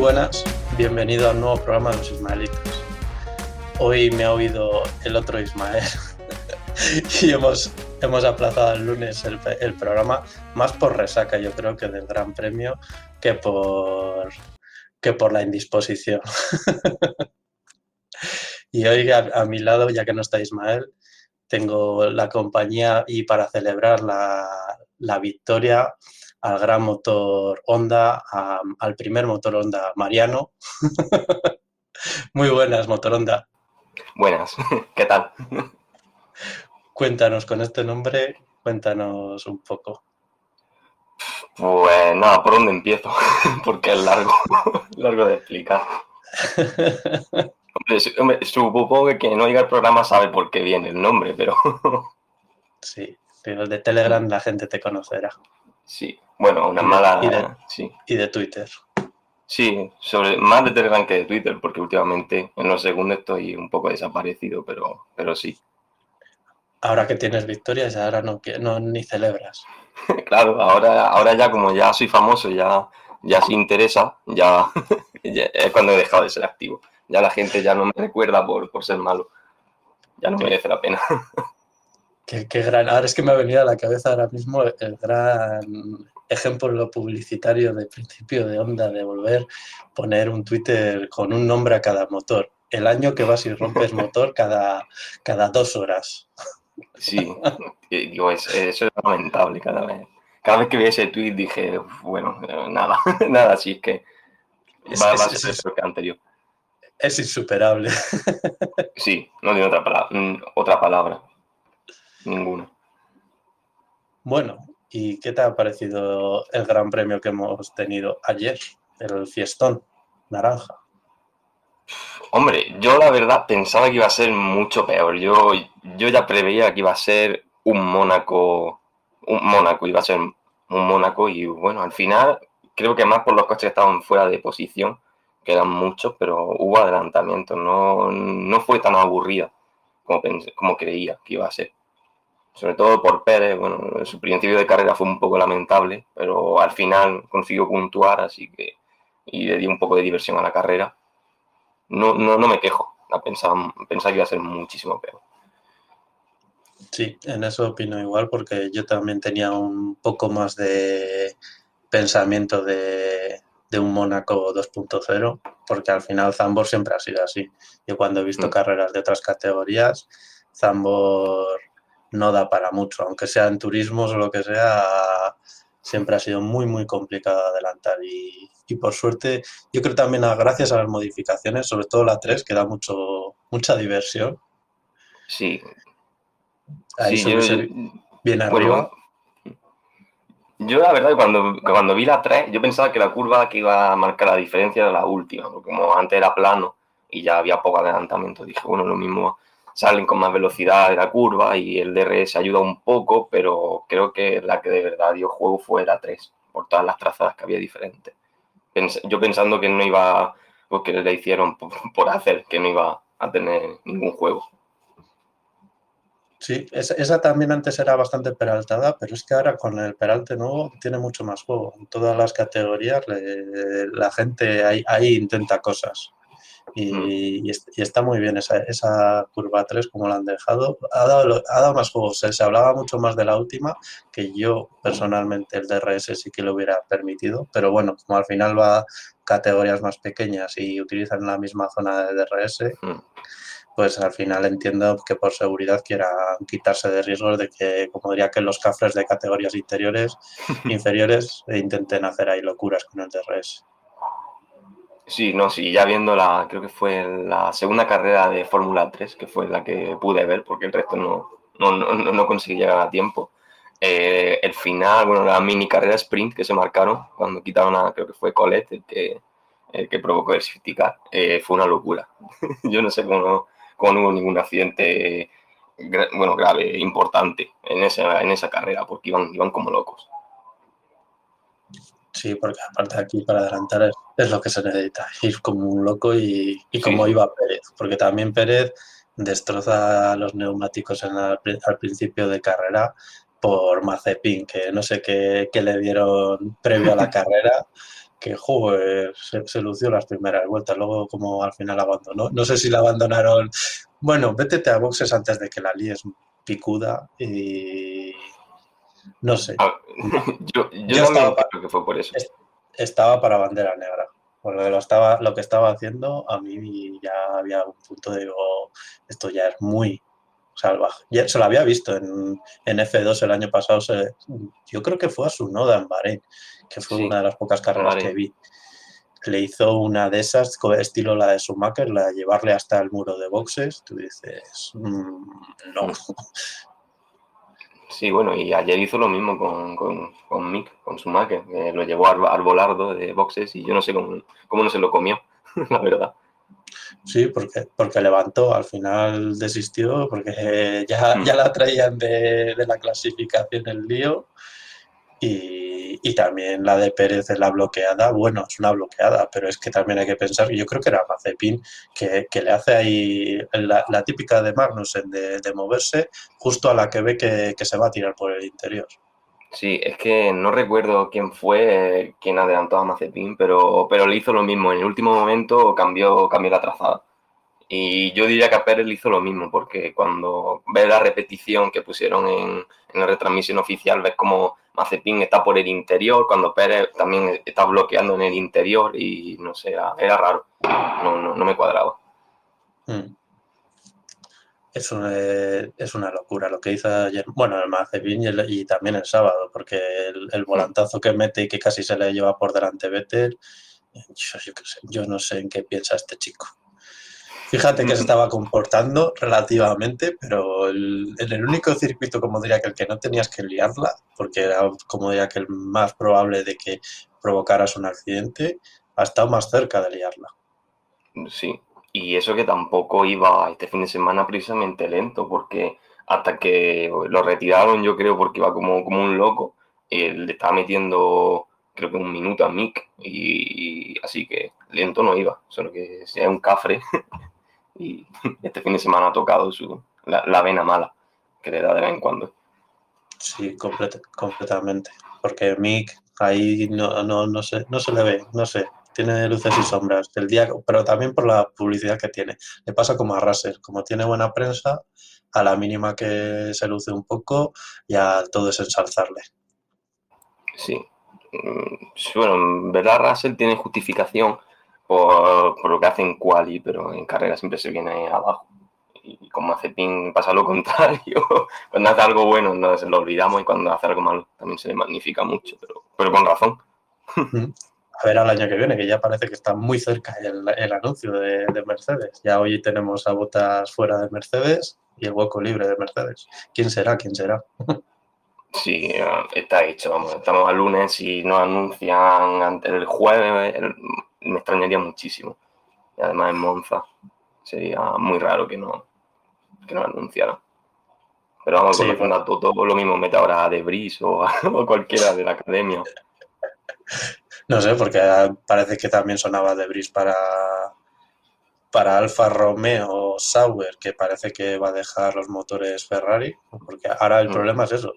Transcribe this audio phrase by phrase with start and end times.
[0.00, 0.44] Buenas.
[0.78, 2.82] Bienvenido al nuevo programa de los Ismaelitos.
[3.80, 5.84] Hoy me ha oído el otro Ismael
[7.22, 11.88] y hemos, hemos aplazado al lunes el, el programa, más por resaca, yo creo que
[11.88, 12.80] del Gran Premio,
[13.20, 14.32] que por,
[15.02, 16.22] que por la indisposición.
[18.72, 20.86] y hoy a, a mi lado, ya que no está Ismael,
[21.46, 24.48] tengo la compañía y para celebrar la,
[24.96, 25.92] la victoria
[26.42, 30.52] al gran motor Honda, a- al primer motor Honda Mariano.
[32.34, 33.48] Muy buenas, motor Honda.
[34.16, 34.54] Buenas,
[34.94, 35.32] ¿qué tal?
[36.94, 40.04] Cuéntanos con este nombre, cuéntanos un poco.
[41.56, 43.10] Pues nada, ¿por dónde empiezo?
[43.64, 44.32] Porque es largo,
[44.96, 45.82] largo de explicar.
[47.74, 51.00] Hombre, su- hombre, supongo que quien no oiga el programa sabe por qué viene el
[51.00, 51.54] nombre, pero
[52.82, 55.30] Sí, pero de Telegram la gente te conocerá.
[55.90, 56.18] Sí.
[56.38, 57.20] Bueno, una Y de- mala...
[57.22, 58.68] y de- Sí, Y de Twitter.
[59.46, 63.68] sí, sobre, más de Telegram que de Twitter, porque últimamente en los segundos estoy un
[63.68, 65.58] poco desaparecido, pero, pero sí.
[66.82, 69.64] Ahora que tienes victorias, ahora no, no ni celebras.
[70.26, 72.88] Claro, ahora, ahora ya como ya soy famoso, ya,
[73.22, 74.70] ya se interesa, ya,
[75.24, 76.80] ya es cuando he dejado de ser activo.
[77.08, 79.28] Ya la gente ya no me recuerda por, por ser malo.
[80.18, 81.00] Ya no merece la pena.
[82.30, 82.88] Qué, qué gran.
[82.88, 85.60] Ahora es que me ha venido a la cabeza ahora mismo el gran
[86.28, 89.44] ejemplo publicitario de principio de Honda de volver
[89.96, 92.48] poner un Twitter con un nombre a cada motor.
[92.70, 94.86] El año que vas y rompes motor cada,
[95.24, 96.28] cada dos horas.
[96.94, 97.34] Sí,
[97.90, 100.06] digo, es- eso es lamentable cada vez.
[100.44, 102.40] Cada vez que vi ese tweet dije, "Uf, bueno,
[102.70, 102.96] nada,
[103.28, 104.04] nada, así es que
[104.86, 106.18] va, es- va a ser peor que anterior.
[106.96, 107.90] Es insuperable.
[108.94, 110.08] Sí, no tiene otra palabra,
[110.54, 111.22] otra palabra.
[112.24, 112.70] Ninguna.
[114.22, 114.58] Bueno,
[114.90, 118.58] ¿y qué te ha parecido el gran premio que hemos tenido ayer?
[118.98, 119.82] El fiestón
[120.28, 120.76] naranja.
[122.32, 125.16] Hombre, yo la verdad pensaba que iba a ser mucho peor.
[125.16, 125.52] Yo,
[125.96, 128.80] yo ya preveía que iba a ser un Mónaco,
[129.26, 130.34] un Mónaco, iba a ser un
[130.68, 132.38] Mónaco y bueno, al final
[132.76, 135.00] creo que más por los coches que estaban fuera de posición,
[135.44, 139.50] que eran muchos, pero hubo adelantamientos, no, no fue tan aburrida
[140.04, 141.72] como, pens- como creía que iba a ser.
[142.52, 146.72] Sobre todo por Pérez, bueno, su principio de carrera fue un poco lamentable, pero al
[146.72, 148.74] final consiguió puntuar, así que
[149.26, 150.94] y le dio un poco de diversión a la carrera
[151.90, 152.94] no, no, no me quejo.
[153.24, 155.20] Pensaba, pensaba que iba a ser muchísimo peor.
[156.92, 161.36] Sí, en eso opino igual porque yo también tenía un poco más de
[161.90, 163.40] pensamiento de,
[163.70, 167.48] de un Mónaco 2.0 porque al final Zambor siempre ha sido así.
[167.86, 168.50] Yo cuando he visto Mm.
[168.50, 170.08] carreras de otras categorías,
[170.54, 171.60] Zambor
[172.12, 175.34] no da para mucho, aunque sea en turismos o lo que sea,
[175.82, 180.34] siempre ha sido muy, muy complicado adelantar y, y por suerte, yo creo también a-
[180.34, 184.38] gracias a las modificaciones, sobre todo la 3, que da mucho, mucha diversión.
[185.28, 185.60] Sí,
[186.98, 187.38] Ahí sí, yo,
[188.24, 188.90] bien bueno, arriba.
[190.58, 193.92] yo la verdad cuando, cuando vi la 3, yo pensaba que la curva que iba
[193.92, 196.76] a marcar la diferencia era la última, porque como antes era plano
[197.08, 199.38] y ya había poco adelantamiento, dije, bueno, lo mismo
[199.74, 204.12] salen con más velocidad de la curva y el DRS ayuda un poco, pero creo
[204.12, 207.44] que la que de verdad dio juego fue la 3, por todas las trazadas que
[207.44, 208.14] había diferentes.
[209.04, 210.34] Yo pensando que no iba,
[210.68, 214.48] pues que le hicieron por, hacer, que no iba a tener ningún juego.
[216.38, 220.72] Sí, esa, también antes era bastante peraltada, pero es que ahora con el peralte nuevo
[220.80, 221.74] tiene mucho más juego.
[221.78, 226.10] En todas las categorías la gente ahí intenta cosas.
[226.74, 230.78] Y, y est- y está muy bien esa, esa curva 3 como la han dejado.
[230.92, 232.18] Ha dado, lo- ha dado más juegos.
[232.18, 233.76] Se, se hablaba mucho más de la última,
[234.12, 237.48] que yo personalmente el DRS sí que lo hubiera permitido.
[237.52, 238.84] Pero bueno, como al final va a
[239.24, 242.98] categorías más pequeñas y utilizan la misma zona de DRS, Mm.
[243.76, 246.10] pues al final entiendo que por seguridad quieran
[246.46, 250.16] quitarse de riesgos de que, como diría que los cafres de categorías interiores,
[250.64, 253.64] inferiores e intenten hacer ahí locuras con el DRS.
[255.10, 259.16] Sí, no, sí, ya viendo la, creo que fue la segunda carrera de Fórmula 3,
[259.16, 261.28] que fue la que pude ver, porque el resto no,
[261.58, 263.30] no, no, no conseguí llegar a tiempo.
[263.80, 268.08] eh, el final, bueno, la mini carrera sprint que se marcaron cuando quitaron a, creo
[268.08, 269.20] que fue Colette el que,
[269.72, 270.76] el que provocó el safety
[271.12, 272.08] eh, fue una locura.
[272.64, 275.30] Yo no sé cómo no, cómo hubo ningún accidente
[276.14, 280.09] bueno, grave, importante en esa, en esa carrera, porque iban, iban como locos.
[282.12, 286.14] Sí, porque aparte aquí para adelantar es, lo que se necesita, ir como un loco
[286.14, 288.72] y, como iba Pérez, porque también Pérez
[289.16, 291.38] destroza los neumáticos en al
[291.78, 292.94] principio de carrera
[293.40, 297.66] por Mazepin, que no sé qué, le dieron previo a la carrera,
[298.18, 302.28] que joder, se, lució las primeras vueltas, luego como al final abandonó.
[302.30, 303.50] No sé si la abandonaron.
[304.00, 306.02] Bueno, vétete a boxes antes de que la líes
[306.44, 308.12] picuda y
[309.20, 309.54] no sé.
[309.58, 309.74] Ah,
[310.54, 312.12] yo, estaba para, que fue por eso.
[312.74, 314.08] Estaba para bandera negra.
[314.42, 318.72] Porque lo, estaba, lo que estaba haciendo, a mí ya había un punto de digo,
[319.06, 320.02] esto ya es muy
[320.54, 321.04] salvaje.
[321.10, 323.80] Ya se lo había visto en, F2 el año pasado.
[324.66, 326.22] yo creo que fue a su noda en Bahrein,
[326.68, 328.34] que fue una de las pocas carreras que vi.
[329.26, 333.18] Le hizo una de esas, estilo la de Schumacher, la de llevarle hasta el muro
[333.18, 333.82] de boxes.
[333.84, 335.32] Tú dices, mm,
[335.74, 335.88] no,
[337.90, 341.44] Sí, bueno, y ayer hizo lo mismo con, con, con Mick, con su Mac,
[341.74, 344.90] lo llevó al, volardo de boxes y yo no sé cómo, cómo no se lo
[344.90, 345.20] comió,
[345.70, 346.14] la verdad.
[347.04, 351.24] Sí, porque, porque levantó, al final desistió, porque ya, mm.
[351.24, 354.28] ya la traían de, de la clasificación el lío
[355.18, 355.69] y,
[356.14, 359.98] también la de Pérez de la bloqueada, bueno, es una bloqueada, pero es que también
[359.98, 361.62] hay que pensar, yo creo que era Mazepin,
[361.94, 366.88] que, que le hace ahí la, típica de Magnussen de, de, moverse justo a la
[366.88, 368.86] que ve que, que, se va a tirar por el interior.
[369.52, 374.32] Sí, es que no recuerdo quién fue quien adelantó a Mazepin, pero, pero le hizo
[374.32, 374.72] lo mismo.
[374.72, 377.02] En el último momento cambió, cambió la trazada.
[377.68, 381.70] Y yo diría que a Pérez le hizo lo mismo, porque cuando ves la repetición
[381.70, 382.64] que pusieron en,
[382.94, 387.64] en la retransmisión oficial, ves como Mazepin está por el interior, cuando Pérez también está
[387.64, 391.96] bloqueando en el interior y no sé, era, raro, no, no, me cuadraba.
[392.86, 393.14] Hmm.
[394.72, 399.04] Es una, es una locura lo que hizo ayer, bueno, el Mazepin y, también el
[399.04, 403.38] sábado, porque el, volantazo que mete y que casi se le lleva por delante Vettel,
[404.84, 406.46] yo no sé en qué piensa este chico.
[407.50, 412.74] Fíjate que se estaba comportando relativamente, pero en el único circuito, como diría que el
[412.74, 416.80] que no tenías que liarla, porque era como diría que el más probable de que
[417.20, 418.60] provocaras un accidente,
[418.94, 420.28] ha estado más cerca de liarla.
[421.28, 421.60] Sí,
[421.92, 425.76] y eso que tampoco iba este fin de semana precisamente lento, porque
[426.06, 429.56] hasta que lo retiraron, yo creo, porque iba como, como un loco,
[429.90, 435.40] le estaba metiendo creo que un minuto a Mick, y, así que lento no iba,
[435.48, 436.80] solo que sea un cafre
[437.80, 438.06] y
[438.42, 440.92] este fin de semana ha tocado su, la, vena mala
[441.42, 442.34] que le da de vez en cuando.
[443.18, 444.90] Sí, completamente.
[445.22, 449.54] Porque Mick ahí no, no, no, se, no se le ve, no sé, tiene luces
[449.58, 450.10] y sombras.
[450.14, 452.36] El día, pero también por la publicidad que tiene.
[452.66, 454.82] Le pasa como a Russell, como tiene buena prensa,
[455.32, 457.52] a la mínima que se luce un poco,
[457.88, 459.22] ya todo es ensalzarle.
[460.56, 460.76] Sí.
[461.32, 464.38] Mm, bueno, en verdad Russell tiene justificación
[464.90, 468.44] por, lo que hace en quali, pero en carrera siempre se viene abajo.
[469.04, 471.24] Y como hace Pin pasa lo contrario.
[471.70, 474.74] cuando hace algo bueno nos lo olvidamos y cuando hace algo malo también se le
[474.74, 476.58] magnifica mucho, pero, pero con razón.
[477.16, 480.72] A ver al año que viene, que ya parece que está muy cerca el, el
[480.72, 482.20] anuncio de, de, Mercedes.
[482.24, 486.26] Ya hoy tenemos a Botas fuera de Mercedes y el hueco libre de Mercedes.
[486.52, 486.96] ¿Quién será?
[486.96, 487.44] ¿Quién será?
[488.52, 488.92] Sí,
[489.34, 489.90] está hecho.
[489.90, 493.54] Vamos, estamos al lunes y nos anuncian antes del jueves.
[493.54, 493.74] El,
[494.22, 495.36] me extrañaría muchísimo.
[495.96, 496.84] Y además en Monza
[497.42, 498.86] sería muy raro que no,
[499.66, 500.38] que no anunciaran.
[501.44, 502.24] Pero vamos, sí, con bueno.
[502.24, 505.82] todo lo mismo, mete ahora a Debris o, o cualquiera de la academia.
[507.48, 508.00] No sé, porque
[508.46, 510.14] parece que también sonaba Debris para,
[511.70, 517.20] para Alfa Romeo Sauber, que parece que va a dejar los motores Ferrari, porque ahora
[517.20, 517.32] el mm.
[517.32, 517.92] problema es eso.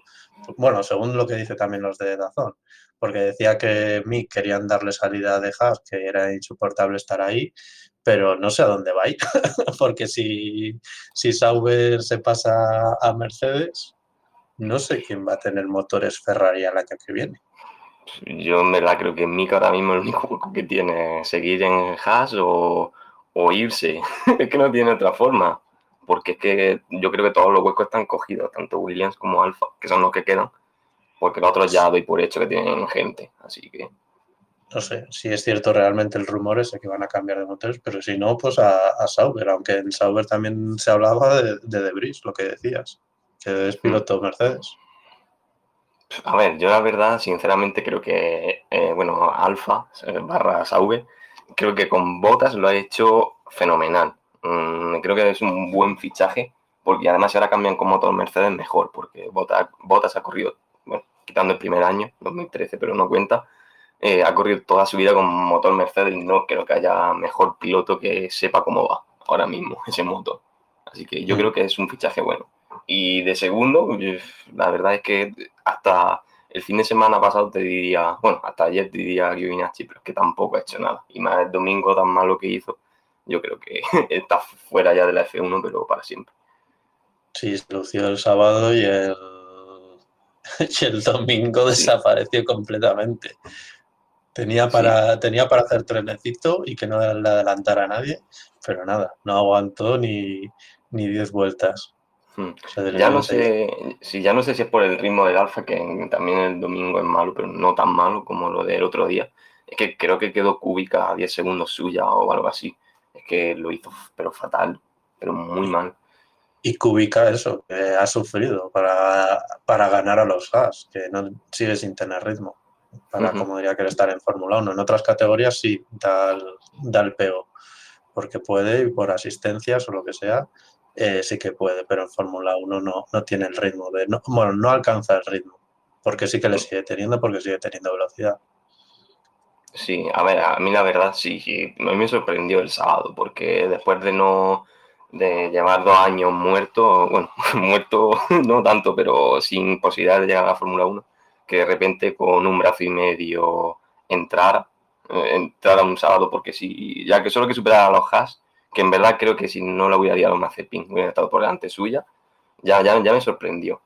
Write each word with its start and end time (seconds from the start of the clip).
Bueno, 0.56 0.82
según 0.82 1.16
lo 1.16 1.26
que 1.26 1.34
dice 1.34 1.54
también 1.54 1.82
los 1.82 1.98
de 1.98 2.16
Dazón, 2.16 2.54
porque 2.98 3.18
decía 3.18 3.58
que 3.58 4.02
Mick 4.06 4.32
querían 4.32 4.66
darle 4.66 4.92
salida 4.92 5.40
de 5.40 5.52
Haas, 5.58 5.80
que 5.88 6.06
era 6.06 6.32
insoportable 6.32 6.96
estar 6.96 7.20
ahí, 7.20 7.52
pero 8.02 8.36
no 8.36 8.50
sé 8.50 8.62
a 8.62 8.66
dónde 8.66 8.92
va 8.92 9.02
a 9.04 9.08
ir, 9.08 9.16
porque 9.78 10.06
si, 10.06 10.78
si 11.14 11.32
Sauber 11.32 12.02
se 12.02 12.18
pasa 12.18 12.96
a 13.00 13.12
Mercedes, 13.14 13.94
no 14.58 14.78
sé 14.78 15.02
quién 15.02 15.26
va 15.26 15.34
a 15.34 15.38
tener 15.38 15.66
motores 15.66 16.20
Ferrari 16.20 16.64
al 16.64 16.78
año 16.78 16.96
que 17.04 17.12
viene. 17.12 17.40
Yo 18.26 18.62
me 18.62 18.80
la 18.80 18.98
creo 18.98 19.14
que 19.14 19.26
Mick 19.26 19.52
ahora 19.52 19.70
mismo 19.70 19.94
el 19.94 20.00
único 20.00 20.52
que 20.52 20.62
tiene 20.62 21.24
seguir 21.24 21.62
en 21.62 21.96
Haas 22.04 22.34
o, 22.34 22.92
o 23.34 23.52
irse, 23.52 24.00
es 24.38 24.48
que 24.48 24.58
no 24.58 24.70
tiene 24.70 24.92
otra 24.92 25.12
forma, 25.12 25.60
porque 26.06 26.32
es 26.32 26.38
que 26.38 26.82
yo 26.90 27.10
creo 27.10 27.24
que 27.26 27.32
todos 27.32 27.52
los 27.52 27.62
huecos 27.62 27.86
están 27.86 28.06
cogidos, 28.06 28.50
tanto 28.52 28.78
Williams 28.78 29.16
como 29.16 29.42
Alfa, 29.42 29.66
que 29.78 29.88
son 29.88 30.00
los 30.02 30.10
que 30.10 30.24
quedan 30.24 30.50
porque 31.24 31.40
los 31.40 31.48
otros 31.48 31.72
ya 31.72 31.88
doy 31.88 32.02
por 32.02 32.20
hecho 32.20 32.38
que 32.40 32.46
tienen 32.46 32.86
gente, 32.88 33.32
así 33.40 33.70
que... 33.70 33.88
No 34.74 34.80
sé, 34.82 35.06
si 35.10 35.28
es 35.32 35.42
cierto 35.42 35.72
realmente 35.72 36.18
el 36.18 36.26
rumor 36.26 36.58
ese 36.58 36.78
que 36.78 36.88
van 36.88 37.02
a 37.02 37.06
cambiar 37.06 37.38
de 37.38 37.46
motores, 37.46 37.80
pero 37.82 38.02
si 38.02 38.18
no, 38.18 38.36
pues 38.36 38.58
a, 38.58 39.06
Sauber, 39.06 39.48
aunque 39.48 39.78
en 39.78 39.90
Sauber 39.90 40.26
también 40.26 40.78
se 40.78 40.90
hablaba 40.90 41.40
de, 41.40 41.58
de 41.62 41.80
Debris, 41.80 42.22
lo 42.26 42.34
que 42.34 42.42
decías, 42.44 43.00
que 43.42 43.68
es 43.68 43.76
piloto 43.78 44.20
Mercedes. 44.20 44.76
A 46.24 46.36
ver, 46.36 46.58
yo 46.58 46.68
la 46.68 46.80
verdad, 46.80 47.18
sinceramente, 47.18 47.82
creo 47.82 48.02
que, 48.02 48.64
eh, 48.68 48.92
bueno, 48.94 49.32
Alfa 49.32 49.86
eh, 50.06 50.18
barra 50.20 50.64
Sauve, 50.66 51.06
creo 51.56 51.74
que 51.74 51.88
con 51.88 52.20
Botas 52.20 52.54
lo 52.54 52.68
ha 52.68 52.74
hecho 52.74 53.34
fenomenal. 53.50 54.14
Mm, 54.42 55.00
creo 55.00 55.16
que 55.16 55.30
es 55.30 55.42
un 55.42 55.70
buen 55.70 55.98
fichaje, 55.98 56.52
porque 56.82 57.08
además 57.08 57.34
ahora 57.34 57.50
cambian 57.50 57.76
con 57.76 57.88
motor 57.88 58.12
Mercedes 58.12 58.50
mejor, 58.50 58.90
porque 58.92 59.28
Botas, 59.30 59.68
Botas 59.80 60.16
ha 60.16 60.22
corrido, 60.22 60.56
bueno, 60.84 61.04
quitando 61.24 61.54
el 61.54 61.58
primer 61.58 61.82
año, 61.82 62.10
2013, 62.20 62.78
pero 62.78 62.94
no 62.94 63.08
cuenta, 63.08 63.46
eh, 64.00 64.22
ha 64.22 64.34
corrido 64.34 64.62
toda 64.62 64.84
su 64.86 64.96
vida 64.96 65.14
con 65.14 65.26
motor 65.26 65.72
Mercedes 65.74 66.14
y 66.14 66.18
no 66.24 66.46
creo 66.46 66.64
que 66.64 66.74
haya 66.74 67.14
mejor 67.14 67.56
piloto 67.58 67.98
que 67.98 68.28
sepa 68.30 68.62
cómo 68.62 68.86
va 68.86 69.02
ahora 69.26 69.46
mismo 69.46 69.82
ese 69.86 70.02
motor. 70.02 70.40
Así 70.86 71.06
que 71.06 71.24
yo 71.24 71.34
mm. 71.34 71.38
creo 71.38 71.52
que 71.52 71.64
es 71.64 71.78
un 71.78 71.88
fichaje 71.88 72.20
bueno. 72.20 72.46
Y 72.86 73.22
de 73.22 73.34
segundo, 73.34 73.88
la 74.54 74.70
verdad 74.70 74.94
es 74.94 75.00
que 75.00 75.32
hasta 75.64 76.22
el 76.54 76.62
fin 76.62 76.76
de 76.76 76.84
semana 76.84 77.20
pasado 77.20 77.50
te 77.50 77.58
diría, 77.58 78.16
bueno, 78.22 78.40
hasta 78.44 78.66
ayer 78.66 78.88
te 78.88 78.98
diría 78.98 79.34
Giovinacci, 79.34 79.84
pero 79.84 79.98
es 79.98 80.04
que 80.04 80.12
tampoco 80.12 80.56
ha 80.56 80.60
hecho 80.60 80.78
nada. 80.78 81.04
Y 81.08 81.18
más 81.18 81.46
el 81.46 81.50
domingo 81.50 81.96
tan 81.96 82.06
malo 82.06 82.38
que 82.38 82.46
hizo, 82.46 82.78
yo 83.26 83.42
creo 83.42 83.58
que 83.58 83.82
está 84.08 84.38
fuera 84.38 84.94
ya 84.94 85.04
de 85.04 85.12
la 85.12 85.26
F1, 85.26 85.60
pero 85.60 85.84
para 85.84 86.04
siempre. 86.04 86.32
Sí, 87.34 87.58
se 87.58 87.64
lució 87.74 88.06
el 88.06 88.18
sábado 88.18 88.72
y 88.72 88.84
el, 88.84 89.16
y 90.80 90.84
el 90.84 91.02
domingo 91.02 91.66
desapareció 91.66 92.44
completamente. 92.44 93.36
Tenía 94.32 94.68
para, 94.68 95.18
tenía 95.18 95.48
para 95.48 95.62
hacer 95.62 95.82
trenecito 95.82 96.62
y 96.64 96.76
que 96.76 96.86
no 96.86 97.00
le 97.00 97.28
adelantara 97.28 97.84
a 97.84 97.88
nadie, 97.88 98.20
pero 98.64 98.84
nada, 98.84 99.12
no 99.24 99.36
aguantó 99.36 99.98
ni, 99.98 100.42
ni 100.90 101.08
10 101.08 101.32
vueltas. 101.32 101.93
Hmm. 102.36 102.50
ya 102.96 103.10
no 103.10 103.22
sé 103.22 103.96
si 104.00 104.20
ya 104.20 104.32
no 104.32 104.42
sé 104.42 104.54
si 104.54 104.62
es 104.62 104.68
por 104.68 104.82
el 104.82 104.98
ritmo 104.98 105.24
del 105.24 105.36
alfa, 105.36 105.64
que 105.64 106.08
también 106.10 106.38
el 106.38 106.60
domingo 106.60 106.98
es 106.98 107.04
malo, 107.04 107.32
pero 107.32 107.46
no 107.46 107.74
tan 107.74 107.90
malo 107.90 108.24
como 108.24 108.50
lo 108.50 108.64
del 108.64 108.82
otro 108.82 109.06
día. 109.06 109.30
Es 109.66 109.76
que 109.76 109.96
creo 109.96 110.18
que 110.18 110.32
quedó 110.32 110.58
cúbica 110.58 111.10
a 111.10 111.14
10 111.14 111.32
segundos 111.32 111.70
suya 111.70 112.04
o 112.06 112.30
algo 112.32 112.48
así. 112.48 112.76
Es 113.12 113.22
que 113.24 113.54
lo 113.54 113.70
hizo, 113.70 113.90
pero 114.16 114.32
fatal, 114.32 114.80
pero 115.18 115.32
muy 115.32 115.66
mal. 115.68 115.94
Y 116.62 116.76
Kubica 116.76 117.28
eso, 117.28 117.62
que 117.68 117.74
ha 117.74 118.06
sufrido 118.06 118.70
para, 118.70 119.44
para 119.66 119.88
ganar 119.90 120.18
a 120.18 120.24
los 120.24 120.52
Haas, 120.54 120.88
que 120.90 121.10
no 121.10 121.30
sigue 121.52 121.76
sin 121.76 121.94
tener 121.94 122.24
ritmo. 122.24 122.56
Para 123.10 123.32
como 123.32 123.56
diría 123.56 123.76
que 123.76 123.84
estar 123.84 124.08
en 124.08 124.20
Fórmula 124.20 124.58
1. 124.58 124.72
En 124.72 124.78
otras 124.78 125.02
categorías 125.02 125.58
sí 125.60 125.84
da 125.90 126.36
da 126.82 127.00
el 127.00 127.14
pego, 127.14 127.48
porque 128.14 128.38
puede 128.40 128.84
y 128.84 128.90
por 128.90 129.10
asistencias 129.10 129.88
o 129.88 129.92
lo 129.92 130.04
que 130.04 130.12
sea, 130.12 130.48
eh, 130.96 131.22
sí 131.22 131.38
que 131.38 131.52
puede, 131.52 131.84
pero 131.84 132.02
en 132.02 132.08
Fórmula 132.08 132.56
1 132.56 132.80
no, 132.80 133.06
no 133.12 133.24
tiene 133.24 133.46
el 133.46 133.56
ritmo 133.56 133.90
de. 133.90 134.06
No, 134.06 134.22
bueno, 134.26 134.52
no 134.52 134.70
alcanza 134.70 135.16
el 135.16 135.24
ritmo, 135.26 135.58
porque 136.02 136.26
sí 136.26 136.40
que 136.40 136.48
le 136.48 136.58
sigue 136.58 136.82
teniendo, 136.82 137.20
porque 137.20 137.40
sigue 137.40 137.58
teniendo 137.58 137.92
velocidad. 137.92 138.38
Sí, 139.72 140.06
a 140.14 140.22
ver, 140.22 140.38
a 140.38 140.58
mí 140.60 140.70
la 140.70 140.82
verdad 140.82 141.12
sí, 141.14 141.74
a 141.80 141.82
mí 141.82 141.96
me 141.96 142.06
sorprendió 142.06 142.60
el 142.60 142.70
sábado, 142.70 143.12
porque 143.16 143.66
después 143.68 144.00
de 144.02 144.12
no 144.12 144.66
de 145.10 145.50
llevar 145.50 145.84
dos 145.84 145.96
años 145.98 146.32
muerto, 146.32 147.08
bueno, 147.08 147.30
muerto 147.54 148.10
no 148.46 148.62
tanto, 148.62 148.94
pero 148.94 149.40
sin 149.40 149.80
posibilidad 149.80 150.20
de 150.20 150.26
llegar 150.26 150.44
a 150.44 150.48
la 150.48 150.56
Fórmula 150.56 150.86
1, 150.86 151.04
que 151.46 151.58
de 151.58 151.64
repente 151.66 152.14
con 152.14 152.46
un 152.46 152.58
brazo 152.58 152.84
y 152.84 152.88
medio 152.90 153.78
entrar, 154.08 154.66
eh, 155.08 155.34
entrar 155.34 155.78
a 155.80 155.82
un 155.84 155.96
sábado, 155.96 156.30
porque 156.30 156.52
sí, 156.52 157.04
ya 157.06 157.22
que 157.22 157.30
solo 157.30 157.48
que 157.48 157.54
superar 157.54 157.88
a 157.88 157.92
los 157.92 158.12
Haas, 158.12 158.40
que 158.74 158.80
en 158.80 158.90
verdad 158.90 159.16
creo 159.18 159.36
que 159.36 159.48
si 159.48 159.62
no 159.62 159.88
la 159.88 159.96
hubiera 159.96 160.20
dado 160.20 160.36
Mazepin, 160.36 160.90
hubiera 160.90 161.08
estado 161.10 161.30
por 161.30 161.40
delante 161.40 161.70
suya, 161.70 162.04
ya, 162.62 162.82
ya, 162.82 163.00
ya 163.02 163.12
me 163.12 163.20
sorprendió. 163.20 163.80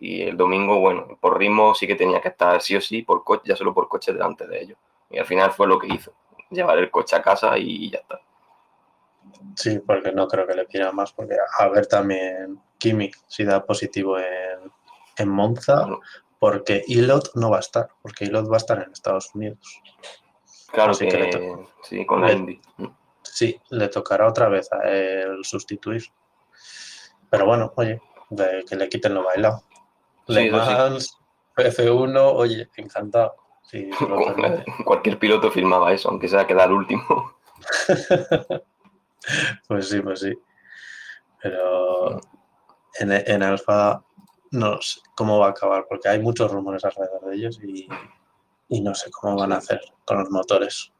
Y 0.00 0.22
el 0.22 0.36
domingo, 0.36 0.80
bueno, 0.80 1.18
por 1.20 1.38
ritmo 1.38 1.74
sí 1.74 1.86
que 1.86 1.94
tenía 1.94 2.20
que 2.20 2.28
estar 2.28 2.60
sí 2.60 2.76
o 2.76 2.80
sí, 2.80 3.02
por 3.02 3.24
coche, 3.24 3.42
ya 3.46 3.56
solo 3.56 3.72
por 3.72 3.88
coche 3.88 4.12
delante 4.12 4.46
de 4.46 4.62
ellos. 4.62 4.78
Y 5.10 5.18
al 5.18 5.26
final 5.26 5.52
fue 5.52 5.66
lo 5.66 5.78
que 5.78 5.88
hizo, 5.88 6.12
llevar 6.50 6.78
el 6.78 6.90
coche 6.90 7.16
a 7.16 7.22
casa 7.22 7.56
y 7.56 7.90
ya 7.90 7.98
está. 7.98 8.20
Sí, 9.56 9.78
porque 9.78 10.12
no 10.12 10.28
creo 10.28 10.46
que 10.46 10.54
le 10.54 10.66
pida 10.66 10.92
más, 10.92 11.12
porque 11.12 11.36
a 11.58 11.68
ver 11.68 11.86
también 11.86 12.60
Kimi 12.78 13.10
si 13.26 13.44
da 13.44 13.64
positivo 13.64 14.18
en, 14.18 14.70
en 15.16 15.28
Monza, 15.28 15.86
porque 16.38 16.82
Ilot 16.86 17.34
no 17.36 17.50
va 17.50 17.58
a 17.58 17.60
estar, 17.60 17.88
porque 18.02 18.26
Ilot 18.26 18.50
va 18.50 18.56
a 18.56 18.58
estar 18.58 18.82
en 18.82 18.92
Estados 18.92 19.34
Unidos. 19.34 19.58
Claro 20.70 20.92
que, 20.98 21.56
sí, 21.82 22.04
con 22.04 22.20
la 22.20 22.32
Indy 22.32 22.60
sí, 23.24 23.60
le 23.70 23.88
tocará 23.88 24.28
otra 24.28 24.48
vez 24.48 24.72
a 24.72 24.88
él 24.88 25.44
sustituir. 25.44 26.04
Pero 27.30 27.46
bueno, 27.46 27.72
oye, 27.76 28.00
que 28.68 28.76
le 28.76 28.88
quiten 28.88 29.14
lo 29.14 29.24
bailado. 29.24 29.64
Le 30.26 30.50
Mans, 30.50 31.18
F1, 31.56 32.32
oye, 32.34 32.68
encantado. 32.76 33.34
Cualquier 34.84 35.18
piloto 35.18 35.50
firmaba 35.50 35.92
eso, 35.92 36.08
aunque 36.08 36.28
sea 36.28 36.46
quedar 36.46 36.72
último. 36.72 37.34
pues 39.68 39.88
sí, 39.88 40.00
pues 40.00 40.20
sí. 40.20 40.32
Pero 41.42 42.20
en, 42.98 43.12
en 43.12 43.42
Alfa 43.42 44.04
no 44.52 44.80
sé 44.80 45.00
cómo 45.16 45.38
va 45.38 45.48
a 45.48 45.50
acabar, 45.50 45.86
porque 45.88 46.08
hay 46.08 46.20
muchos 46.20 46.50
rumores 46.50 46.84
alrededor 46.84 47.24
de 47.26 47.36
ellos 47.36 47.60
y, 47.62 47.88
y 48.68 48.80
no 48.80 48.94
sé 48.94 49.10
cómo 49.10 49.36
van 49.36 49.52
a 49.52 49.56
hacer 49.56 49.80
con 50.04 50.18
los 50.18 50.30
motores. 50.30 50.92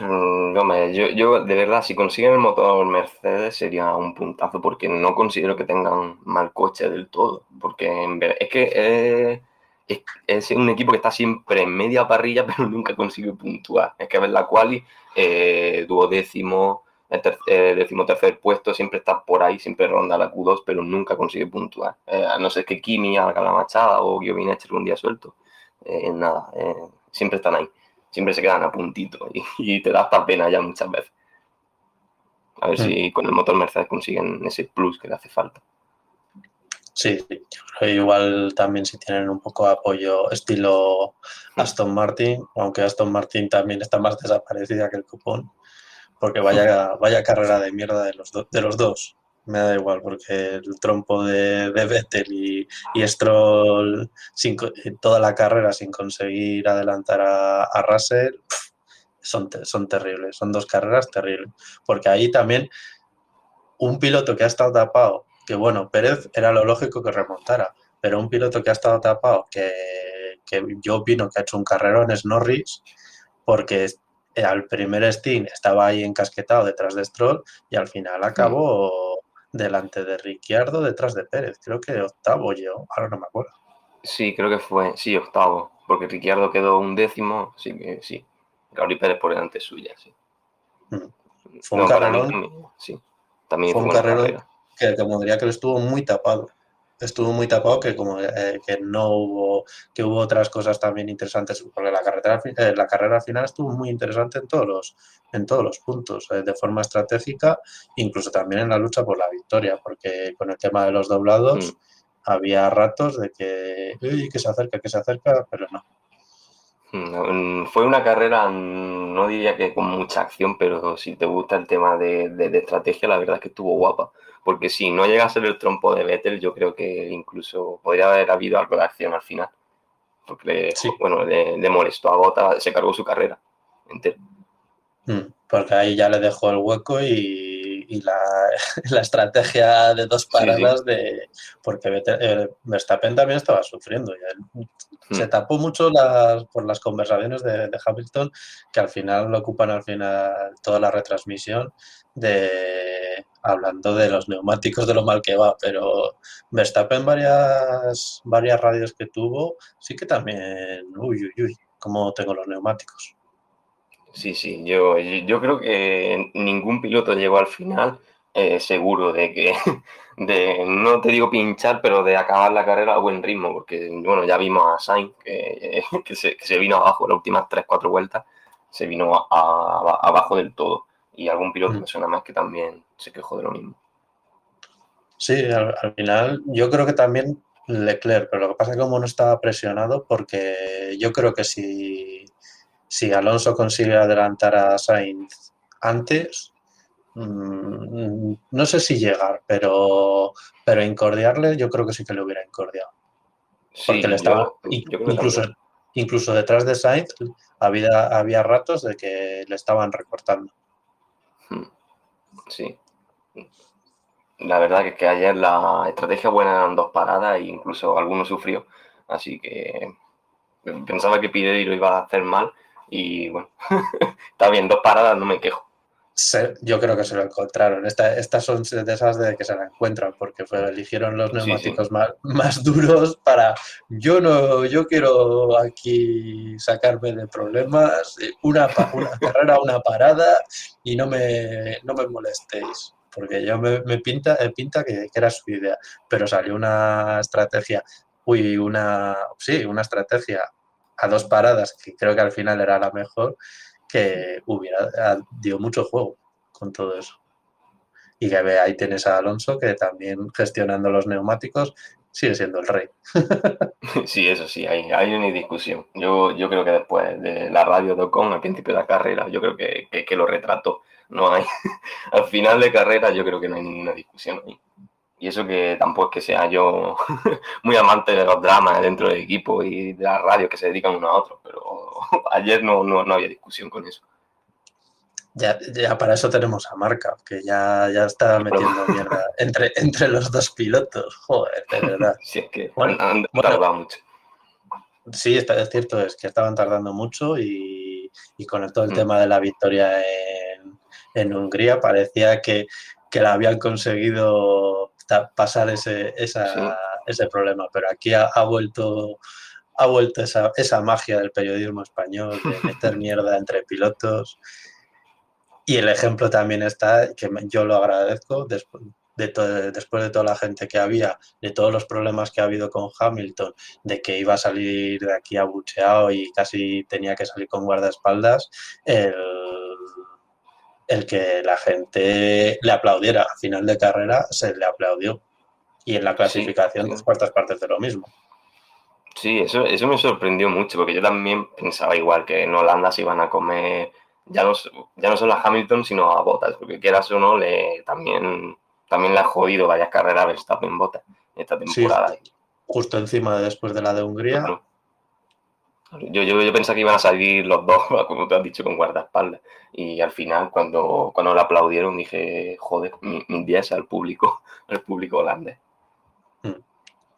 Mm, 0.00 0.92
yo, 0.92 1.08
yo 1.08 1.44
de 1.44 1.54
verdad, 1.54 1.82
si 1.82 1.94
consiguen 1.94 2.32
el 2.32 2.38
motor 2.38 2.86
Mercedes 2.86 3.56
sería 3.56 3.94
un 3.94 4.14
puntazo 4.14 4.60
porque 4.60 4.88
no 4.88 5.14
considero 5.14 5.56
que 5.56 5.64
tengan 5.64 6.18
mal 6.24 6.52
coche 6.52 6.88
del 6.88 7.08
todo. 7.08 7.44
Porque 7.60 7.86
en 7.86 8.20
es 8.22 8.48
que 8.48 9.42
es, 10.26 10.50
un 10.50 10.68
equipo 10.70 10.92
que 10.92 10.96
está 10.96 11.10
siempre 11.10 11.62
en 11.62 11.70
media 11.76 12.08
parrilla, 12.08 12.46
pero 12.56 12.68
nunca 12.68 12.96
consigue 12.96 13.32
puntuar. 13.32 13.94
Es 13.98 14.08
que 14.08 14.18
ver 14.18 14.30
la 14.30 14.46
quali, 14.46 14.84
eh, 15.14 15.84
duodécimo, 15.88 16.84
eh, 17.46 17.74
décimo 17.76 18.04
tercer 18.06 18.40
puesto, 18.40 18.74
siempre 18.74 18.98
está 18.98 19.24
por 19.24 19.42
ahí, 19.42 19.58
siempre 19.58 19.86
ronda 19.86 20.18
la 20.18 20.32
Q2, 20.32 20.62
pero 20.66 20.82
nunca 20.82 21.16
consigue 21.16 21.46
puntuar. 21.46 21.96
Eh, 22.06 22.24
a 22.26 22.38
no 22.38 22.50
ser 22.50 22.64
que 22.64 22.80
Kimi 22.80 23.16
haga 23.18 23.40
la 23.42 23.52
machada 23.52 24.00
o 24.02 24.18
Giovinacci 24.20 24.68
un 24.74 24.84
día 24.84 24.96
suelto. 24.96 25.34
Eh, 25.84 26.10
nada, 26.12 26.50
siempre 27.10 27.36
están 27.36 27.54
ahí 27.56 27.68
siempre 28.14 28.32
se 28.32 28.40
quedan 28.40 28.62
a 28.62 28.70
puntito 28.70 29.28
y, 29.58 29.82
te 29.82 29.90
da 29.90 30.02
hasta 30.02 30.24
pena 30.24 30.48
ya 30.48 30.60
muchas 30.62 30.88
veces. 30.88 31.12
A 32.60 32.68
ver 32.68 32.78
si 32.78 33.08
mm. 33.08 33.12
con 33.12 33.26
el 33.26 33.32
motor 33.32 33.56
Mercedes 33.56 33.88
consiguen 33.88 34.40
ese 34.46 34.70
plus 34.72 34.98
que 35.00 35.08
le 35.08 35.14
hace 35.14 35.28
falta. 35.28 35.60
Sí, 36.92 37.18
yo 37.28 37.60
creo 37.78 37.80
que 37.80 37.94
igual 37.96 38.54
también 38.54 38.86
si 38.86 38.96
tienen 38.98 39.28
un 39.28 39.40
poco 39.40 39.66
de 39.66 39.72
apoyo 39.72 40.30
estilo 40.30 41.16
mm. 41.56 41.60
Aston 41.60 41.92
Martin, 41.92 42.46
aunque 42.54 42.82
Aston 42.82 43.10
Martin 43.10 43.48
también 43.48 43.82
está 43.82 43.98
más 43.98 44.16
desaparecida 44.18 44.88
que 44.88 44.98
el 44.98 45.04
cupón, 45.04 45.50
porque 46.20 46.38
vaya, 46.38 46.94
vaya 47.00 47.24
carrera 47.24 47.58
de 47.58 47.72
mierda 47.72 48.04
de 48.04 48.14
los, 48.14 48.30
de 48.30 48.60
los 48.60 48.76
dos 48.76 49.16
me 49.46 49.58
da 49.58 49.74
igual 49.74 50.00
porque 50.02 50.56
el 50.56 50.80
trompo 50.80 51.24
de, 51.24 51.70
de 51.70 51.86
Vettel 51.86 52.32
y, 52.32 52.68
y 52.94 53.08
Stroll 53.08 54.10
sin, 54.34 54.56
toda 55.00 55.20
la 55.20 55.34
carrera 55.34 55.72
sin 55.72 55.90
conseguir 55.90 56.68
adelantar 56.68 57.20
a, 57.20 57.64
a 57.64 57.82
Russell 57.82 58.34
son, 59.20 59.48
son 59.62 59.88
terribles, 59.88 60.36
son 60.36 60.52
dos 60.52 60.66
carreras 60.66 61.10
terribles. 61.10 61.52
Porque 61.84 62.08
ahí 62.08 62.30
también 62.30 62.68
un 63.78 63.98
piloto 63.98 64.36
que 64.36 64.44
ha 64.44 64.48
estado 64.48 64.72
tapado, 64.72 65.26
que 65.46 65.54
bueno, 65.54 65.90
Pérez 65.90 66.30
era 66.32 66.52
lo 66.52 66.64
lógico 66.64 67.02
que 67.02 67.12
remontara, 67.12 67.74
pero 68.00 68.20
un 68.20 68.28
piloto 68.28 68.62
que 68.62 68.70
ha 68.70 68.74
estado 68.74 69.00
tapado, 69.00 69.46
que, 69.50 69.70
que 70.46 70.62
yo 70.82 70.96
opino 70.96 71.28
que 71.28 71.40
ha 71.40 71.42
hecho 71.42 71.56
un 71.56 71.64
carrerón 71.64 72.10
es 72.10 72.24
Norris, 72.24 72.82
porque 73.44 73.88
al 74.42 74.64
primer 74.66 75.10
Steam 75.12 75.46
estaba 75.46 75.86
ahí 75.86 76.02
encasquetado 76.02 76.64
detrás 76.64 76.94
de 76.94 77.04
Stroll 77.04 77.42
y 77.70 77.76
al 77.76 77.88
final 77.88 78.24
acabó 78.24 79.13
delante 79.54 80.04
de 80.04 80.18
Ricciardo, 80.18 80.82
detrás 80.82 81.14
de 81.14 81.24
Pérez. 81.24 81.58
Creo 81.64 81.80
que 81.80 82.00
octavo 82.00 82.52
yo, 82.52 82.84
ahora 82.90 83.08
no 83.08 83.18
me 83.18 83.26
acuerdo. 83.26 83.52
Sí, 84.02 84.34
creo 84.34 84.50
que 84.50 84.58
fue, 84.58 84.96
sí, 84.96 85.16
octavo, 85.16 85.70
porque 85.86 86.08
Ricciardo 86.08 86.50
quedó 86.50 86.78
un 86.78 86.94
décimo, 86.94 87.54
sí 87.56 87.78
que 87.78 88.00
sí. 88.02 88.24
Gabriel 88.72 88.98
Pérez 88.98 89.18
por 89.20 89.30
delante 89.30 89.60
suya, 89.60 89.94
sí. 89.96 90.12
Mm. 90.90 91.60
Fue 91.62 91.82
un 91.82 91.88
carrerón. 91.88 92.68
sí, 92.76 93.00
también 93.48 93.72
fue, 93.72 93.82
un 93.82 93.90
carrerón 93.90 94.42
que 94.76 94.96
como 94.96 95.20
diría 95.20 95.38
que 95.38 95.44
lo 95.44 95.52
estuvo 95.52 95.78
muy 95.78 96.04
tapado 96.04 96.48
estuvo 97.04 97.32
muy 97.32 97.46
tapado 97.46 97.80
que 97.80 97.94
como 97.94 98.20
eh, 98.20 98.60
que 98.66 98.78
no 98.80 99.08
hubo 99.08 99.64
que 99.94 100.02
hubo 100.02 100.18
otras 100.18 100.50
cosas 100.50 100.78
también 100.80 101.08
interesantes 101.08 101.64
porque 101.74 101.90
la 101.90 102.02
carrera 102.02 102.40
eh, 102.44 102.74
la 102.76 102.86
carrera 102.86 103.20
final 103.20 103.44
estuvo 103.44 103.70
muy 103.70 103.90
interesante 103.90 104.38
en 104.38 104.48
todos 104.48 104.66
los 104.66 104.96
en 105.32 105.46
todos 105.46 105.64
los 105.64 105.78
puntos 105.78 106.26
eh, 106.30 106.42
de 106.42 106.54
forma 106.54 106.80
estratégica 106.80 107.58
incluso 107.96 108.30
también 108.30 108.62
en 108.62 108.68
la 108.70 108.78
lucha 108.78 109.04
por 109.04 109.18
la 109.18 109.28
victoria 109.30 109.78
porque 109.82 110.34
con 110.36 110.50
el 110.50 110.58
tema 110.58 110.84
de 110.84 110.92
los 110.92 111.08
doblados 111.08 111.72
mm. 111.72 111.76
había 112.24 112.70
ratos 112.70 113.20
de 113.20 113.30
que 113.30 113.94
que 114.30 114.38
se 114.38 114.48
acerca 114.48 114.78
que 114.78 114.88
se 114.88 114.98
acerca 114.98 115.46
pero 115.50 115.66
no 115.70 115.84
Mm, 116.96 117.66
fue 117.66 117.84
una 117.84 118.04
carrera, 118.04 118.48
no 118.48 119.26
diría 119.26 119.56
que 119.56 119.74
con 119.74 119.90
mucha 119.90 120.20
acción, 120.20 120.56
pero 120.56 120.96
si 120.96 121.16
te 121.16 121.26
gusta 121.26 121.56
el 121.56 121.66
tema 121.66 121.96
de, 121.96 122.50
estrategia, 122.56 123.08
la 123.08 123.18
verdad 123.18 123.36
es 123.36 123.42
que 123.42 123.48
estuvo 123.48 123.76
guapa. 123.76 124.12
Porque 124.44 124.68
si 124.68 124.90
no 124.90 125.06
llega 125.06 125.24
a 125.24 125.30
ser 125.30 125.44
el 125.46 125.58
trompo 125.58 125.94
de 125.94 126.04
Vettel, 126.04 126.38
yo 126.38 126.52
creo 126.52 126.74
que 126.74 127.08
incluso 127.08 127.80
podría 127.82 128.12
haber 128.12 128.30
habido 128.30 128.58
algo 128.58 128.76
de 128.76 128.82
acción 128.82 129.14
al 129.14 129.22
final. 129.22 129.48
Porque, 130.26 130.72
bueno, 130.98 131.24
le, 131.24 131.70
molestó 131.70 132.12
a 132.12 132.16
Bota, 132.16 132.60
se 132.60 132.72
cargó 132.72 132.92
su 132.92 133.04
carrera 133.04 133.38
entera. 133.90 134.16
Mm, 135.06 135.32
porque 135.48 135.74
ahí 135.74 135.96
ya 135.96 136.08
le 136.08 136.18
dejó 136.18 136.50
el 136.50 136.56
hueco 136.56 137.00
y 137.00 137.63
y 137.88 138.00
la, 138.90 139.00
estrategia 139.00 139.94
de 139.94 140.06
dos 140.06 140.26
paradas 140.26 140.84
de 140.84 141.28
porque 141.62 142.02
eh, 142.06 142.48
Verstappen 142.64 143.14
también 143.14 143.38
estaba 143.38 143.62
sufriendo. 143.62 144.12
Se 145.10 145.26
hmm. 145.26 145.30
tapó 145.30 145.58
mucho 145.58 145.90
las, 145.90 146.44
por 146.44 146.64
las 146.64 146.80
conversaciones 146.80 147.42
de, 147.42 147.70
Hamilton 147.84 148.30
que 148.72 148.80
al 148.80 148.88
final 148.88 149.30
lo 149.30 149.38
ocupan 149.38 149.70
al 149.70 149.82
final 149.82 150.54
toda 150.62 150.80
la 150.80 150.90
retransmisión 150.90 151.72
de 152.14 153.24
hablando 153.42 153.94
de 153.94 154.08
los 154.08 154.28
neumáticos 154.28 154.86
de 154.86 154.94
lo 154.94 155.04
mal 155.04 155.20
que 155.20 155.36
va, 155.36 155.54
pero 155.60 156.16
Verstappen 156.50 157.04
varias 157.04 158.22
varias 158.24 158.60
radios 158.60 158.94
que 158.94 159.06
tuvo 159.06 159.56
sí 159.78 159.94
que 159.94 160.06
también 160.06 160.86
uy 160.96 161.24
uy 161.24 161.44
uy 161.44 161.56
cómo 161.78 162.12
tengo 162.14 162.32
los 162.32 162.46
neumáticos. 162.46 163.14
Sí, 164.14 164.32
sí, 164.34 164.62
yo, 164.64 164.96
yo 164.98 165.40
creo 165.40 165.58
que 165.58 166.30
ningún 166.34 166.80
piloto 166.80 167.14
llegó 167.14 167.38
al 167.38 167.48
final 167.48 167.98
eh, 168.32 168.60
seguro 168.60 169.12
de 169.12 169.32
que, 169.32 169.54
de, 170.16 170.64
no 170.66 171.00
te 171.00 171.10
digo 171.10 171.30
pinchar, 171.30 171.80
pero 171.82 172.04
de 172.04 172.16
acabar 172.16 172.52
la 172.52 172.64
carrera 172.64 172.94
a 172.94 172.98
buen 172.98 173.22
ritmo, 173.22 173.52
porque 173.52 173.88
bueno, 173.90 174.24
ya 174.24 174.36
vimos 174.38 174.62
a 174.66 174.78
Sainz 174.78 175.12
que, 175.22 175.82
que, 176.04 176.14
se, 176.14 176.58
vino 176.58 176.76
abajo 176.76 177.08
las 177.08 177.16
últimas 177.16 177.48
3-4 177.48 177.88
vueltas, 177.88 178.24
se 178.70 178.86
vino 178.86 179.26
abajo 179.30 180.36
del 180.36 180.54
todo. 180.54 180.86
Y 181.16 181.28
algún 181.28 181.52
piloto 181.52 181.78
me 181.78 181.86
suena 181.86 182.08
más 182.08 182.24
que 182.24 182.32
también 182.32 182.82
se 182.96 183.12
quejó 183.12 183.36
de 183.36 183.44
lo 183.44 183.52
mismo. 183.52 183.74
Sí, 185.16 185.44
al, 185.44 185.72
al 185.80 185.94
final 185.94 186.42
yo 186.46 186.68
creo 186.70 186.84
que 186.84 186.92
también 186.92 187.40
Leclerc, 187.68 188.28
pero 188.30 188.42
lo 188.42 188.48
que 188.48 188.54
pasa 188.56 188.72
es 188.72 188.76
que 188.76 188.82
como 188.82 188.98
no 188.98 189.04
estaba 189.04 189.40
presionado, 189.40 190.04
porque 190.08 190.96
yo 190.98 191.12
creo 191.12 191.34
que 191.34 191.44
si 191.44 192.26
si 192.94 193.12
Alonso 193.12 193.56
consigue 193.56 193.96
adelantar 193.96 194.54
a 194.54 194.78
Sainz 194.78 195.52
antes, 195.80 196.52
mm, 197.16 198.34
no 198.52 198.66
sé 198.66 198.78
si 198.78 199.00
llegar, 199.00 199.42
pero, 199.48 200.32
pero 200.64 200.80
incordiarle 200.80 201.56
yo 201.56 201.68
creo 201.68 201.84
que 201.84 201.92
sí 201.92 202.04
que 202.04 202.14
le 202.14 202.22
hubiera 202.22 202.46
incordiado. 202.46 202.90
Porque 203.84 204.06
le 204.06 204.14
estaba, 204.14 204.52
incluso, 204.70 205.42
incluso 205.94 206.32
detrás 206.34 206.64
de 206.64 206.76
Sainz 206.76 207.12
había, 207.58 208.16
había 208.16 208.44
ratos 208.44 208.82
de 208.82 208.94
que 208.94 209.44
le 209.48 209.56
estaban 209.56 209.90
recortando. 209.90 210.52
Sí. 212.46 212.78
La 214.38 214.60
verdad 214.60 214.84
que, 214.84 214.94
que 214.94 215.08
ayer 215.08 215.34
la 215.34 215.86
estrategia 215.88 216.30
buena 216.30 216.52
eran 216.52 216.76
dos 216.76 216.92
paradas 216.92 217.38
e 217.40 217.42
incluso 217.42 217.98
alguno 217.98 218.24
sufrió. 218.24 218.68
Así 219.08 219.40
que 219.40 219.92
pensaba 220.86 221.20
que 221.20 221.28
Pirelli 221.28 221.64
lo 221.64 221.74
iba 221.74 221.88
a 221.88 222.04
hacer 222.04 222.22
mal 222.22 222.52
y 222.88 223.28
bueno, 223.28 223.50
está 224.32 224.50
bien, 224.50 224.68
dos 224.68 224.80
paradas, 224.82 225.16
no 225.16 225.24
me 225.24 225.40
quejo. 225.40 225.66
yo 226.62 226.78
creo 226.78 226.96
que 226.96 227.04
se 227.04 227.16
lo 227.16 227.22
encontraron. 227.22 227.86
estas 227.86 228.44
son 228.44 228.62
de 228.62 228.92
esas 228.92 229.18
de 229.18 229.36
que 229.36 229.44
se 229.44 229.56
la 229.56 229.64
encuentran, 229.64 230.14
porque 230.18 230.44
eligieron 230.52 231.16
los 231.16 231.32
neumáticos 231.32 231.90
Más, 231.90 232.62
duros 232.62 233.18
para. 233.24 233.54
Yo 233.88 234.20
no, 234.20 234.64
yo 234.64 234.86
quiero 234.86 235.58
aquí 235.58 236.56
sacarme 236.58 237.12
de 237.12 237.26
problemas. 237.28 238.16
Una, 238.42 238.68
una 238.92 239.10
carrera, 239.20 239.58
una 239.60 239.80
parada 239.80 240.38
y 240.82 240.96
no 240.96 241.06
me, 241.06 241.78
no 241.82 241.94
me 241.94 242.06
molestéis. 242.06 242.94
Porque 243.14 243.44
yo 243.44 243.58
me, 243.58 243.80
pinta, 243.98 244.36
pinta 244.56 244.82
que, 244.82 245.06
que, 245.12 245.18
era 245.18 245.30
su 245.30 245.48
idea. 245.50 245.78
Pero 246.08 246.26
salió 246.26 246.56
una 246.56 247.20
estrategia, 247.20 247.84
uy, 248.24 248.56
una, 248.56 249.16
sí, 249.38 249.64
una 249.64 249.82
estrategia 249.82 250.42
a 250.96 251.08
dos 251.08 251.24
paradas, 251.24 251.76
que 251.82 251.94
creo 251.94 252.14
que 252.14 252.20
al 252.20 252.32
final 252.32 252.60
era 252.60 252.78
la 252.78 252.90
mejor, 252.90 253.36
que 253.88 254.42
hubiera 254.46 255.18
dio 255.40 255.58
mucho 255.58 255.84
juego 255.84 256.18
con 256.52 256.72
todo 256.72 256.98
eso. 256.98 257.14
Y 258.18 258.28
que 258.28 258.36
ahí 258.36 258.76
tienes 258.76 259.06
a 259.06 259.18
Alonso 259.18 259.58
que 259.58 259.74
también 259.74 260.28
gestionando 260.34 260.90
los 260.90 261.06
neumáticos 261.06 261.74
sigue 262.14 262.34
siendo 262.34 262.60
el 262.60 262.66
rey. 262.66 262.88
Sí, 264.06 264.28
eso 264.28 264.48
sí, 264.48 264.66
hay, 264.66 264.90
hay 264.92 265.14
una 265.14 265.26
discusión. 265.26 265.86
Yo, 265.94 266.30
yo 266.32 266.48
creo 266.48 266.64
que 266.64 266.70
después 266.70 267.20
de 267.20 267.50
la 267.50 267.64
radio 267.64 267.94
de 267.94 268.02
Ocon 268.02 268.32
al 268.32 268.40
principio 268.40 268.74
de 268.74 268.80
la 268.80 268.86
carrera, 268.86 269.28
yo 269.28 269.40
creo 269.40 269.56
que, 269.56 269.88
que, 269.90 270.16
lo 270.16 270.26
retrató. 270.26 270.82
No 271.10 271.30
hay, 271.32 271.44
al 272.12 272.24
final 272.24 272.60
de 272.60 272.72
carrera 272.72 273.10
yo 273.10 273.24
creo 273.24 273.40
que 273.40 273.48
no 273.48 273.56
hay 273.56 273.62
ninguna 273.62 273.92
discusión 273.92 274.40
ahí. 274.46 274.58
Y 275.24 275.28
eso 275.28 275.46
que 275.46 275.76
tampoco 275.78 276.10
es 276.10 276.12
que 276.12 276.32
sea 276.32 276.50
yo 276.50 276.98
muy 277.62 277.76
amante 277.76 278.12
de 278.12 278.26
los 278.26 278.42
dramas 278.42 278.82
dentro 278.82 279.08
del 279.08 279.22
equipo 279.22 279.62
y 279.62 279.94
de 279.94 280.04
la 280.04 280.18
radio 280.18 280.50
que 280.50 280.58
se 280.58 280.66
dedican 280.66 280.96
uno 280.96 281.08
a 281.08 281.14
otro, 281.14 281.40
pero 281.42 281.62
ayer 282.30 282.62
no, 282.62 282.84
no, 282.84 283.00
había 283.14 283.28
discusión 283.28 283.70
con 283.70 283.88
eso. 283.88 284.02
Ya, 285.32 285.58
ya, 285.72 285.96
para 285.96 286.12
eso 286.12 286.28
tenemos 286.28 286.70
a 286.70 286.76
Marca, 286.76 287.16
que 287.24 287.42
ya, 287.42 287.88
ya 287.90 288.04
está 288.04 288.38
metiendo 288.38 288.84
mierda 288.86 289.24
entre, 289.38 289.72
entre 289.76 290.08
los 290.08 290.30
dos 290.30 290.50
pilotos. 290.50 291.16
Joder, 291.26 291.64
de 291.70 291.80
verdad. 291.80 292.16
Sí, 292.20 292.40
es 292.40 292.50
que 292.50 292.70
han, 292.76 293.24
tardado 293.32 293.74
mucho. 293.76 293.96
Sí, 295.10 295.38
está, 295.38 295.58
es 295.58 295.70
cierto, 295.70 296.02
es 296.02 296.16
que 296.16 296.26
estaban 296.26 296.54
tardando 296.54 296.92
mucho 296.92 297.38
y, 297.38 298.12
y 298.36 298.44
con 298.44 298.70
todo 298.74 298.84
el 298.84 298.90
mm. 298.90 298.94
tema 298.94 299.18
de 299.20 299.26
la 299.26 299.40
victoria 299.40 300.02
en, 300.02 300.78
en 301.14 301.34
Hungría 301.34 301.80
parecía 301.80 302.42
que, 302.42 302.66
que 303.10 303.20
la 303.20 303.32
habían 303.32 303.58
conseguido 303.58 304.73
pasar 305.34 305.70
ese, 305.70 306.14
ese 306.16 307.26
problema. 307.30 307.66
Pero 307.72 307.88
aquí 307.90 308.12
ha, 308.14 308.44
vuelto 308.44 309.18
ha 309.76 309.86
vuelto 309.86 310.22
esa, 310.22 310.52
esa, 310.56 310.80
magia 310.80 311.18
del 311.18 311.32
periodismo 311.32 311.82
español, 311.82 312.40
de 312.44 312.58
meter 312.62 312.96
mierda 312.96 313.36
entre 313.36 313.64
pilotos. 313.64 314.38
Y 315.66 315.76
el 315.76 315.88
ejemplo 315.88 316.28
también 316.28 316.62
está, 316.62 317.14
que 317.14 317.28
yo 317.44 317.64
lo 317.64 317.76
agradezco, 317.76 318.44
después 318.44 318.84
de, 319.16 319.72
después 319.72 320.02
de 320.02 320.10
toda 320.10 320.24
la 320.24 320.36
gente 320.36 320.68
que 320.68 320.78
había, 320.78 321.18
de 321.40 321.50
todos 321.50 321.72
los 321.72 321.86
problemas 321.86 322.30
que 322.30 322.40
ha 322.40 322.44
habido 322.44 322.70
con 322.70 322.90
Hamilton, 322.98 323.54
de 323.84 324.02
que 324.02 324.18
iba 324.18 324.34
a 324.34 324.38
salir 324.38 325.00
de 325.00 325.14
aquí 325.14 325.36
abucheado 325.36 326.10
y 326.10 326.30
casi 326.32 326.84
tenía 326.84 327.14
que 327.14 327.26
salir 327.26 327.48
con 327.48 327.64
guardaespaldas, 327.64 328.50
el, 328.84 329.14
el 330.86 331.06
que 331.06 331.42
la 331.44 331.56
gente 331.56 332.58
le 332.60 332.72
aplaudiera. 332.72 333.22
A 333.22 333.36
final 333.36 333.64
de 333.66 333.78
carrera 333.78 334.26
se 334.30 334.54
le 334.54 334.64
aplaudió. 334.64 335.20
Y 335.84 335.96
en 335.96 336.04
la 336.04 336.16
clasificación, 336.16 336.88
dos 336.88 337.02
cuartas 337.02 337.30
partes 337.30 337.60
de 337.60 337.68
lo 337.68 337.78
mismo. 337.78 338.06
Sí, 339.14 339.40
eso, 339.40 339.64
eso 339.64 339.86
me 339.86 339.98
sorprendió 339.98 340.48
mucho, 340.48 340.78
porque 340.78 340.94
yo 340.94 341.02
también 341.02 341.48
pensaba 341.54 341.94
igual 341.94 342.24
que 342.24 342.42
en 342.42 342.54
Holanda 342.54 342.90
se 342.90 343.02
iban 343.02 343.20
a 343.20 343.30
comer, 343.30 343.92
ya 344.26 344.42
no, 344.42 344.52
ya 344.96 345.10
no 345.10 345.16
solo 345.16 345.34
a 345.34 345.42
Hamilton, 345.42 345.84
sino 345.84 346.10
a 346.10 346.22
Bottas, 346.22 346.56
porque 346.58 346.80
quieras 346.80 347.10
o 347.12 347.20
no, 347.20 347.36
le, 347.36 347.82
también, 347.86 348.56
también 348.88 349.14
le 349.14 349.20
ha 349.20 349.24
jodido 349.24 349.68
varias 349.68 349.88
carreras 349.90 350.26
Verstappen 350.26 350.76
Bottas 350.78 351.02
esta 351.36 351.58
temporada. 351.58 352.16
justo 352.66 352.98
encima 352.98 353.40
después 353.40 353.74
de 353.74 353.82
la 353.82 353.94
de 353.94 354.02
Hungría. 354.02 354.60
Yo, 356.00 356.22
yo, 356.22 356.40
yo 356.42 356.52
pensaba 356.52 356.74
que 356.74 356.80
iban 356.80 356.94
a 356.94 356.98
salir 356.98 357.46
los 357.46 357.66
dos, 357.66 357.82
como 358.08 358.28
tú 358.28 358.34
has 358.34 358.42
dicho, 358.42 358.64
con 358.64 358.76
guardaespaldas. 358.76 359.40
Y 359.72 360.00
al 360.00 360.12
final, 360.12 360.50
cuando, 360.50 361.10
cuando 361.14 361.34
lo 361.34 361.40
aplaudieron, 361.40 361.96
dije, 361.96 362.56
joder, 362.60 362.92
mi, 363.00 363.24
mi 363.28 363.54
es 363.54 363.72
al 363.72 363.86
público, 363.86 364.42
al 364.68 364.80
público 364.82 365.18
holandés. 365.18 365.58
Mm. 366.42 366.60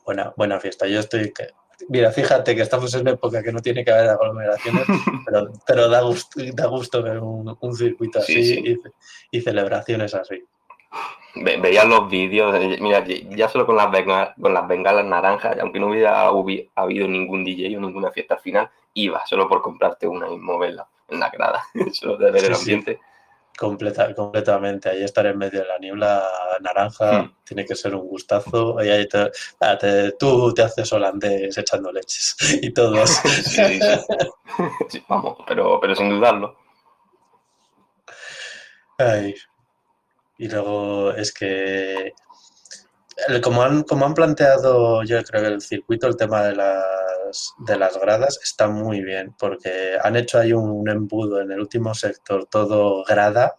Buena, 0.04 0.32
buena 0.36 0.60
fiesta. 0.60 0.86
Yo 0.86 1.00
estoy. 1.00 1.32
Mira, 1.88 2.10
fíjate 2.10 2.56
que 2.56 2.62
estamos 2.62 2.94
en 2.94 3.02
una 3.02 3.10
época 3.12 3.42
que 3.42 3.52
no 3.52 3.60
tiene 3.60 3.84
que 3.84 3.90
haber 3.90 4.08
aglomeraciones, 4.08 4.86
pero, 5.26 5.52
pero 5.66 5.88
da, 5.88 6.00
gusto, 6.00 6.40
da 6.54 6.66
gusto 6.66 7.02
ver 7.02 7.18
un, 7.18 7.76
circuito 7.76 8.18
así 8.20 8.78
Y, 9.30 9.40
celebraciones 9.42 10.14
así. 10.14 10.42
Veía 11.36 11.84
los 11.84 12.08
vídeos, 12.08 12.58
mira, 12.80 13.04
ya 13.04 13.48
solo 13.48 13.66
con 13.66 13.76
las, 13.76 13.90
bengalas, 13.90 14.34
con 14.40 14.54
las 14.54 14.66
bengalas 14.66 15.04
naranjas, 15.04 15.58
aunque 15.60 15.78
no 15.78 15.88
hubiera 15.88 16.28
habido 16.74 17.08
ningún 17.08 17.44
DJ 17.44 17.76
o 17.76 17.80
ninguna 17.80 18.10
fiesta 18.10 18.34
al 18.34 18.40
final, 18.40 18.70
iba 18.94 19.24
solo 19.26 19.48
por 19.48 19.60
comprarte 19.60 20.06
una 20.06 20.28
y 20.30 20.38
moverla 20.38 20.88
en 21.08 21.20
la 21.20 21.28
grada, 21.30 21.62
solo 21.92 22.16
de 22.16 22.30
ver 22.30 22.44
el 22.44 22.54
ambiente. 22.54 23.00
Completa, 23.56 24.14
completamente. 24.14 24.90
Ahí 24.90 25.02
estar 25.02 25.24
en 25.24 25.38
medio 25.38 25.60
de 25.60 25.66
la 25.66 25.78
niebla 25.78 26.22
naranja 26.60 27.22
hmm. 27.22 27.34
tiene 27.42 27.64
que 27.64 27.74
ser 27.74 27.94
un 27.94 28.06
gustazo. 28.06 28.76
Y 28.84 28.88
ahí 28.90 29.08
te, 29.08 30.12
tú 30.18 30.52
te 30.52 30.62
haces 30.62 30.92
holandés 30.92 31.56
echando 31.56 31.90
leches 31.90 32.36
y 32.62 32.70
todo. 32.72 33.06
sí, 33.06 33.80
sí. 34.88 35.02
vamos, 35.08 35.38
pero, 35.46 35.80
pero 35.80 35.94
sin 35.94 36.10
dudarlo. 36.10 36.54
Ay. 38.98 39.34
Y 40.38 40.48
luego 40.48 41.12
es 41.12 41.32
que 41.32 42.12
como, 43.42 43.62
han, 43.62 43.82
como 43.84 44.06
han 44.06 44.14
planteado, 44.14 45.02
yo 45.04 45.22
creo 45.24 45.42
que 45.42 45.48
el 45.48 45.60
circuito, 45.60 46.06
el 46.06 46.16
tema 46.16 46.42
de 46.42 46.54
las, 46.54 47.54
de 47.58 47.76
las 47.76 47.98
gradas 47.98 48.38
está 48.42 48.68
muy 48.68 49.02
bien, 49.02 49.34
porque 49.38 49.96
han 50.02 50.16
hecho 50.16 50.38
ahí 50.38 50.52
un, 50.52 50.88
embudo 50.88 51.40
en 51.40 51.50
el 51.50 51.60
último 51.60 51.94
sector, 51.94 52.46
todo 52.46 53.04
grada, 53.04 53.56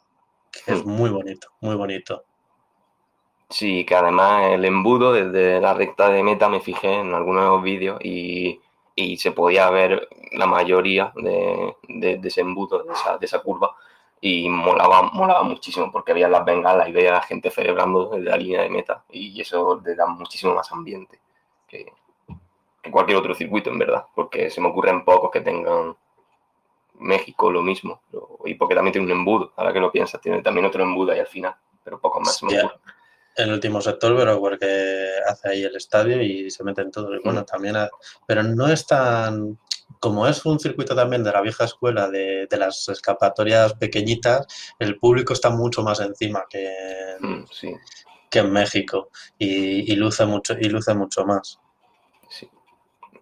que 0.51 0.73
es 0.73 0.85
hmm. 0.85 0.89
muy 0.89 1.09
bonito, 1.09 1.49
muy 1.61 1.75
bonito. 1.75 2.23
Sí, 3.49 3.85
que 3.85 3.95
además 3.95 4.51
el 4.51 4.65
embudo 4.65 5.13
desde 5.13 5.61
la 5.61 5.73
recta 5.73 6.09
de 6.09 6.21
meta 6.21 6.49
me 6.49 6.59
fijé 6.59 6.95
en 6.95 7.13
algunos 7.13 7.63
vídeos 7.63 7.97
y, 8.03 8.59
y 8.93 9.17
se 9.17 9.31
podía 9.31 9.69
ver 9.69 10.09
la 10.33 10.45
mayoría 10.45 11.13
de, 11.15 11.75
de, 11.87 12.19
ese 12.23 12.41
embudo, 12.41 12.83
de 12.83 12.91
esa, 12.91 13.17
de 13.17 13.25
esa 13.25 13.39
curva, 13.39 13.73
y 14.19 14.49
molaba, 14.49 15.03
molaba 15.13 15.43
muchísimo 15.43 15.91
porque 15.91 16.11
había 16.11 16.27
las 16.27 16.43
bengalas 16.43 16.89
y 16.89 16.91
veía 16.91 17.11
a 17.11 17.13
la 17.15 17.21
gente 17.21 17.51
celebrando 17.51 18.09
desde 18.09 18.29
la 18.29 18.37
línea 18.37 18.61
de 18.63 18.69
meta 18.69 19.03
y 19.11 19.39
eso 19.39 19.81
le 19.83 19.95
da 19.95 20.07
muchísimo 20.07 20.55
más 20.55 20.71
ambiente 20.71 21.19
que, 21.67 21.91
cualquier 22.89 23.17
otro 23.17 23.35
circuito 23.35 23.69
en 23.69 23.79
verdad, 23.79 24.05
porque 24.15 24.49
se 24.49 24.61
me 24.61 24.69
ocurren 24.69 25.03
pocos 25.03 25.29
que 25.29 25.41
tengan 25.41 25.95
México 26.99 27.51
lo 27.51 27.61
mismo 27.61 28.01
y 28.45 28.53
porque 28.53 28.75
también 28.75 28.93
tiene 28.93 29.05
un 29.05 29.11
embudo, 29.11 29.51
ahora 29.57 29.73
que 29.73 29.79
lo 29.81 29.91
piensas, 29.91 30.21
tiene 30.21 30.41
también 30.41 30.65
otro 30.65 30.83
embudo 30.83 31.11
ahí 31.11 31.19
al 31.19 31.27
final, 31.27 31.53
pero 31.83 31.99
pocos 31.99 32.21
más 32.21 32.37
se 32.37 32.45
me 32.45 32.57
ocurren. 32.57 32.79
El 33.35 33.53
último 33.53 33.81
sector, 33.81 34.17
pero 34.17 34.39
porque 34.39 35.11
hace 35.27 35.49
ahí 35.49 35.63
el 35.63 35.75
estadio 35.75 36.19
y 36.23 36.49
se 36.49 36.63
meten 36.63 36.89
todos. 36.89 37.19
Y 37.19 37.23
bueno, 37.23 37.41
mm. 37.41 37.45
también, 37.45 37.75
pero 38.25 38.41
no 38.41 38.67
es 38.67 38.87
tan 38.87 39.59
como 39.99 40.27
es 40.27 40.45
un 40.45 40.59
circuito 40.59 40.95
también 40.95 41.23
de 41.23 41.31
la 41.31 41.41
vieja 41.41 41.65
escuela, 41.65 42.07
de, 42.07 42.47
las 42.51 42.87
escapatorias 42.89 43.73
pequeñitas, 43.75 44.47
el 44.79 44.97
público 44.97 45.33
está 45.33 45.49
mucho 45.49 45.83
más 45.83 45.99
encima 45.99 46.45
que, 46.49 46.67
en, 47.19 47.41
mm, 47.41 47.45
que 48.29 48.39
en 48.39 48.51
México 48.51 49.09
y, 49.37 49.95
luce 49.95 50.25
mucho, 50.25 50.55
y 50.59 50.69
luce 50.69 50.93
mucho 50.93 51.25
más. 51.25 51.59
Sí. 52.29 52.49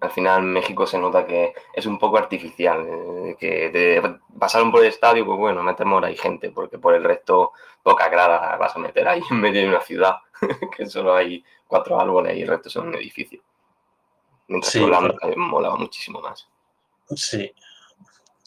Al 0.02 0.12
final 0.12 0.44
México 0.44 0.86
se 0.86 1.00
nota 1.00 1.26
que 1.26 1.54
es 1.74 1.86
un 1.86 1.98
poco 1.98 2.18
artificial, 2.18 2.86
eh, 2.88 3.36
que 3.40 3.70
de, 3.70 4.20
pasaron 4.38 4.72
por 4.72 4.82
el 4.82 4.88
estadio, 4.88 5.26
pues 5.26 5.38
bueno, 5.38 5.64
metemos 5.64 6.04
ahí 6.04 6.18
gente, 6.18 6.52
porque 6.52 6.78
por 6.78 6.94
el 6.94 7.04
resto 7.04 7.54
poca 7.82 8.10
grada 8.10 8.58
vas 8.58 8.76
a 8.76 8.80
meter 8.80 9.08
ahí 9.08 9.22
en 9.32 9.40
medio 9.40 9.62
de 9.62 9.70
una 9.70 9.82
ciudad, 9.82 10.18
que 10.76 10.86
solo 10.86 11.16
hay 11.16 11.44
cuatro 11.68 12.00
árboles 12.00 12.38
y 12.38 12.42
el 12.42 12.48
resto 12.48 12.70
son 12.70 12.90
un 12.90 12.96
edificio. 12.96 13.42
Mientras 14.48 14.74
sí, 14.74 14.80
que 14.80 15.36
molaba 15.36 15.76
muchísimo 15.76 16.22
más. 16.22 16.48
Sí, 17.16 17.52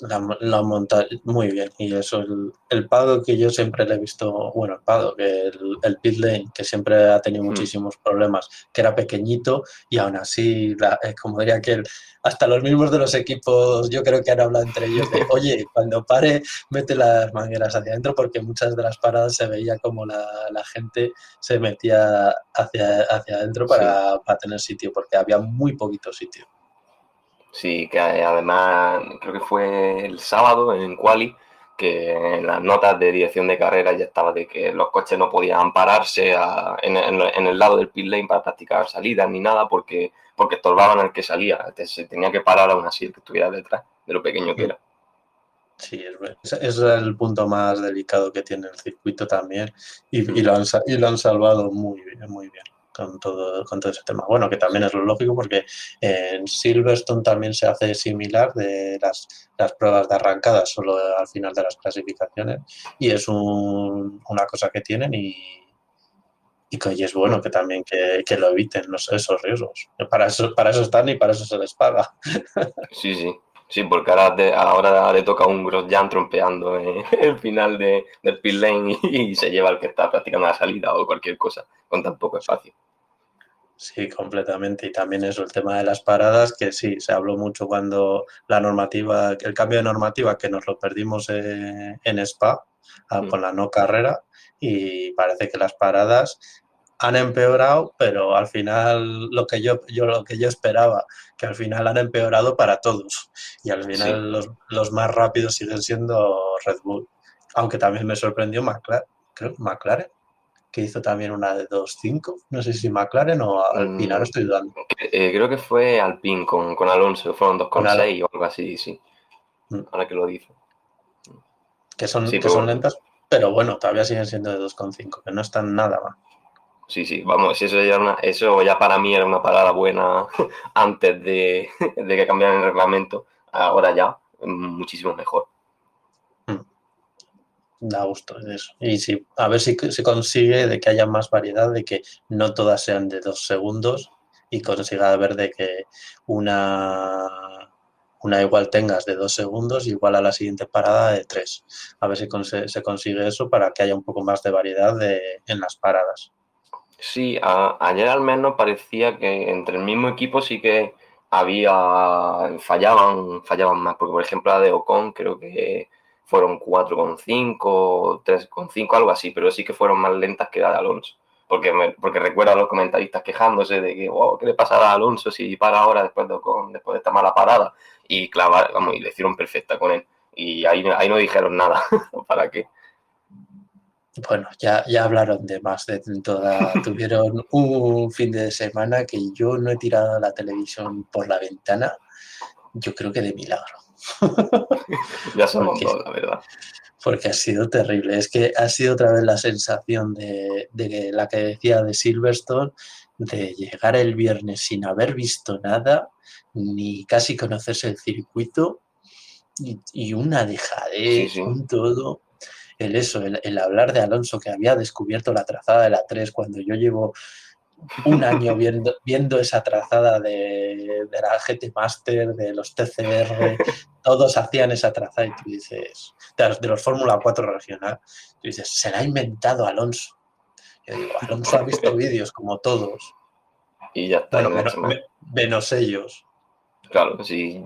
la, 0.00 0.36
la 0.40 0.62
monta 0.62 1.06
muy 1.24 1.50
bien. 1.50 1.70
Y 1.78 1.94
eso, 1.94 2.20
el, 2.20 2.52
el 2.70 2.88
Pado 2.88 3.22
que 3.22 3.36
yo 3.36 3.50
siempre 3.50 3.84
le 3.84 3.94
he 3.94 3.98
visto, 3.98 4.52
bueno, 4.54 4.74
el 4.74 4.80
Pado, 4.82 5.16
que 5.16 5.48
el, 5.48 5.76
el 5.82 5.98
pit 5.98 6.18
lane, 6.18 6.46
que 6.54 6.64
siempre 6.64 7.10
ha 7.10 7.20
tenido 7.20 7.44
mm. 7.44 7.46
muchísimos 7.48 7.96
problemas, 7.96 8.48
que 8.72 8.80
era 8.80 8.94
pequeñito 8.94 9.64
y 9.90 9.98
aún 9.98 10.16
así, 10.16 10.74
la, 10.76 10.98
como 11.20 11.40
diría 11.40 11.60
que 11.60 11.82
hasta 12.22 12.46
los 12.46 12.62
mismos 12.62 12.90
de 12.90 12.98
los 12.98 13.14
equipos, 13.14 13.88
yo 13.90 14.02
creo 14.02 14.22
que 14.22 14.30
han 14.30 14.40
hablado 14.40 14.64
entre 14.64 14.86
ellos 14.86 15.10
de, 15.10 15.22
oye, 15.30 15.64
cuando 15.72 16.04
pare, 16.04 16.42
mete 16.70 16.94
las 16.94 17.32
mangueras 17.32 17.74
hacia 17.74 17.92
adentro, 17.92 18.14
porque 18.14 18.40
muchas 18.40 18.76
de 18.76 18.82
las 18.82 18.98
paradas 18.98 19.34
se 19.34 19.46
veía 19.46 19.78
como 19.78 20.06
la, 20.06 20.26
la 20.52 20.64
gente 20.64 21.12
se 21.40 21.58
metía 21.58 22.34
hacia, 22.54 23.02
hacia 23.02 23.36
adentro 23.36 23.66
para, 23.66 24.18
para 24.24 24.38
tener 24.38 24.60
sitio, 24.60 24.92
porque 24.92 25.16
había 25.16 25.38
muy 25.38 25.76
poquito 25.76 26.12
sitio. 26.12 26.46
Sí, 27.50 27.88
que 27.88 27.98
además 27.98 29.02
creo 29.20 29.32
que 29.32 29.40
fue 29.40 30.04
el 30.04 30.18
sábado 30.20 30.74
en 30.74 30.96
Quali 30.96 31.34
que 31.78 32.10
en 32.10 32.44
las 32.44 32.60
notas 32.60 32.98
de 32.98 33.12
dirección 33.12 33.46
de 33.46 33.56
carrera 33.56 33.92
ya 33.92 34.06
estaba 34.06 34.32
de 34.32 34.48
que 34.48 34.72
los 34.72 34.90
coches 34.90 35.16
no 35.16 35.30
podían 35.30 35.72
pararse 35.72 36.34
en, 36.82 36.96
el 36.96 37.58
lado 37.58 37.76
del 37.76 37.88
pit 37.88 38.06
lane 38.06 38.26
para 38.26 38.42
practicar 38.42 38.88
salidas 38.88 39.30
ni 39.30 39.38
nada 39.38 39.68
porque, 39.68 40.12
porque 40.34 40.56
estorbaban 40.56 40.98
al 40.98 41.12
que 41.12 41.22
salía. 41.22 41.72
Se 41.84 42.06
tenía 42.06 42.32
que 42.32 42.40
parar 42.40 42.68
aún 42.70 42.84
así 42.84 43.04
el 43.04 43.12
que 43.12 43.20
estuviera 43.20 43.48
detrás, 43.48 43.84
de 44.04 44.12
lo 44.12 44.20
pequeño 44.20 44.56
que 44.56 44.64
era. 44.64 44.78
Sí, 45.76 46.04
es, 46.42 46.52
es 46.52 46.78
el 46.78 47.16
punto 47.16 47.46
más 47.46 47.80
delicado 47.80 48.32
que 48.32 48.42
tiene 48.42 48.66
el 48.66 48.76
circuito 48.76 49.28
también 49.28 49.72
y, 50.10 50.22
y, 50.36 50.42
lo, 50.42 50.56
han, 50.56 50.64
y 50.84 50.98
lo 50.98 51.06
han 51.06 51.16
salvado 51.16 51.70
muy 51.70 52.00
bien, 52.00 52.28
muy 52.28 52.48
bien 52.48 52.64
con 52.98 53.20
todo, 53.20 53.64
con 53.64 53.78
todo 53.78 53.92
ese 53.92 54.02
tema. 54.04 54.24
Bueno, 54.28 54.50
que 54.50 54.56
también 54.56 54.82
es 54.82 54.92
lo 54.92 55.04
lógico 55.04 55.34
porque 55.34 55.64
en 56.00 56.46
Silverstone 56.46 57.22
también 57.22 57.54
se 57.54 57.68
hace 57.68 57.94
similar 57.94 58.52
de 58.54 58.98
las, 59.00 59.28
las 59.56 59.72
pruebas 59.74 60.08
de 60.08 60.16
arrancada 60.16 60.66
solo 60.66 60.96
al 61.16 61.28
final 61.28 61.52
de 61.54 61.62
las 61.62 61.76
clasificaciones 61.76 62.60
y 62.98 63.10
es 63.10 63.28
un, 63.28 64.20
una 64.28 64.46
cosa 64.46 64.68
que 64.70 64.80
tienen 64.80 65.14
y, 65.14 65.36
y 66.70 66.78
que 66.78 66.90
es 66.90 67.14
bueno 67.14 67.40
que 67.40 67.50
también 67.50 67.84
que, 67.84 68.24
que 68.26 68.36
lo 68.36 68.48
eviten 68.48 68.84
esos 68.94 69.42
riesgos. 69.42 69.88
Para 70.10 70.26
eso, 70.26 70.54
para 70.54 70.70
eso 70.70 70.82
están 70.82 71.08
y 71.08 71.14
para 71.14 71.32
eso 71.32 71.44
se 71.44 71.58
les 71.58 71.74
paga. 71.74 72.14
Sí, 72.90 73.14
sí. 73.14 73.32
Sí, 73.70 73.84
porque 73.84 74.10
ahora, 74.10 74.58
ahora 74.58 75.12
le 75.12 75.22
toca 75.22 75.46
un 75.46 75.62
Grosjean 75.62 76.08
trompeando 76.08 76.78
en 76.78 77.04
el 77.20 77.38
final 77.38 77.76
de, 77.76 78.06
del 78.22 78.40
pit 78.40 78.54
lane 78.54 78.98
y, 79.02 79.34
se 79.34 79.50
lleva 79.50 79.68
el 79.68 79.78
que 79.78 79.88
está 79.88 80.10
practicando 80.10 80.46
la 80.46 80.54
salida 80.54 80.94
o 80.94 81.06
cualquier 81.06 81.36
cosa 81.36 81.66
con 81.86 82.02
tan 82.02 82.16
poco 82.16 82.38
espacio. 82.38 82.72
Sí, 83.80 84.08
completamente. 84.08 84.88
Y 84.88 84.92
también 84.92 85.22
eso, 85.22 85.44
el 85.44 85.52
tema 85.52 85.78
de 85.78 85.84
las 85.84 86.02
paradas, 86.02 86.52
que 86.58 86.72
sí, 86.72 86.98
se 86.98 87.12
habló 87.12 87.36
mucho 87.36 87.68
cuando 87.68 88.26
la 88.48 88.58
normativa, 88.58 89.36
el 89.40 89.54
cambio 89.54 89.78
de 89.78 89.84
normativa, 89.84 90.36
que 90.36 90.50
nos 90.50 90.66
lo 90.66 90.80
perdimos 90.80 91.28
en 91.28 92.18
Spa 92.18 92.64
ah, 93.08 93.22
mm. 93.22 93.28
con 93.28 93.40
la 93.40 93.52
no 93.52 93.70
carrera, 93.70 94.24
y 94.58 95.12
parece 95.12 95.48
que 95.48 95.58
las 95.58 95.74
paradas 95.74 96.40
han 96.98 97.14
empeorado, 97.14 97.94
pero 97.96 98.34
al 98.34 98.48
final 98.48 99.26
lo 99.30 99.46
que 99.46 99.62
yo, 99.62 99.80
yo 99.86 100.06
lo 100.06 100.24
que 100.24 100.36
yo 100.38 100.48
esperaba, 100.48 101.06
que 101.36 101.46
al 101.46 101.54
final 101.54 101.86
han 101.86 101.98
empeorado 101.98 102.56
para 102.56 102.78
todos. 102.80 103.30
Y 103.62 103.70
al 103.70 103.84
final 103.84 104.32
los, 104.32 104.50
los, 104.70 104.90
más 104.90 105.14
rápidos 105.14 105.54
siguen 105.54 105.82
siendo 105.82 106.36
Red 106.66 106.78
Bull. 106.82 107.08
Aunque 107.54 107.78
también 107.78 108.08
me 108.08 108.16
sorprendió 108.16 108.60
McLaren, 108.60 109.06
creo, 109.34 109.54
McLaren 109.58 110.10
que 110.70 110.82
hizo 110.82 111.00
también 111.00 111.32
una 111.32 111.54
de 111.54 111.68
2.5. 111.68 112.42
No 112.50 112.62
sé 112.62 112.72
si 112.72 112.90
McLaren 112.90 113.40
o 113.40 113.64
Alpine, 113.64 114.12
ahora 114.12 114.24
estoy 114.24 114.44
dudando. 114.44 114.74
Eh, 114.98 115.32
creo 115.32 115.48
que 115.48 115.58
fue 115.58 116.00
Alpine 116.00 116.44
con, 116.46 116.74
con 116.74 116.88
Alonso, 116.88 117.34
fueron 117.34 117.58
2.6 117.58 118.22
o 118.22 118.30
algo 118.32 118.44
así, 118.44 118.76
sí. 118.76 119.00
Mm. 119.70 119.80
Ahora 119.92 120.06
que 120.06 120.14
lo 120.14 120.26
dice. 120.26 120.48
Que 121.96 122.06
son, 122.06 122.30
que 122.30 122.42
son 122.42 122.66
lentas, 122.66 122.96
pero 123.28 123.50
bueno, 123.50 123.76
todavía 123.78 124.04
siguen 124.04 124.26
siendo 124.26 124.50
de 124.50 124.58
2.5, 124.58 125.22
que 125.24 125.32
no 125.32 125.40
están 125.40 125.74
nada 125.74 126.00
mal. 126.02 126.14
Sí, 126.86 127.04
sí, 127.04 127.22
vamos, 127.22 127.60
eso 127.60 127.82
ya, 127.82 127.98
una, 127.98 128.14
eso 128.22 128.62
ya 128.62 128.78
para 128.78 128.98
mí 128.98 129.14
era 129.14 129.26
una 129.26 129.42
parada 129.42 129.72
buena 129.72 130.26
antes 130.74 131.22
de, 131.22 131.68
de 131.96 132.16
que 132.16 132.26
cambiaran 132.26 132.58
el 132.58 132.64
reglamento. 132.64 133.26
Ahora 133.50 133.94
ya, 133.94 134.16
muchísimo 134.42 135.14
mejor 135.14 135.48
da 137.80 138.04
gusto 138.04 138.36
eso. 138.38 138.72
Y 138.80 138.98
si, 138.98 139.26
a 139.36 139.48
ver 139.48 139.60
si 139.60 139.76
se 139.76 140.02
consigue 140.02 140.66
de 140.66 140.80
que 140.80 140.90
haya 140.90 141.06
más 141.06 141.30
variedad, 141.30 141.72
de 141.72 141.84
que 141.84 142.02
no 142.28 142.54
todas 142.54 142.84
sean 142.84 143.08
de 143.08 143.20
dos 143.20 143.46
segundos 143.46 144.10
y 144.50 144.62
consiga 144.62 145.16
ver 145.16 145.36
de 145.36 145.50
que 145.50 145.84
una, 146.26 147.26
una 148.22 148.42
igual 148.42 148.70
tengas 148.70 149.04
de 149.04 149.14
dos 149.14 149.34
segundos, 149.34 149.86
igual 149.86 150.16
a 150.16 150.22
la 150.22 150.32
siguiente 150.32 150.66
parada 150.66 151.12
de 151.12 151.24
tres. 151.24 151.64
A 152.00 152.08
ver 152.08 152.16
si 152.16 152.28
se 152.66 152.82
consigue 152.82 153.26
eso 153.26 153.48
para 153.48 153.70
que 153.72 153.82
haya 153.82 153.94
un 153.94 154.04
poco 154.04 154.22
más 154.22 154.42
de 154.42 154.50
variedad 154.50 154.96
de, 154.96 155.42
en 155.46 155.60
las 155.60 155.76
paradas. 155.76 156.32
Sí, 156.98 157.38
ayer 157.42 158.08
al 158.08 158.22
menos 158.22 158.54
parecía 158.56 159.18
que 159.18 159.50
entre 159.50 159.76
el 159.76 159.84
mismo 159.84 160.08
equipo 160.08 160.40
sí 160.40 160.60
que 160.60 160.94
había 161.30 162.58
fallaban, 162.58 163.44
fallaban 163.44 163.78
más, 163.78 163.96
porque 163.96 164.12
por 164.12 164.22
ejemplo 164.22 164.52
la 164.52 164.60
de 164.60 164.72
Ocon 164.72 165.12
creo 165.12 165.38
que 165.38 165.88
fueron 166.28 166.60
4,5, 166.60 168.22
3,5, 168.22 168.94
algo 168.94 169.10
así, 169.10 169.30
pero 169.30 169.50
sí 169.50 169.64
que 169.64 169.72
fueron 169.72 169.98
más 169.98 170.12
lentas 170.12 170.50
que 170.50 170.60
la 170.60 170.72
de 170.72 170.76
Alonso. 170.76 171.14
Porque, 171.48 171.72
me, 171.72 171.92
porque 171.92 172.18
recuerdo 172.18 172.52
a 172.52 172.56
los 172.56 172.68
comentaristas 172.68 173.22
quejándose 173.22 173.80
de 173.80 173.94
que, 173.94 174.10
wow, 174.10 174.36
¿qué 174.36 174.44
le 174.44 174.52
pasará 174.52 174.90
a 174.90 174.92
Alonso 174.92 175.30
si 175.30 175.56
para 175.56 175.78
ahora 175.78 176.02
después 176.02 176.28
de, 176.28 176.34
después 176.70 176.92
de 176.92 176.98
esta 176.98 177.10
mala 177.10 177.34
parada? 177.34 177.72
Y 178.06 178.28
clavar, 178.28 178.70
vamos, 178.74 178.94
y 178.94 179.00
le 179.00 179.08
hicieron 179.08 179.36
perfecta 179.36 179.78
con 179.78 179.90
él. 179.90 180.06
Y 180.34 180.66
ahí, 180.66 180.84
ahí 180.94 181.08
no 181.08 181.16
dijeron 181.16 181.56
nada. 181.56 181.82
¿Para 182.28 182.50
qué? 182.50 182.68
Bueno, 184.28 184.48
ya, 184.58 184.84
ya 184.86 185.04
hablaron 185.04 185.46
de 185.46 185.60
más 185.62 185.86
de 185.86 186.02
toda. 186.22 186.74
Tuvieron 186.84 187.42
un 187.52 188.12
fin 188.12 188.30
de 188.32 188.50
semana 188.50 189.06
que 189.06 189.18
yo 189.32 189.56
no 189.56 189.70
he 189.70 189.76
tirado 189.78 190.20
la 190.20 190.34
televisión 190.34 191.04
por 191.04 191.26
la 191.26 191.38
ventana, 191.38 191.96
yo 192.74 192.94
creo 192.94 193.10
que 193.10 193.22
de 193.22 193.32
milagro. 193.32 193.87
ya 195.36 195.46
son 195.46 195.66
porque, 195.66 195.84
la 195.84 196.10
verdad. 196.10 196.40
Porque 197.02 197.28
ha 197.28 197.32
sido 197.32 197.68
terrible. 197.68 198.18
Es 198.18 198.30
que 198.30 198.52
ha 198.56 198.68
sido 198.68 198.94
otra 198.94 199.12
vez 199.12 199.22
la 199.22 199.36
sensación 199.36 200.14
de, 200.14 200.68
de 200.72 201.10
la 201.12 201.28
que 201.28 201.38
decía 201.38 201.82
de 201.82 201.94
Silverstone, 201.94 202.72
de 203.18 203.54
llegar 203.54 203.96
el 203.96 204.14
viernes 204.14 204.60
sin 204.60 204.84
haber 204.84 205.14
visto 205.14 205.58
nada, 205.60 206.08
ni 206.54 207.04
casi 207.04 207.36
conocerse 207.36 207.88
el 207.88 207.98
circuito, 207.98 208.82
y, 209.60 209.80
y 209.92 210.14
una 210.14 210.44
dejadez, 210.44 211.32
sí, 211.32 211.34
sí. 211.34 211.40
un 211.40 211.66
todo. 211.66 212.22
El 212.78 212.94
eso, 212.94 213.22
el, 213.22 213.40
el, 213.42 213.58
hablar 213.58 213.92
de 213.92 214.00
Alonso 214.00 214.38
que 214.38 214.50
había 214.50 214.76
descubierto 214.76 215.32
la 215.32 215.44
trazada 215.44 215.82
de 215.82 215.90
la 215.90 216.04
3 216.08 216.30
cuando 216.30 216.60
yo 216.60 216.74
llevo 216.76 217.12
un 218.04 218.24
año 218.24 218.54
viendo, 218.56 218.96
viendo 219.04 219.38
esa 219.38 219.62
trazada 219.62 220.20
de, 220.20 221.06
de 221.10 221.20
la 221.20 221.38
GT 221.38 221.72
Master, 221.74 222.34
de 222.34 222.54
los 222.54 222.74
TCR, 222.74 223.56
todos 224.02 224.36
hacían 224.36 224.72
esa 224.72 224.92
trazada 224.92 225.26
y 225.26 225.30
tú 225.30 225.44
dices, 225.46 226.14
de 226.36 226.48
los, 226.48 226.60
los 226.60 226.82
Fórmula 226.82 227.18
4 227.22 227.52
regional, 227.52 228.00
tú 228.40 228.48
dices, 228.48 228.68
se 228.70 228.90
la 228.90 228.98
ha 228.98 229.04
inventado 229.04 229.66
Alonso. 229.66 230.16
Yo 230.86 230.96
digo, 230.96 231.12
Alonso 231.20 231.58
ha 231.58 231.62
visto 231.62 231.94
vídeos 231.96 232.32
como 232.32 232.58
todos. 232.58 233.14
Y 233.94 234.08
ya 234.08 234.18
está. 234.18 234.46
Bueno, 234.48 234.70
menos 235.32 235.72
ellos. 235.72 236.24
Claro, 236.90 237.22
sí, 237.22 237.62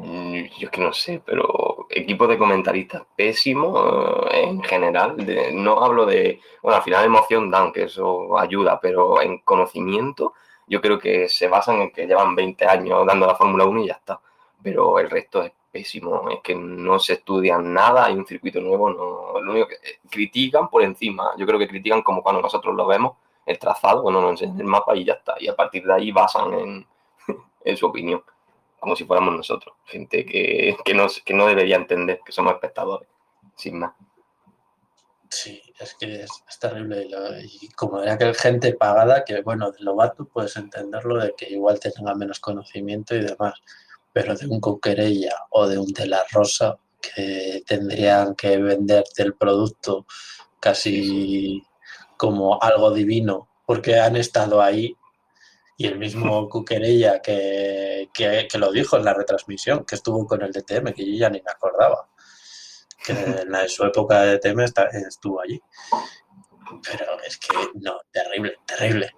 yo 0.59 0.67
es 0.67 0.71
que 0.71 0.81
no 0.81 0.93
sé, 0.93 1.23
pero 1.25 1.87
equipo 1.91 2.27
de 2.27 2.39
comentaristas 2.39 3.03
pésimo 3.17 4.27
eh, 4.31 4.43
en 4.49 4.63
general. 4.65 5.17
de- 5.25 5.53
no 5.53 5.85
hablo 5.85 6.07
de, 6.07 6.41
bueno, 6.63 6.77
al 6.79 6.83
final 6.83 7.05
emoción 7.05 7.51
dan, 7.51 7.73
que 7.73 7.85
eso 7.85 8.37
ayuda, 8.39 8.81
pero 8.81 9.21
en 9.23 9.39
conocimiento 9.39 10.35
yo 10.67 10.81
creo 10.81 10.99
que 10.99 11.29
se 11.29 11.47
basan 11.49 11.83
en 11.83 11.91
que 11.93 12.07
llevan 12.07 12.35
20 12.35 12.65
años 12.67 13.07
dando 13.07 13.27
la 13.27 13.37
Fórmula 13.37 13.65
1 13.65 13.83
y 13.85 13.87
ya 13.89 13.95
está. 13.95 14.21
Pero 14.63 14.99
el 14.99 15.09
resto 15.11 15.43
es 15.43 15.53
pésimo, 15.71 16.29
es 16.31 16.41
que 16.43 16.55
no 16.57 16.99
se 16.99 17.15
estudian 17.15 17.73
nada, 17.73 18.07
hay 18.07 18.15
un 18.15 18.27
circuito 18.27 18.61
nuevo, 18.61 18.91
no, 18.91 19.41
lo 19.41 19.53
único 19.53 19.69
que 19.69 19.75
eh, 19.77 20.01
critican 20.11 20.69
por 20.69 20.83
encima, 20.83 21.33
yo 21.39 21.47
creo 21.47 21.59
que 21.59 21.69
critican 21.69 22.03
como 22.03 22.23
cuando 22.23 22.43
nosotros 22.43 22.75
lo 22.75 22.87
vemos, 22.87 23.17
el 23.47 23.59
trazado, 23.59 24.03
bueno, 24.03 24.21
nos 24.21 24.33
enseñan 24.33 24.61
el 24.61 24.67
mapa 24.67 24.95
y 24.97 25.05
ya 25.05 25.15
está, 25.15 25.35
y 25.41 25.49
a 25.49 25.57
partir 25.57 25.85
de 25.85 25.95
ahí 25.95 26.13
basan 26.13 26.53
en, 26.55 26.87
en 27.65 27.77
su 27.77 27.87
opinión 27.87 28.23
como 28.83 28.97
si 28.97 29.05
fuéramos 29.05 29.37
nosotros, 29.37 29.77
gente 29.85 30.27
que, 30.27 30.77
que, 30.85 30.93
no, 30.93 31.07
que 31.25 31.35
no 31.35 31.47
debería 31.47 31.77
entender 31.77 32.19
que 32.27 32.33
somos 32.33 32.53
espectadores, 32.55 33.09
sin 33.57 33.79
más. 33.79 33.93
Sí, 35.31 35.63
es 35.79 35.95
que 35.95 36.23
es, 36.25 36.31
es 36.49 36.59
terrible. 36.59 37.05
Y, 37.05 37.09
lo- 37.09 37.39
y 37.41 37.69
como 37.77 38.03
era 38.03 38.19
que 38.19 38.35
gente 38.35 38.75
pagada, 38.75 39.25
que 39.25 39.41
bueno, 39.43 39.71
de 39.71 39.79
Lobato 39.85 40.25
puedes 40.27 40.57
entenderlo 40.57 41.17
de 41.23 41.33
que 41.37 41.49
igual 41.49 41.79
tenga 41.79 42.13
menos 42.17 42.41
conocimiento 42.41 43.15
y 43.15 43.21
demás, 43.21 43.55
pero 44.13 44.35
de 44.35 44.49
un 44.49 44.61
Coquerella 44.61 45.47
o 45.51 45.69
de 45.69 45.79
un 45.79 45.93
De 45.93 46.07
La 46.09 46.25
Rosa 46.33 46.77
que 47.01 47.63
tendrían 47.65 48.35
que 48.35 48.57
venderte 48.59 49.23
el 49.23 49.35
producto 49.35 50.07
casi 50.59 51.63
como 52.17 52.61
algo 52.61 52.91
divino 52.91 53.49
porque 53.65 53.99
han 54.01 54.17
estado 54.17 54.61
ahí 54.61 54.97
y 55.83 55.87
el 55.87 55.99
mismo 55.99 56.49
Cuquerella 56.49 57.21
que, 57.21 58.09
que, 58.13 58.47
que 58.51 58.59
lo 58.59 58.71
dijo 58.73 58.97
en 58.97 59.05
la 59.05 59.15
retransmisión, 59.15 59.85
que 59.85 59.95
estuvo 59.97 60.27
con 60.27 60.43
el 60.43 60.53
DTM, 60.53 60.93
que 60.95 61.05
yo 61.11 61.19
ya 61.19 61.31
ni 61.31 61.41
me 61.43 61.51
acordaba 61.51 62.09
que 63.05 63.13
en 63.13 63.51
la- 63.51 63.63
en 63.63 63.69
su 63.69 63.85
época 63.85 64.23
de 64.23 64.39
DTM 64.39 64.61
está- 64.65 64.89
estuvo 65.09 65.41
allí. 65.41 65.61
Pero 66.89 67.05
es 67.27 67.37
que 67.39 67.49
no, 67.75 67.99
terrible, 68.13 68.55
terrible. 68.65 69.11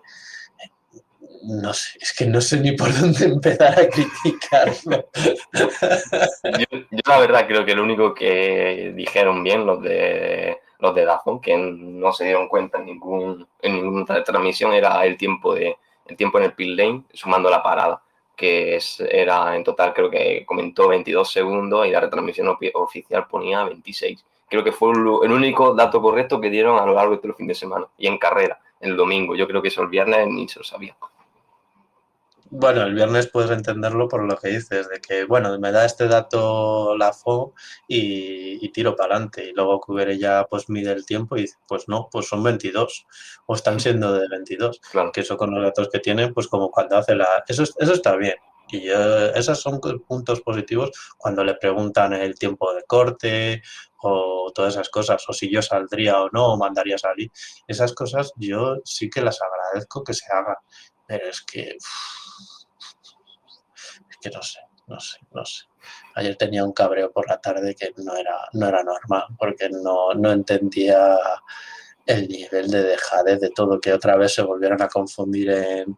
No 1.47 1.75
sé, 1.75 1.99
es 2.01 2.15
que 2.17 2.25
no 2.27 2.41
sé 2.41 2.59
ni 2.61 2.73
por 2.73 2.89
dónde 2.99 3.27
empezar 3.27 3.79
a 3.79 3.89
criticarlo. 3.89 5.11
Yo, 5.53 6.79
yo 6.91 7.01
la 7.07 7.19
verdad 7.19 7.47
creo 7.47 7.65
que 7.67 7.75
lo 7.75 7.83
único 7.83 8.15
que 8.15 8.93
dijeron 8.97 9.43
bien 9.45 9.67
los 9.67 9.83
de 9.83 10.59
los 10.79 10.95
de 10.95 11.05
Dazón, 11.05 11.41
que 11.41 11.57
no 11.57 12.13
se 12.13 12.25
dieron 12.25 12.49
cuenta 12.49 12.79
en 12.79 12.87
ningún 12.87 13.47
en 13.61 13.75
ninguna 13.75 14.25
transmisión, 14.25 14.73
era 14.73 15.05
el 15.05 15.17
tiempo 15.19 15.55
de 15.55 15.77
el 16.07 16.17
tiempo 16.17 16.39
en 16.39 16.45
el 16.45 16.53
pit 16.53 16.77
lane 16.77 17.03
sumando 17.13 17.51
la 17.51 17.63
parada, 17.63 18.03
que 18.37 18.77
es, 18.77 19.01
era 19.01 19.57
en 19.57 19.65
total 19.65 19.95
creo 19.95 20.11
que 20.11 20.45
comentó 20.47 20.89
22 20.89 21.31
segundos 21.31 21.87
y 21.87 21.91
la 21.91 22.01
retransmisión 22.01 22.57
oficial 22.75 23.27
ponía 23.27 23.65
26. 23.65 24.25
Creo 24.49 24.63
que 24.63 24.73
fue 24.73 24.93
el 24.93 25.33
único 25.33 25.75
dato 25.75 26.01
correcto 26.01 26.41
que 26.41 26.51
dieron 26.51 26.79
a 26.79 26.87
lo 26.87 26.95
largo 26.95 27.13
de 27.13 27.19
todo 27.19 27.29
el 27.29 27.35
fin 27.35 27.47
de 27.47 27.55
semana 27.55 27.87
y 27.99 28.07
en 28.07 28.19
carrera, 28.19 28.61
el 28.81 28.97
domingo. 28.97 29.35
Yo 29.35 29.47
creo 29.49 29.63
que 29.63 29.69
eso 29.69 29.83
el 29.83 29.89
viernes 29.89 30.29
ni 30.29 30.49
se 30.49 30.59
lo 30.59 30.65
sabía. 30.65 30.97
Bueno, 32.51 32.83
el 32.83 32.95
viernes 32.95 33.27
puedes 33.29 33.51
entenderlo 33.51 34.07
por 34.07 34.23
lo 34.25 34.37
que 34.37 34.49
dices, 34.51 34.89
de 34.89 35.01
que, 35.01 35.25
bueno, 35.25 35.59
me 35.59 35.73
da 35.73 35.85
este 35.85 36.07
dato 36.07 36.97
la 36.97 37.09
FO 37.09 37.55
y, 37.89 38.65
y 38.65 38.69
tiro 38.71 38.95
para 38.95 39.15
adelante. 39.17 39.47
Y 39.49 39.53
luego 39.53 39.81
Cuberella 39.81 40.47
pues 40.49 40.69
mide 40.69 40.93
el 40.93 41.05
tiempo 41.07 41.37
y 41.37 41.43
dice, 41.43 41.57
pues 41.67 41.89
no, 41.89 42.09
pues 42.13 42.29
son 42.29 42.43
22 42.45 43.07
o 43.47 43.55
están 43.55 43.81
siendo 43.81 44.13
de 44.13 44.29
22. 44.29 44.81
Claro. 44.93 45.11
Que 45.11 45.23
eso 45.23 45.37
con 45.37 45.53
los 45.55 45.65
datos 45.65 45.89
que 45.91 45.99
tienen, 45.99 46.33
pues 46.33 46.47
como 46.49 46.71
cuando 46.71 46.97
hace 46.99 47.15
la... 47.17 47.27
Eso, 47.49 47.65
es- 47.65 47.75
eso 47.79 47.93
está 47.95 48.15
bien. 48.17 48.37
Y 48.71 48.83
yo- 48.83 49.27
esos 49.35 49.61
son 49.61 49.81
puntos 50.07 50.41
positivos 50.43 50.91
cuando 51.19 51.43
le 51.45 51.55
preguntan 51.55 52.13
el 52.13 52.39
tiempo 52.39 52.73
de 52.75 52.85
corte 52.85 53.63
o 54.03 54.53
todas 54.55 54.75
esas 54.75 54.91
cosas, 54.91 55.25
o 55.29 55.33
si 55.33 55.51
yo 55.51 55.61
saldría 55.63 56.21
o 56.21 56.29
no, 56.31 56.53
o 56.53 56.57
mandaría 56.59 56.99
salir. 56.99 57.33
Esas 57.67 57.93
cosas 57.95 58.33
yo 58.37 58.77
sí 58.85 59.11
que 59.11 59.23
las 59.23 59.41
agradezco 59.43 60.05
que 60.05 60.15
se 60.15 60.27
hagan, 60.33 60.57
pero 61.07 61.27
es 61.29 61.41
que... 61.43 61.77
que 64.25 64.31
no 64.31 64.43
sé, 64.43 64.61
no 64.89 65.01
sé, 65.01 65.19
no 65.33 65.45
sé. 65.47 65.65
Ayer 66.17 66.37
tenía 66.37 66.65
un 66.65 66.73
cabreo 66.73 67.13
por 67.13 67.29
la 67.29 67.41
tarde 67.41 67.75
que 67.77 67.93
no 67.99 68.17
era, 68.17 68.37
no 68.55 68.69
era 68.69 68.83
normal, 68.85 69.27
porque 69.39 69.69
no, 69.71 70.15
no 70.15 70.33
entendía 70.33 71.19
el 72.07 72.29
nivel 72.29 72.71
de 72.71 72.83
dejadez 72.85 73.41
de 73.41 73.51
todo, 73.51 73.81
que 73.81 73.93
otra 73.93 74.17
vez 74.17 74.35
se 74.35 74.43
volvieron 74.43 74.83
a 74.83 74.89
confundir 74.89 75.51
en, 75.51 75.97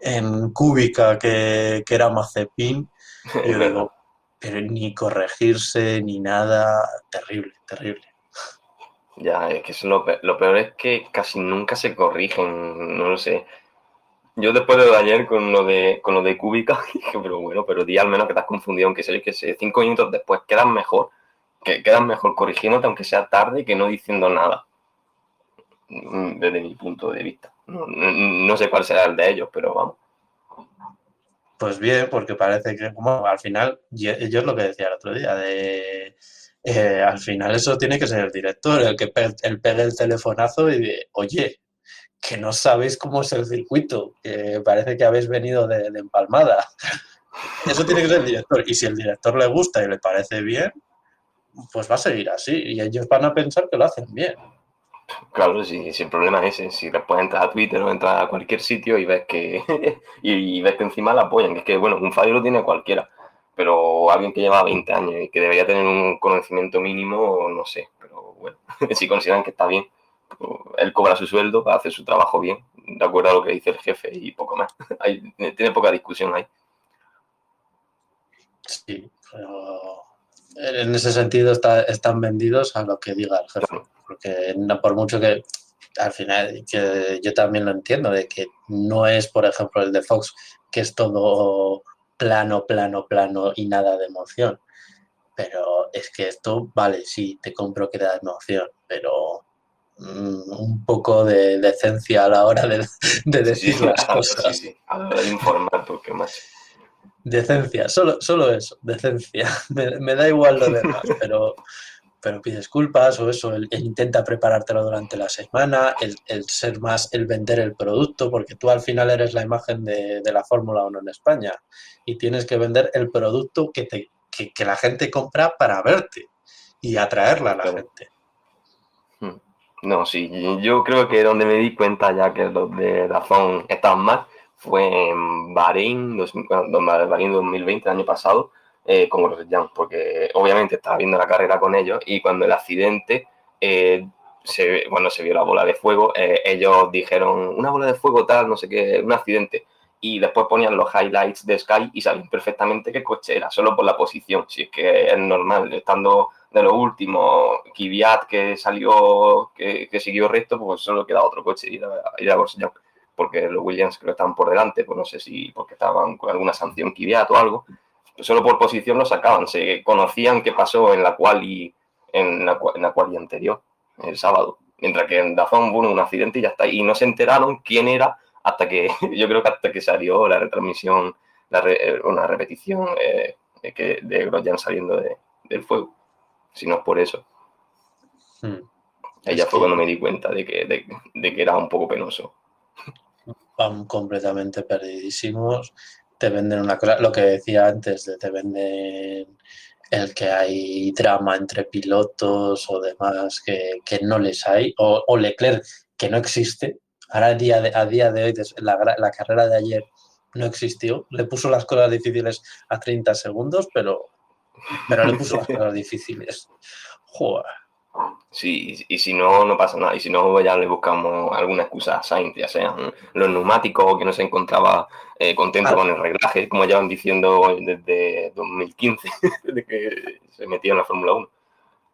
en 0.00 0.50
Cúbica, 0.52 1.18
que, 1.18 1.82
que 1.86 1.94
era 1.96 2.10
Mazepin. 2.10 2.90
Y 3.42 3.54
digo, 3.54 3.92
pero 4.40 4.60
ni 4.60 4.94
corregirse 4.94 6.02
ni 6.02 6.20
nada, 6.20 6.88
terrible, 7.10 7.54
terrible. 7.66 8.06
Ya, 9.16 9.48
es 9.50 9.62
que 9.62 9.72
es 9.72 9.82
lo, 9.84 10.04
pe- 10.04 10.18
lo 10.22 10.38
peor 10.38 10.56
es 10.58 10.74
que 10.74 11.06
casi 11.12 11.38
nunca 11.40 11.74
se 11.76 11.94
corrigen, 11.94 12.96
no 12.98 13.08
lo 13.10 13.16
sé. 13.16 13.46
Yo 14.36 14.52
después 14.52 14.78
de 14.78 14.94
ayer 14.96 15.26
con 15.26 15.50
lo 15.50 15.64
de, 15.64 15.98
con 16.02 16.14
lo 16.14 16.22
de 16.22 16.36
Cúbica, 16.38 16.80
dije, 16.94 17.18
pero 17.20 17.40
bueno, 17.40 17.64
pero 17.66 17.84
di 17.84 17.98
al 17.98 18.08
menos 18.08 18.28
que 18.28 18.34
te 18.34 18.40
has 18.40 18.46
confundido, 18.46 18.86
aunque 18.88 19.02
sea 19.02 19.20
que 19.20 19.32
sé, 19.32 19.56
cinco 19.58 19.80
minutos 19.80 20.12
después 20.12 20.42
quedan 20.46 20.72
mejor, 20.72 21.10
que 21.64 21.82
quedan 21.82 22.06
mejor 22.06 22.34
corrigiéndote, 22.34 22.86
aunque 22.86 23.04
sea 23.04 23.28
tarde, 23.28 23.64
que 23.64 23.74
no 23.74 23.88
diciendo 23.88 24.28
nada. 24.28 24.66
Mm, 25.88 26.38
Desde 26.38 26.60
mi 26.60 26.74
punto 26.76 27.10
de 27.10 27.22
vista. 27.24 27.52
No, 27.66 27.86
no- 27.88 28.56
sé 28.56 28.70
cuál 28.70 28.84
será 28.84 29.04
el 29.06 29.16
de 29.16 29.30
ellos, 29.30 29.48
pero 29.52 29.74
vamos. 29.74 29.96
Pues 31.58 31.78
bien, 31.78 32.08
porque 32.10 32.34
parece 32.34 32.76
que 32.76 32.90
bueno, 32.90 33.24
al 33.26 33.38
final, 33.38 33.80
yo, 33.90 34.12
yo 34.18 34.40
es 34.40 34.44
lo 34.46 34.54
que 34.54 34.62
decía 34.64 34.88
el 34.88 34.92
otro 34.94 35.14
día, 35.14 35.34
de 35.34 36.14
eh, 36.64 37.02
al 37.02 37.18
final 37.18 37.54
eso 37.54 37.78
tiene 37.78 37.98
que 37.98 38.06
ser 38.06 38.24
el 38.26 38.30
director, 38.30 38.82
el 38.82 38.94
que 38.96 39.10
el 39.42 39.60
pegue 39.60 39.82
el 39.82 39.96
telefonazo 39.96 40.68
y 40.70 40.78
de, 40.80 41.08
oye, 41.12 41.60
que 42.20 42.36
no 42.36 42.52
sabéis 42.52 42.96
cómo 42.96 43.22
es 43.22 43.32
el 43.32 43.46
circuito, 43.46 44.14
que 44.22 44.60
parece 44.64 44.96
que 44.96 45.04
habéis 45.04 45.28
venido 45.28 45.66
de, 45.66 45.90
de 45.90 45.98
empalmada. 46.00 46.66
Eso 47.66 47.84
tiene 47.84 48.02
que 48.02 48.08
ser 48.08 48.20
el 48.20 48.26
director. 48.26 48.64
Y 48.66 48.74
si 48.74 48.86
el 48.86 48.96
director 48.96 49.36
le 49.36 49.46
gusta 49.46 49.82
y 49.82 49.88
le 49.88 49.98
parece 49.98 50.40
bien, 50.40 50.72
pues 51.72 51.90
va 51.90 51.94
a 51.96 51.98
seguir 51.98 52.30
así. 52.30 52.54
Y 52.54 52.80
ellos 52.80 53.06
van 53.08 53.24
a 53.24 53.34
pensar 53.34 53.68
que 53.70 53.76
lo 53.76 53.84
hacen 53.84 54.06
bien. 54.12 54.34
Claro, 55.32 55.64
si, 55.64 55.92
si 55.92 56.02
el 56.02 56.10
problema 56.10 56.44
es 56.44 56.58
ese, 56.58 56.70
si 56.70 56.90
después 56.90 57.20
entras 57.20 57.44
a 57.44 57.50
Twitter 57.50 57.80
o 57.80 57.90
entras 57.90 58.24
a 58.24 58.28
cualquier 58.28 58.60
sitio 58.60 58.98
y 58.98 59.04
ves 59.04 59.24
que 59.28 59.62
y, 60.22 60.60
ves 60.62 60.74
que 60.74 60.84
encima 60.84 61.14
la 61.14 61.22
apoyan, 61.22 61.52
que 61.52 61.60
es 61.60 61.64
que 61.64 61.76
bueno, 61.76 61.96
un 61.96 62.12
fallo 62.12 62.34
lo 62.34 62.42
tiene 62.42 62.64
cualquiera, 62.64 63.08
pero 63.54 64.10
alguien 64.10 64.32
que 64.32 64.40
lleva 64.40 64.64
20 64.64 64.92
años 64.92 65.14
y 65.22 65.28
que 65.28 65.40
debería 65.40 65.66
tener 65.66 65.84
un 65.84 66.18
conocimiento 66.18 66.80
mínimo, 66.80 67.48
no 67.50 67.64
sé, 67.64 67.88
pero 68.00 68.34
bueno, 68.40 68.56
si 68.92 69.06
consideran 69.06 69.44
que 69.44 69.50
está 69.50 69.66
bien, 69.66 69.86
él 70.78 70.92
cobra 70.92 71.16
su 71.16 71.26
sueldo, 71.26 71.68
hace 71.68 71.90
su 71.90 72.04
trabajo 72.04 72.40
bien, 72.40 72.58
de 72.76 73.04
acuerdo 73.04 73.30
a 73.30 73.34
lo 73.34 73.42
que 73.44 73.52
dice 73.52 73.70
el 73.70 73.78
jefe 73.78 74.10
y 74.12 74.32
poco 74.32 74.56
más. 74.56 74.72
Hay- 75.00 75.20
tiene 75.56 75.72
poca 75.72 75.90
discusión 75.90 76.34
ahí. 76.34 76.46
Sí, 78.66 79.10
pero 79.30 80.02
en 80.56 80.94
ese 80.94 81.12
sentido 81.12 81.52
está- 81.52 81.82
están 81.82 82.20
vendidos 82.20 82.74
a 82.76 82.82
lo 82.82 82.98
que 82.98 83.14
diga 83.14 83.38
el 83.38 83.50
jefe. 83.50 83.66
Claro. 83.66 83.88
Porque 84.06 84.54
no 84.56 84.80
por 84.80 84.94
mucho 84.94 85.20
que 85.20 85.42
al 85.98 86.12
final, 86.12 86.64
que 86.70 87.20
yo 87.22 87.32
también 87.34 87.64
lo 87.64 87.70
entiendo, 87.70 88.10
de 88.10 88.28
que 88.28 88.46
no 88.68 89.06
es, 89.06 89.28
por 89.28 89.44
ejemplo, 89.46 89.82
el 89.82 89.92
de 89.92 90.02
Fox, 90.02 90.34
que 90.70 90.80
es 90.80 90.94
todo 90.94 91.82
plano, 92.16 92.66
plano, 92.66 93.06
plano 93.06 93.52
y 93.54 93.66
nada 93.66 93.96
de 93.96 94.06
emoción. 94.06 94.60
Pero 95.36 95.90
es 95.92 96.10
que 96.10 96.28
esto, 96.28 96.70
vale, 96.74 97.02
sí, 97.04 97.38
te 97.42 97.52
compro 97.52 97.90
que 97.90 97.98
da 97.98 98.16
emoción, 98.22 98.68
pero 98.86 99.44
un 99.98 100.84
poco 100.84 101.24
de 101.24 101.58
decencia 101.58 102.24
a 102.24 102.28
la 102.28 102.44
hora 102.44 102.66
de, 102.66 102.86
de 103.24 103.42
decir 103.42 103.74
Sí, 103.74 103.84
las 103.84 104.04
cosas. 104.04 104.56
sí, 104.56 104.76
a 104.86 104.98
la 104.98 105.08
hora 105.08 105.20
de 105.22 105.28
informar, 105.28 105.84
porque 105.86 106.12
más. 106.12 106.34
Decencia, 107.24 107.88
solo, 107.88 108.18
solo 108.20 108.52
eso, 108.52 108.78
decencia. 108.82 109.48
Me, 109.70 109.98
me 109.98 110.14
da 110.14 110.28
igual 110.28 110.58
lo 110.60 110.70
demás, 110.70 111.02
pero, 111.20 111.54
pero 112.20 112.40
pide 112.42 112.58
disculpas 112.58 113.18
o 113.20 113.28
eso, 113.30 113.54
el, 113.54 113.66
el 113.70 113.84
intenta 113.84 114.22
preparártelo 114.22 114.84
durante 114.84 115.16
la 115.16 115.28
semana, 115.28 115.94
el, 116.00 116.14
el 116.26 116.44
ser 116.44 116.78
más, 116.80 117.08
el 117.12 117.26
vender 117.26 117.58
el 117.60 117.74
producto, 117.74 118.30
porque 118.30 118.54
tú 118.54 118.70
al 118.70 118.80
final 118.80 119.10
eres 119.10 119.32
la 119.34 119.42
imagen 119.42 119.82
de, 119.84 120.20
de 120.22 120.32
la 120.32 120.44
Fórmula 120.44 120.84
1 120.84 121.00
en 121.00 121.08
España 121.08 121.52
y 122.04 122.16
tienes 122.18 122.44
que 122.46 122.58
vender 122.58 122.90
el 122.94 123.10
producto 123.10 123.70
que, 123.72 123.84
te, 123.84 124.10
que, 124.30 124.52
que 124.52 124.64
la 124.64 124.76
gente 124.76 125.10
compra 125.10 125.54
para 125.58 125.82
verte 125.82 126.26
y 126.80 126.96
atraerla 126.96 127.52
a 127.52 127.56
la 127.56 127.62
Claro. 127.64 127.78
gente. 127.78 128.08
No, 129.86 130.04
sí, 130.04 130.28
yo 130.62 130.82
creo 130.82 131.08
que 131.08 131.22
donde 131.22 131.44
me 131.46 131.54
di 131.54 131.72
cuenta 131.76 132.10
ya 132.12 132.34
que 132.34 132.46
los 132.46 132.76
de 132.76 133.06
Dazón 133.06 133.66
estaban 133.68 134.00
mal 134.00 134.26
fue 134.56 135.10
en 135.10 135.54
Bahrein, 135.54 136.18
Bahrein 136.48 137.32
2020, 137.32 137.88
el 137.88 137.96
año 137.96 138.04
pasado, 138.04 138.50
eh, 138.84 139.08
con 139.08 139.22
Grosjean, 139.22 139.68
porque 139.72 140.28
obviamente 140.34 140.74
estaba 140.74 140.96
viendo 140.96 141.16
la 141.16 141.28
carrera 141.28 141.60
con 141.60 141.76
ellos 141.76 142.00
y 142.04 142.20
cuando 142.20 142.44
el 142.46 142.50
accidente, 142.52 143.28
eh, 143.60 144.04
se, 144.42 144.86
cuando 144.90 145.08
se 145.08 145.22
vio 145.22 145.34
la 145.34 145.44
bola 145.44 145.64
de 145.64 145.74
fuego, 145.74 146.12
eh, 146.16 146.42
ellos 146.44 146.90
dijeron, 146.90 147.54
una 147.56 147.70
bola 147.70 147.86
de 147.86 147.94
fuego 147.94 148.26
tal, 148.26 148.48
no 148.48 148.56
sé 148.56 148.68
qué, 148.68 149.00
un 149.04 149.12
accidente. 149.12 149.66
Y 150.00 150.18
después 150.18 150.46
ponían 150.48 150.76
los 150.76 150.92
highlights 150.92 151.46
de 151.46 151.58
Sky 151.60 151.90
y 151.92 152.00
sabían 152.00 152.28
perfectamente 152.28 152.90
qué 152.90 153.04
coche 153.04 153.36
era, 153.36 153.50
solo 153.52 153.76
por 153.76 153.84
la 153.84 153.96
posición. 153.96 154.46
Si 154.48 154.62
es 154.62 154.70
que 154.70 155.06
es 155.12 155.18
normal, 155.18 155.72
estando 155.72 156.30
de 156.56 156.62
lo 156.62 156.74
último, 156.74 157.62
Kvyat 157.74 158.24
que 158.24 158.56
salió, 158.56 159.50
que, 159.54 159.88
que, 159.88 160.00
siguió 160.00 160.28
recto, 160.28 160.58
pues 160.58 160.80
solo 160.80 161.06
queda 161.06 161.24
otro 161.24 161.44
coche 161.44 161.68
y 161.70 161.76
era, 161.76 161.88
era 162.18 162.36
porque 163.14 163.48
los 163.48 163.64
Williams 163.64 163.98
creo 163.98 164.08
que 164.08 164.12
estaban 164.12 164.34
por 164.34 164.50
delante, 164.50 164.84
pues 164.84 164.96
no 164.96 165.04
sé 165.04 165.20
si 165.20 165.50
porque 165.52 165.74
estaban 165.74 166.16
con 166.16 166.30
alguna 166.30 166.52
sanción 166.52 166.92
Kvyat 166.92 167.30
o 167.30 167.36
algo 167.36 167.64
solo 168.20 168.42
por 168.42 168.58
posición 168.58 168.98
lo 168.98 169.04
sacaban, 169.04 169.46
se 169.46 169.82
conocían 169.82 170.42
qué 170.42 170.52
pasó 170.52 170.94
en 170.94 171.02
la 171.02 171.16
cual 171.16 171.44
y 171.44 171.74
en 172.12 172.46
la, 172.46 172.58
en 172.74 172.82
la 172.82 172.92
cual 172.92 173.12
y 173.12 173.16
anterior, 173.16 173.62
el 174.02 174.16
sábado. 174.16 174.58
Mientras 174.78 175.06
que 175.06 175.18
en 175.18 175.34
Dazón 175.34 175.70
hubo 175.70 175.80
un 175.80 175.98
accidente 175.98 176.38
y 176.38 176.42
ya 176.42 176.48
está. 176.48 176.66
Y 176.66 176.82
no 176.82 176.94
se 176.94 177.04
enteraron 177.04 177.58
quién 177.58 177.88
era 177.88 178.18
hasta 178.42 178.68
que, 178.68 178.88
yo 179.12 179.28
creo 179.28 179.42
que 179.42 179.48
hasta 179.48 179.72
que 179.72 179.80
salió 179.80 180.28
la 180.28 180.38
retransmisión, 180.38 181.14
la 181.50 181.62
eh, 181.66 182.00
una 182.04 182.26
repetición 182.26 182.88
eh, 183.00 183.36
de, 183.62 183.98
de 184.02 184.24
Grosjean 184.26 184.58
saliendo 184.58 184.96
de, 184.96 185.16
del 185.44 185.62
fuego. 185.62 185.94
Si 186.56 186.66
no 186.66 186.78
es 186.78 186.84
por 186.84 186.98
eso. 186.98 187.24
Hmm. 188.42 188.58
Ya 189.24 189.46
fue 189.46 189.60
cuando 189.60 189.76
me 189.76 189.86
di 189.86 189.98
cuenta 189.98 190.30
de 190.30 190.44
que, 190.44 190.64
de, 190.64 190.86
de 191.14 191.34
que 191.34 191.42
era 191.42 191.56
un 191.56 191.68
poco 191.68 191.86
penoso. 191.86 192.34
Van 193.56 193.84
completamente 193.84 194.62
perdidísimos 194.62 195.72
te 196.18 196.30
venden 196.30 196.60
una 196.60 196.78
cosa, 196.78 196.98
lo 196.98 197.12
que 197.12 197.20
decía 197.22 197.66
antes, 197.66 198.04
de 198.04 198.16
te 198.18 198.30
venden 198.30 199.38
el 199.90 200.14
que 200.14 200.30
hay 200.30 200.90
drama 200.92 201.36
entre 201.36 201.64
pilotos 201.64 202.66
o 202.68 202.80
demás 202.80 203.40
que, 203.44 203.80
no 204.02 204.18
les 204.18 204.46
hay, 204.46 204.74
o, 204.78 205.16
Leclerc 205.16 205.64
que 205.96 206.08
no 206.08 206.16
existe. 206.16 206.80
Ahora 207.10 207.28
a 207.28 207.34
día 207.34 207.60
de, 207.60 207.72
a 207.74 207.86
día 207.86 208.10
de 208.10 208.24
hoy, 208.24 208.34
la, 208.58 208.96
la 208.98 209.10
carrera 209.10 209.46
de 209.46 209.56
ayer 209.56 209.84
no 210.34 210.46
existió. 210.46 211.06
Le 211.10 211.24
puso 211.24 211.48
las 211.50 211.64
cosas 211.64 211.90
difíciles 211.90 212.42
a 212.68 212.80
30 212.80 213.14
segundos, 213.14 213.68
pero, 213.72 214.10
pero 214.88 215.04
le 215.04 215.14
puso 215.14 215.36
las 215.36 215.46
cosas 215.46 215.74
difíciles. 215.74 216.48
Joder. 217.06 217.44
Sí, 218.30 218.84
y 218.88 218.98
si 218.98 219.14
no, 219.14 219.44
no 219.44 219.56
pasa 219.56 219.78
nada. 219.78 219.94
Y 219.94 220.00
si 220.00 220.10
no, 220.10 220.38
ya 220.40 220.56
le 220.56 220.66
buscamos 220.66 221.34
alguna 221.34 221.62
excusa 221.62 221.98
a 221.98 222.02
Sainz, 222.02 222.34
ya 222.36 222.48
sean 222.48 222.92
los 223.14 223.30
neumáticos 223.30 223.98
que 223.98 224.04
no 224.04 224.12
se 224.12 224.22
encontraba 224.22 224.86
eh, 225.18 225.34
contento 225.34 225.74
con 225.74 225.88
el 225.88 225.98
reglaje, 225.98 226.48
como 226.48 226.66
ya 226.66 226.76
van 226.76 226.88
diciendo 226.88 227.56
desde 227.60 228.32
2015, 228.36 229.08
desde 229.44 229.64
que 229.64 230.20
se 230.30 230.46
metió 230.46 230.72
en 230.72 230.78
la 230.78 230.84
Fórmula 230.84 231.14
1. 231.14 231.30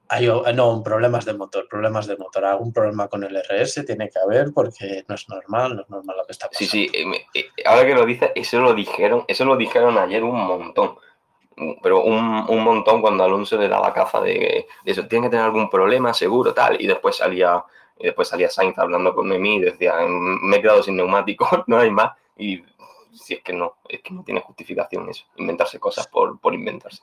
Hay, 0.08 0.26
no, 0.54 0.82
problemas 0.82 1.24
de 1.24 1.32
motor, 1.32 1.66
problemas 1.68 2.06
de 2.06 2.16
motor. 2.16 2.44
Algún 2.44 2.72
problema 2.72 3.08
con 3.08 3.24
el 3.24 3.34
RS 3.34 3.86
tiene 3.86 4.10
que 4.10 4.18
haber 4.18 4.52
porque 4.52 5.04
no 5.08 5.14
es 5.14 5.26
normal, 5.28 5.76
no 5.76 5.82
es 5.82 5.88
normal 5.88 6.16
lo 6.18 6.26
que 6.26 6.32
está 6.32 6.48
pasando. 6.48 6.70
Sí, 6.70 6.88
sí, 6.88 6.90
eh, 6.92 7.26
eh, 7.34 7.46
ahora 7.64 7.86
que 7.86 7.94
lo 7.94 8.04
dices, 8.04 8.30
eso 8.34 8.58
lo 8.58 8.74
dijeron, 8.74 9.24
eso 9.26 9.44
lo 9.44 9.56
dijeron 9.56 9.96
ayer 9.96 10.22
un 10.22 10.38
montón 10.44 10.96
pero 11.82 12.02
un, 12.02 12.44
un, 12.48 12.64
montón 12.64 13.00
cuando 13.00 13.24
Alonso 13.24 13.56
le 13.56 13.68
daba 13.68 13.92
caza 13.92 14.20
de, 14.20 14.66
eso, 14.84 15.06
tiene 15.06 15.26
que 15.26 15.30
tener 15.30 15.44
algún 15.44 15.68
problema, 15.70 16.14
seguro, 16.14 16.54
tal, 16.54 16.80
y 16.80 16.86
después 16.86 17.16
salía, 17.16 17.64
después 17.98 18.28
salía 18.28 18.48
Sainz 18.48 18.78
hablando 18.78 19.14
con 19.14 19.28
mí 19.28 19.56
y 19.56 19.60
decía, 19.60 19.94
me 20.06 20.56
he 20.56 20.62
quedado 20.62 20.82
sin 20.82 20.96
neumático, 20.96 21.46
no 21.66 21.78
hay 21.78 21.90
más, 21.90 22.12
y 22.36 22.62
si 23.14 23.34
es 23.34 23.42
que 23.42 23.52
no, 23.52 23.76
es 23.88 24.00
que 24.00 24.14
no 24.14 24.22
tiene 24.24 24.40
justificación 24.40 25.08
eso, 25.08 25.24
inventarse 25.36 25.78
cosas 25.78 26.06
por, 26.06 26.38
por 26.40 26.54
inventarse. 26.54 27.02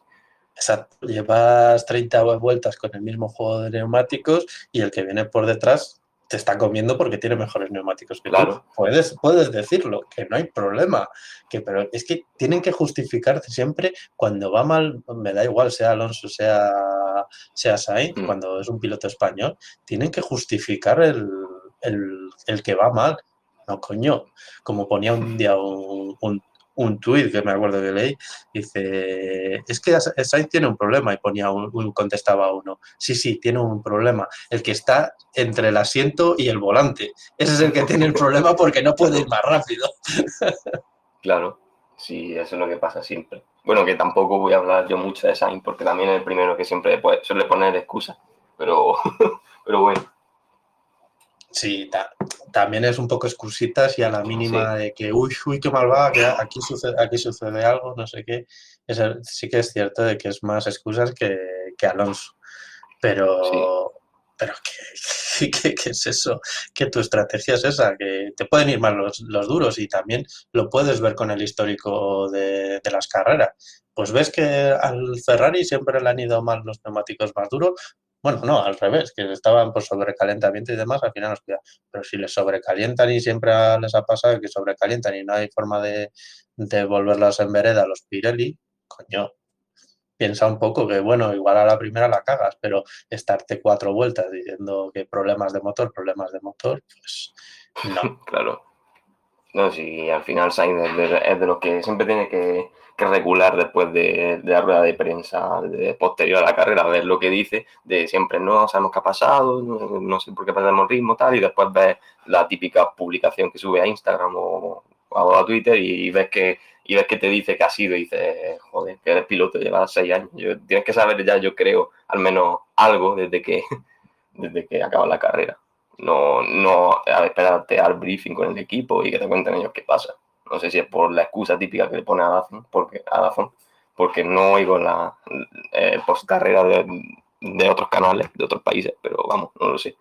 Exacto, 0.56 0.98
llevas 1.08 1.86
30 1.86 2.22
vueltas 2.36 2.76
con 2.76 2.92
el 2.94 3.02
mismo 3.02 3.30
juego 3.30 3.62
de 3.62 3.70
neumáticos 3.70 4.46
y 4.72 4.82
el 4.82 4.92
que 4.92 5.04
viene 5.04 5.26
por 5.26 5.46
detrás 5.46 6.02
te 6.30 6.38
está 6.38 6.60
comiendo 6.60 6.96
porque 6.96 7.18
tiene 7.18 7.36
mejores 7.36 7.72
neumáticos 7.72 8.22
que 8.22 8.30
claro. 8.30 8.64
Puedes, 8.76 9.16
puedes 9.20 9.52
decirlo, 9.52 10.02
que 10.16 10.26
no 10.26 10.38
hay 10.38 10.44
problema. 10.44 11.10
Que, 11.50 11.62
pero 11.62 11.90
es 11.92 12.06
que 12.06 12.22
tienen 12.38 12.62
que 12.62 12.72
justificarse 12.72 13.52
siempre 13.52 13.94
cuando 14.16 14.52
va 14.52 14.64
mal, 14.64 15.04
me 15.08 15.34
da 15.34 15.44
igual, 15.44 15.72
sea 15.72 15.92
Alonso, 15.92 16.30
sea, 16.30 16.72
sea 17.56 17.78
Sainz, 17.78 18.16
mm. 18.16 18.26
cuando 18.28 18.62
es 18.62 18.70
un 18.70 18.80
piloto 18.80 19.08
español, 19.08 19.58
tienen 19.86 20.12
que 20.12 20.22
justificar 20.22 21.02
el, 21.02 21.28
el, 21.82 22.64
que 22.64 22.76
va 22.76 22.94
mal. 22.94 23.18
No, 23.68 23.82
coño, 23.82 24.26
como 24.62 24.88
ponía 24.88 25.14
un 25.14 25.36
día 25.36 25.58
un, 25.58 26.16
un 26.22 26.44
tuit 27.00 27.32
que 27.32 27.42
me 27.42 27.52
acuerdo 27.52 27.82
que 27.82 27.92
leí, 27.92 28.16
dice, 28.54 29.64
es 29.68 29.80
que 29.80 30.00
Sainz 30.00 30.50
tiene 30.50 30.68
un 30.68 30.78
problema 30.78 31.14
y 31.14 31.18
ponía 31.18 31.52
un, 31.52 31.92
contestaba 31.92 32.54
uno, 32.54 32.80
sí, 32.98 33.16
sí, 33.16 33.40
tiene 33.40 33.60
un 33.60 33.84
problema, 33.84 34.28
el 34.50 34.64
que 34.64 34.72
está 34.72 35.14
entre 35.34 35.70
el 35.70 35.78
asiento 35.78 36.36
y 36.38 36.48
el 36.48 36.58
volante, 36.58 37.12
ese 37.38 37.54
es 37.54 37.62
el 37.62 37.72
que 37.72 37.84
tiene 37.84 38.06
el 38.06 38.14
problema 38.14 38.56
porque 38.56 38.82
no 38.82 38.96
puede 38.96 39.20
ir 39.20 39.28
más 39.28 39.42
rápido. 39.44 39.90
Claro, 41.22 41.60
sí, 41.98 42.34
eso 42.34 42.56
es 42.56 42.60
lo 42.60 42.70
que 42.70 42.78
pasa 42.78 43.04
siempre. 43.04 43.44
Bueno, 43.66 43.84
que 43.84 43.96
tampoco 43.96 44.40
voy 44.40 44.54
a 44.54 44.58
hablar 44.58 44.88
yo 44.88 44.98
mucho 44.98 45.28
de 45.28 45.36
Sainz 45.36 45.62
porque 45.62 45.84
también 45.84 46.10
es 46.10 46.20
el 46.20 46.24
primero 46.24 46.56
que 46.56 46.64
siempre 46.64 47.02
suele 47.24 47.44
poner 47.44 47.76
excusas, 47.76 48.18
pero, 48.58 48.96
pero 49.66 49.82
bueno. 49.82 50.02
Sí, 51.52 51.90
también 52.52 52.86
es 52.86 53.00
un 53.00 53.08
poco 53.08 53.26
excusitas 53.26 53.98
y 53.98 54.04
a 54.04 54.12
la 54.12 54.24
mínima 54.24 54.76
de 54.76 54.94
que, 54.94 55.12
uy, 55.12 55.36
uy, 55.46 55.60
qué 55.60 55.70
mal 55.72 55.90
va, 55.90 56.12
que 56.12 56.24
aquí 56.26 56.60
sucede, 56.62 56.96
aquí 57.00 57.18
sucede 57.18 57.64
algo, 57.66 57.96
no 57.98 58.06
sé 58.06 58.24
qué. 58.24 58.46
sí 59.24 59.50
que 59.50 59.60
es 59.60 59.72
cierto 59.72 60.04
de 60.04 60.18
que 60.18 60.30
es 60.30 60.44
más 60.44 60.68
excusas 60.68 61.14
que, 61.14 61.38
que 61.78 61.88
Alonso. 61.88 62.34
Pero, 63.02 63.94
pero 64.38 64.54
¿qué, 64.64 65.50
qué, 65.76 65.90
es 65.90 66.06
eso? 66.06 66.40
Que 66.74 66.88
tu 66.88 67.00
estrategia 67.00 67.56
es 67.56 67.64
esa, 67.64 67.96
que 67.98 68.32
te 68.36 68.46
pueden 68.46 68.70
ir 68.70 68.80
mal 68.80 68.96
los, 68.96 69.20
los 69.22 69.48
duros 69.48 69.80
y 69.80 69.88
también 69.88 70.26
lo 70.52 70.70
puedes 70.70 71.02
ver 71.02 71.16
con 71.16 71.32
el 71.32 71.42
histórico 71.42 72.30
de, 72.30 72.80
de 72.84 72.92
las 72.92 73.08
carreras. 73.08 73.82
Pues 73.94 74.12
ves 74.12 74.32
que 74.32 74.44
al 74.44 75.20
Ferrari 75.26 75.66
siempre 75.66 76.00
le 76.00 76.10
han 76.10 76.20
ido 76.20 76.44
mal 76.44 76.62
los 76.64 76.80
neumáticos 76.86 77.32
más 77.36 77.50
duros, 77.50 77.98
bueno, 78.22 78.42
no, 78.44 78.64
al 78.64 78.78
revés, 78.78 79.14
que 79.16 79.32
estaban 79.32 79.72
por 79.72 79.82
sobrecalentamiento 79.82 80.74
y 80.74 80.76
demás, 80.76 81.02
al 81.04 81.12
final 81.12 81.32
nos 81.32 81.42
cuidan. 81.42 81.62
Pero 81.90 82.04
si 82.04 82.18
les 82.18 82.34
sobrecalientan 82.34 83.12
y 83.12 83.22
siempre 83.22 83.52
les 83.80 83.96
ha 83.96 84.04
pasado 84.04 84.40
que 84.42 84.48
sobrecalientan 84.48 85.16
y 85.16 85.24
no 85.24 85.34
hay 85.34 85.50
forma 85.54 85.82
de, 85.82 86.12
de 86.56 86.86
volverlas 86.86 87.40
en 87.40 87.52
vereda 87.52 87.88
los 87.88 88.02
Pirelli, 88.10 88.58
coño, 88.88 89.32
piensa 90.18 90.48
un 90.48 90.60
poco 90.60 90.86
que, 90.86 91.00
bueno, 91.00 91.34
igual 91.34 91.58
a 91.58 91.66
la 91.66 91.80
primera 91.80 92.10
la 92.10 92.22
cagas, 92.24 92.58
pero 92.60 92.84
estarte 93.10 93.62
cuatro 93.62 93.94
vueltas 93.94 94.30
diciendo 94.30 94.92
que 94.94 95.06
problemas 95.06 95.54
de 95.54 95.62
motor, 95.62 95.94
problemas 95.94 96.34
de 96.34 96.42
motor, 96.42 96.84
pues 96.92 97.34
no. 97.86 98.20
claro. 98.26 98.62
No, 99.54 99.72
si 99.72 100.10
al 100.10 100.24
final 100.24 100.52
Sainz 100.52 100.96
de, 100.96 101.22
es 101.26 101.40
de 101.40 101.48
los 101.48 101.60
que 101.60 101.82
siempre 101.82 102.06
tiene 102.06 102.28
que 102.30 102.70
que 103.00 103.06
regular 103.06 103.56
después 103.56 103.92
de, 103.94 104.42
la 104.44 104.62
rueda 104.62 104.84
de 104.84 104.94
prensa 104.94 105.62
de 105.62 105.96
posterior 105.96 106.44
a 106.44 106.46
la 106.46 106.56
carrera, 106.56 106.84
ver 106.84 107.06
lo 107.06 107.18
que 107.18 107.30
dice, 107.30 107.66
de 107.84 108.08
siempre 108.08 108.40
no 108.40 108.68
sabemos 108.68 108.92
qué 108.92 109.00
ha 109.00 109.04
pasado, 109.04 109.62
no, 109.62 110.20
sé 110.20 110.32
por 110.34 110.46
qué 110.46 110.54
perdemos 110.54 110.88
ritmo, 110.88 111.16
tal, 111.16 111.36
y 111.36 111.40
después 111.40 111.70
ves 111.72 111.98
la 112.28 112.48
típica 112.48 112.92
publicación 112.92 113.52
que 113.52 113.58
sube 113.58 113.82
a 113.82 113.88
Instagram 113.88 114.34
o, 114.36 114.84
a 115.12 115.46
Twitter 115.46 115.76
y 115.78 116.12
ves 116.12 116.30
que 116.30 116.60
y 116.90 116.96
ves 116.96 117.06
que 117.06 117.18
te 117.18 117.30
dice 117.30 117.56
que 117.56 117.64
ha 117.64 117.70
sido 117.70 117.96
y 117.96 118.00
dices, 118.00 118.60
joder, 118.72 118.98
que 119.04 119.12
eres 119.12 119.26
piloto, 119.28 119.60
llevas 119.60 119.94
seis 119.94 120.12
años. 120.12 120.32
tienes 120.66 120.84
que 120.84 120.92
saber 120.92 121.24
ya, 121.24 121.38
yo 121.38 121.54
creo, 121.54 121.92
al 122.08 122.18
menos 122.18 122.62
algo 122.76 123.16
desde 123.16 123.44
que, 123.44 123.64
desde 124.34 124.66
que 124.66 124.82
acaba 124.82 125.06
la 125.06 125.20
carrera. 125.20 125.56
No, 126.00 126.42
no 126.42 127.04
a 127.06 127.26
esperarte 127.26 127.80
al 127.80 127.94
briefing 127.94 128.34
con 128.34 128.50
el 128.50 128.58
equipo 128.58 129.06
y 129.06 129.12
que 129.12 129.20
te 129.20 129.28
cuenten 129.28 129.54
ellos 129.54 129.72
qué 129.72 129.84
pasa. 129.84 130.16
No 130.52 130.60
sé 130.60 130.72
si 130.72 130.80
es 130.80 130.88
por 130.88 131.12
la 131.12 131.24
excusa 131.24 131.58
típica 131.58 131.90
que 131.90 131.98
le 131.98 132.04
pone 132.04 132.24
a 132.24 132.30
Dazón, 132.30 132.66
porque, 132.70 133.04
a 133.12 133.32
porque 133.96 134.24
no 134.24 134.54
oigo 134.54 134.78
la 134.78 135.16
eh, 135.72 136.00
post 136.06 136.26
carrera 136.26 136.64
de, 136.64 136.86
de 137.42 137.70
otros 137.70 137.90
canales, 137.90 138.30
de 138.34 138.46
otros 138.46 138.62
países, 138.62 138.94
pero 139.02 139.18
vamos, 139.28 139.52
no 139.60 139.70
lo 139.70 139.78
sé. 139.78 139.98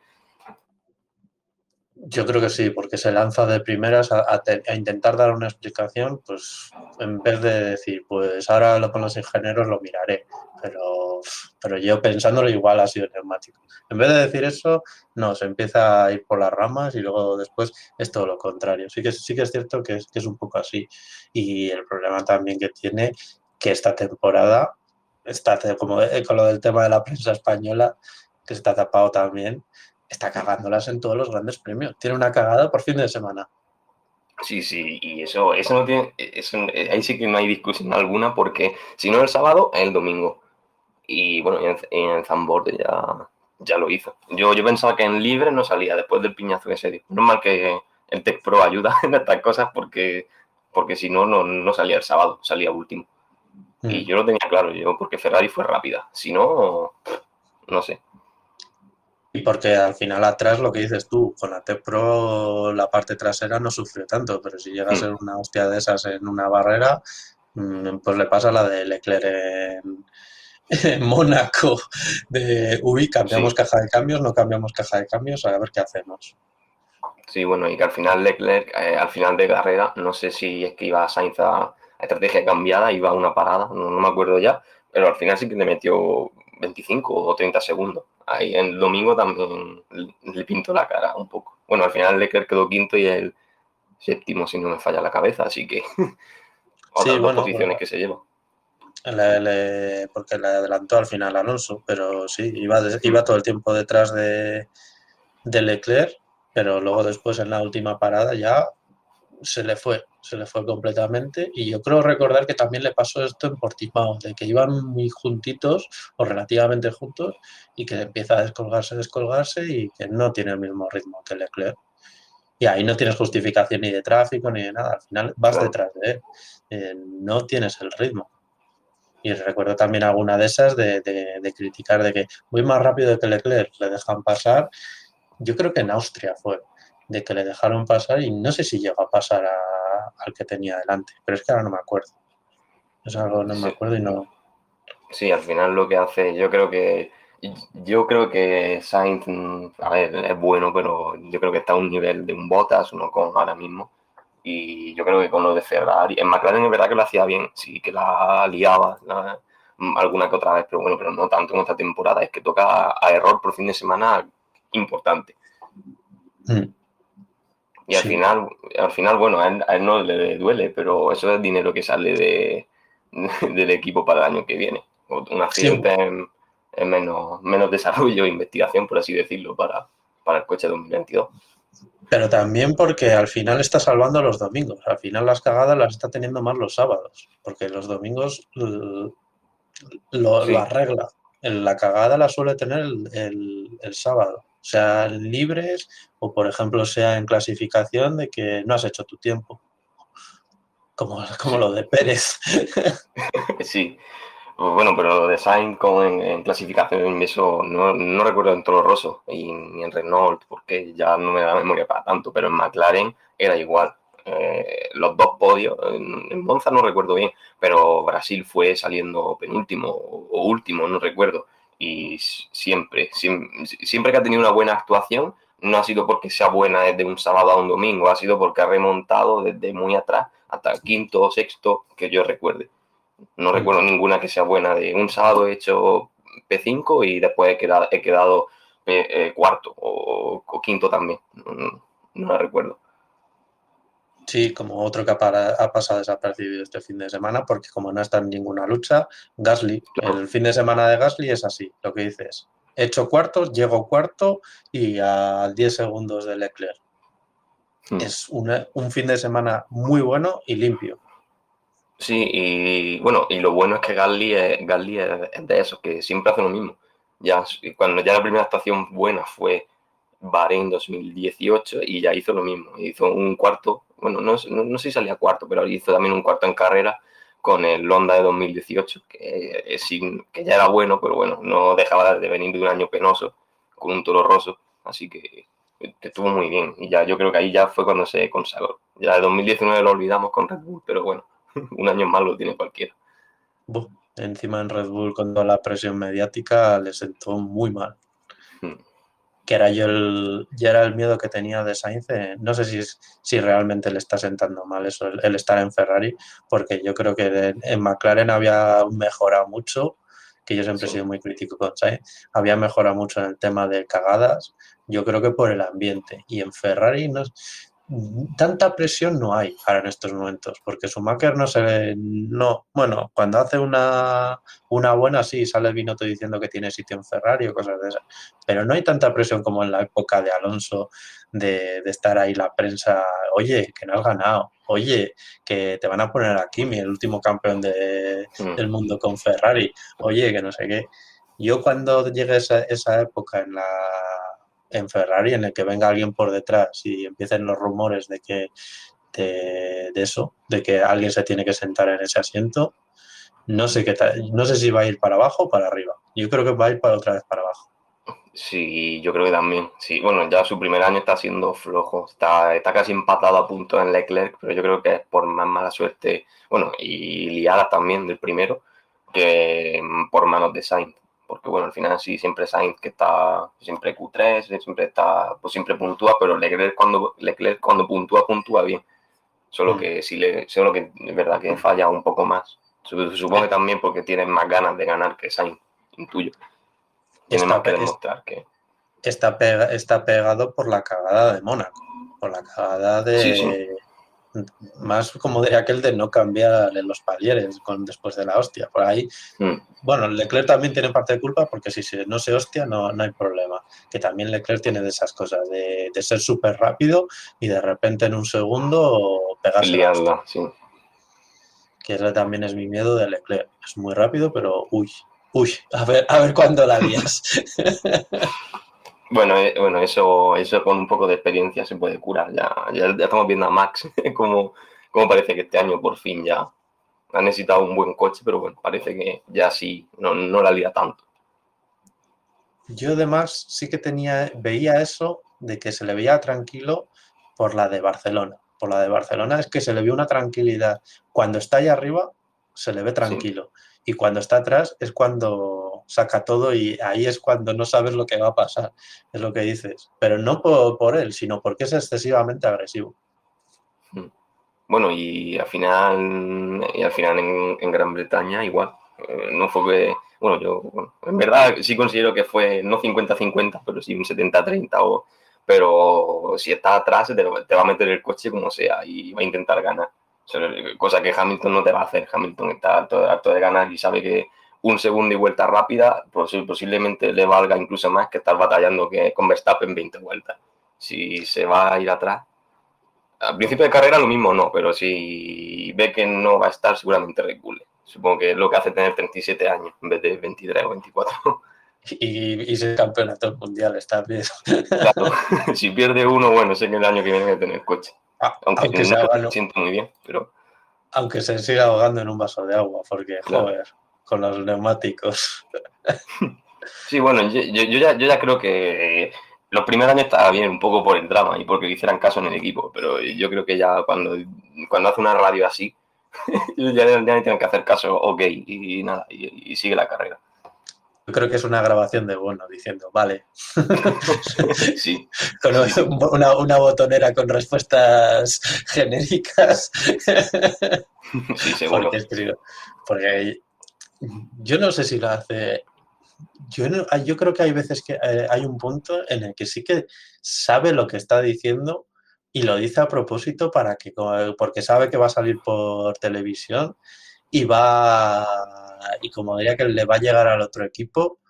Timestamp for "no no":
51.10-51.72, 56.32-57.82, 207.62-208.24, 241.34-242.28, 274.20-274.78, 402.66-403.02, 429.98-430.42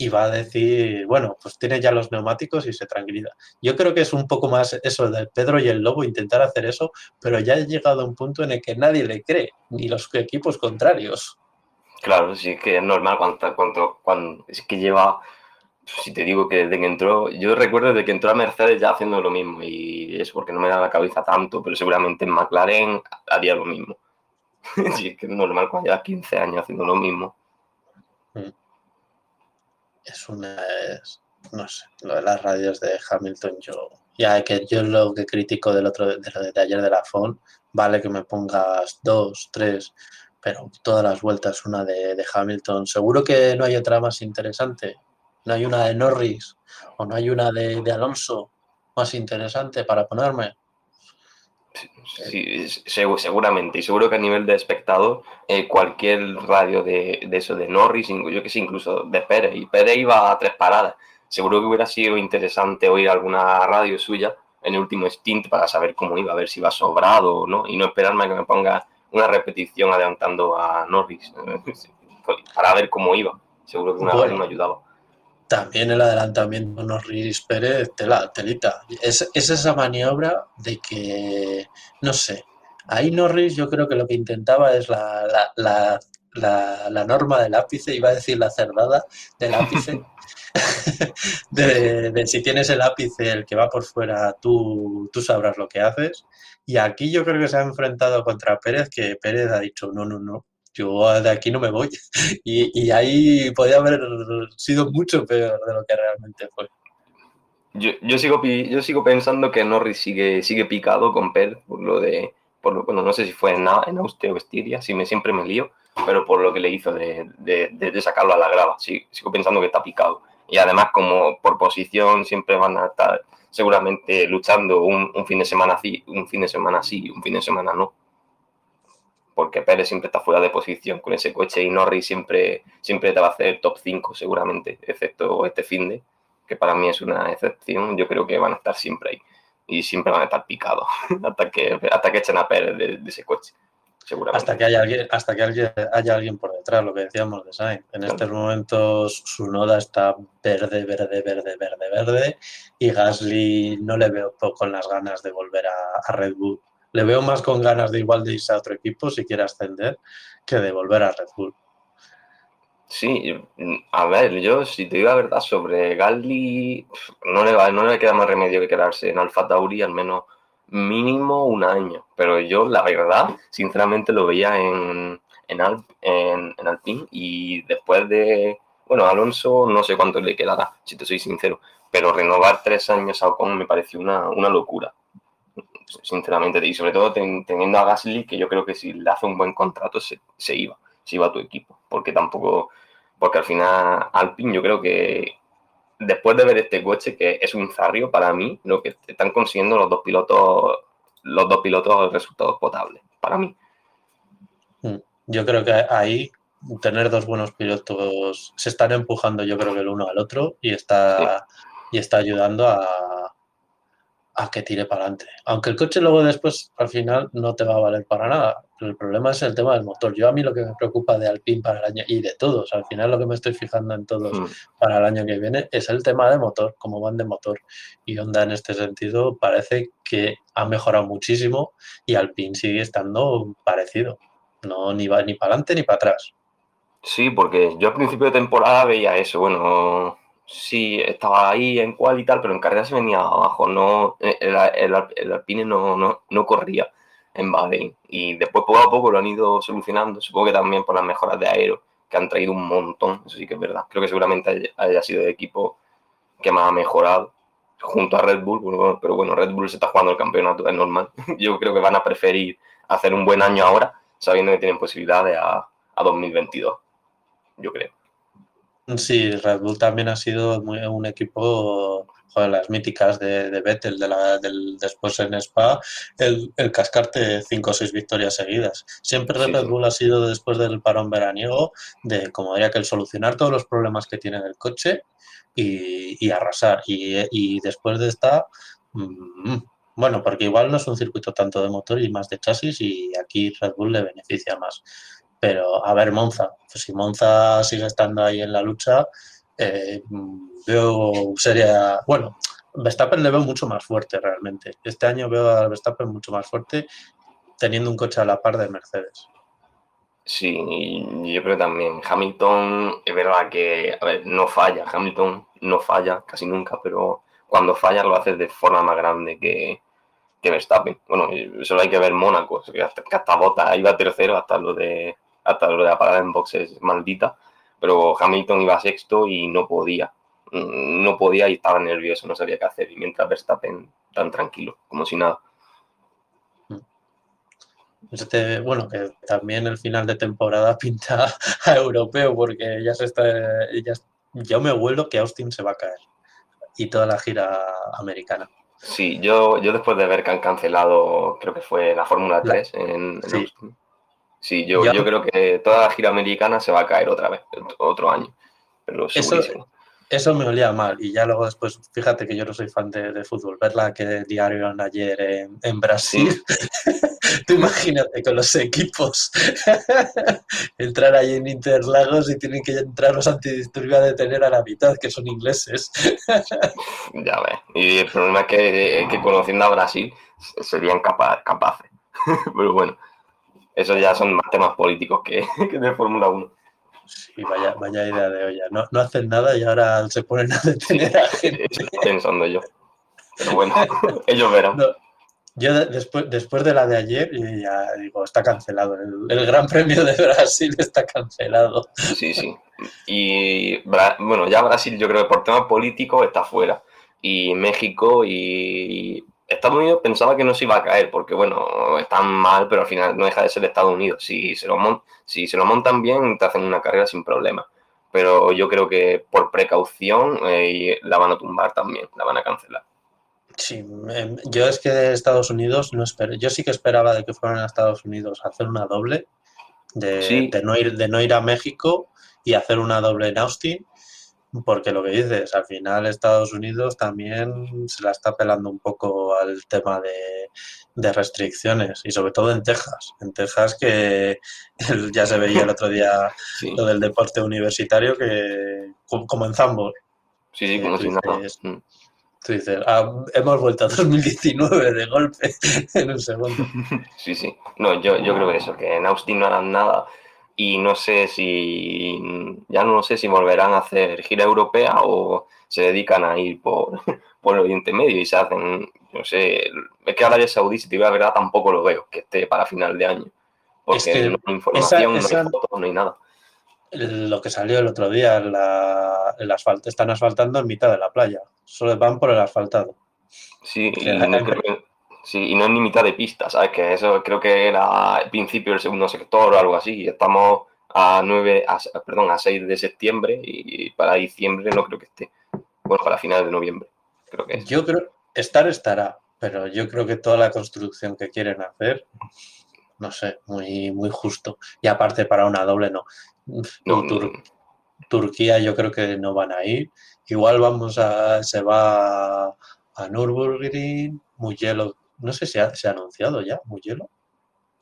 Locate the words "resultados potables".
202.12-203.02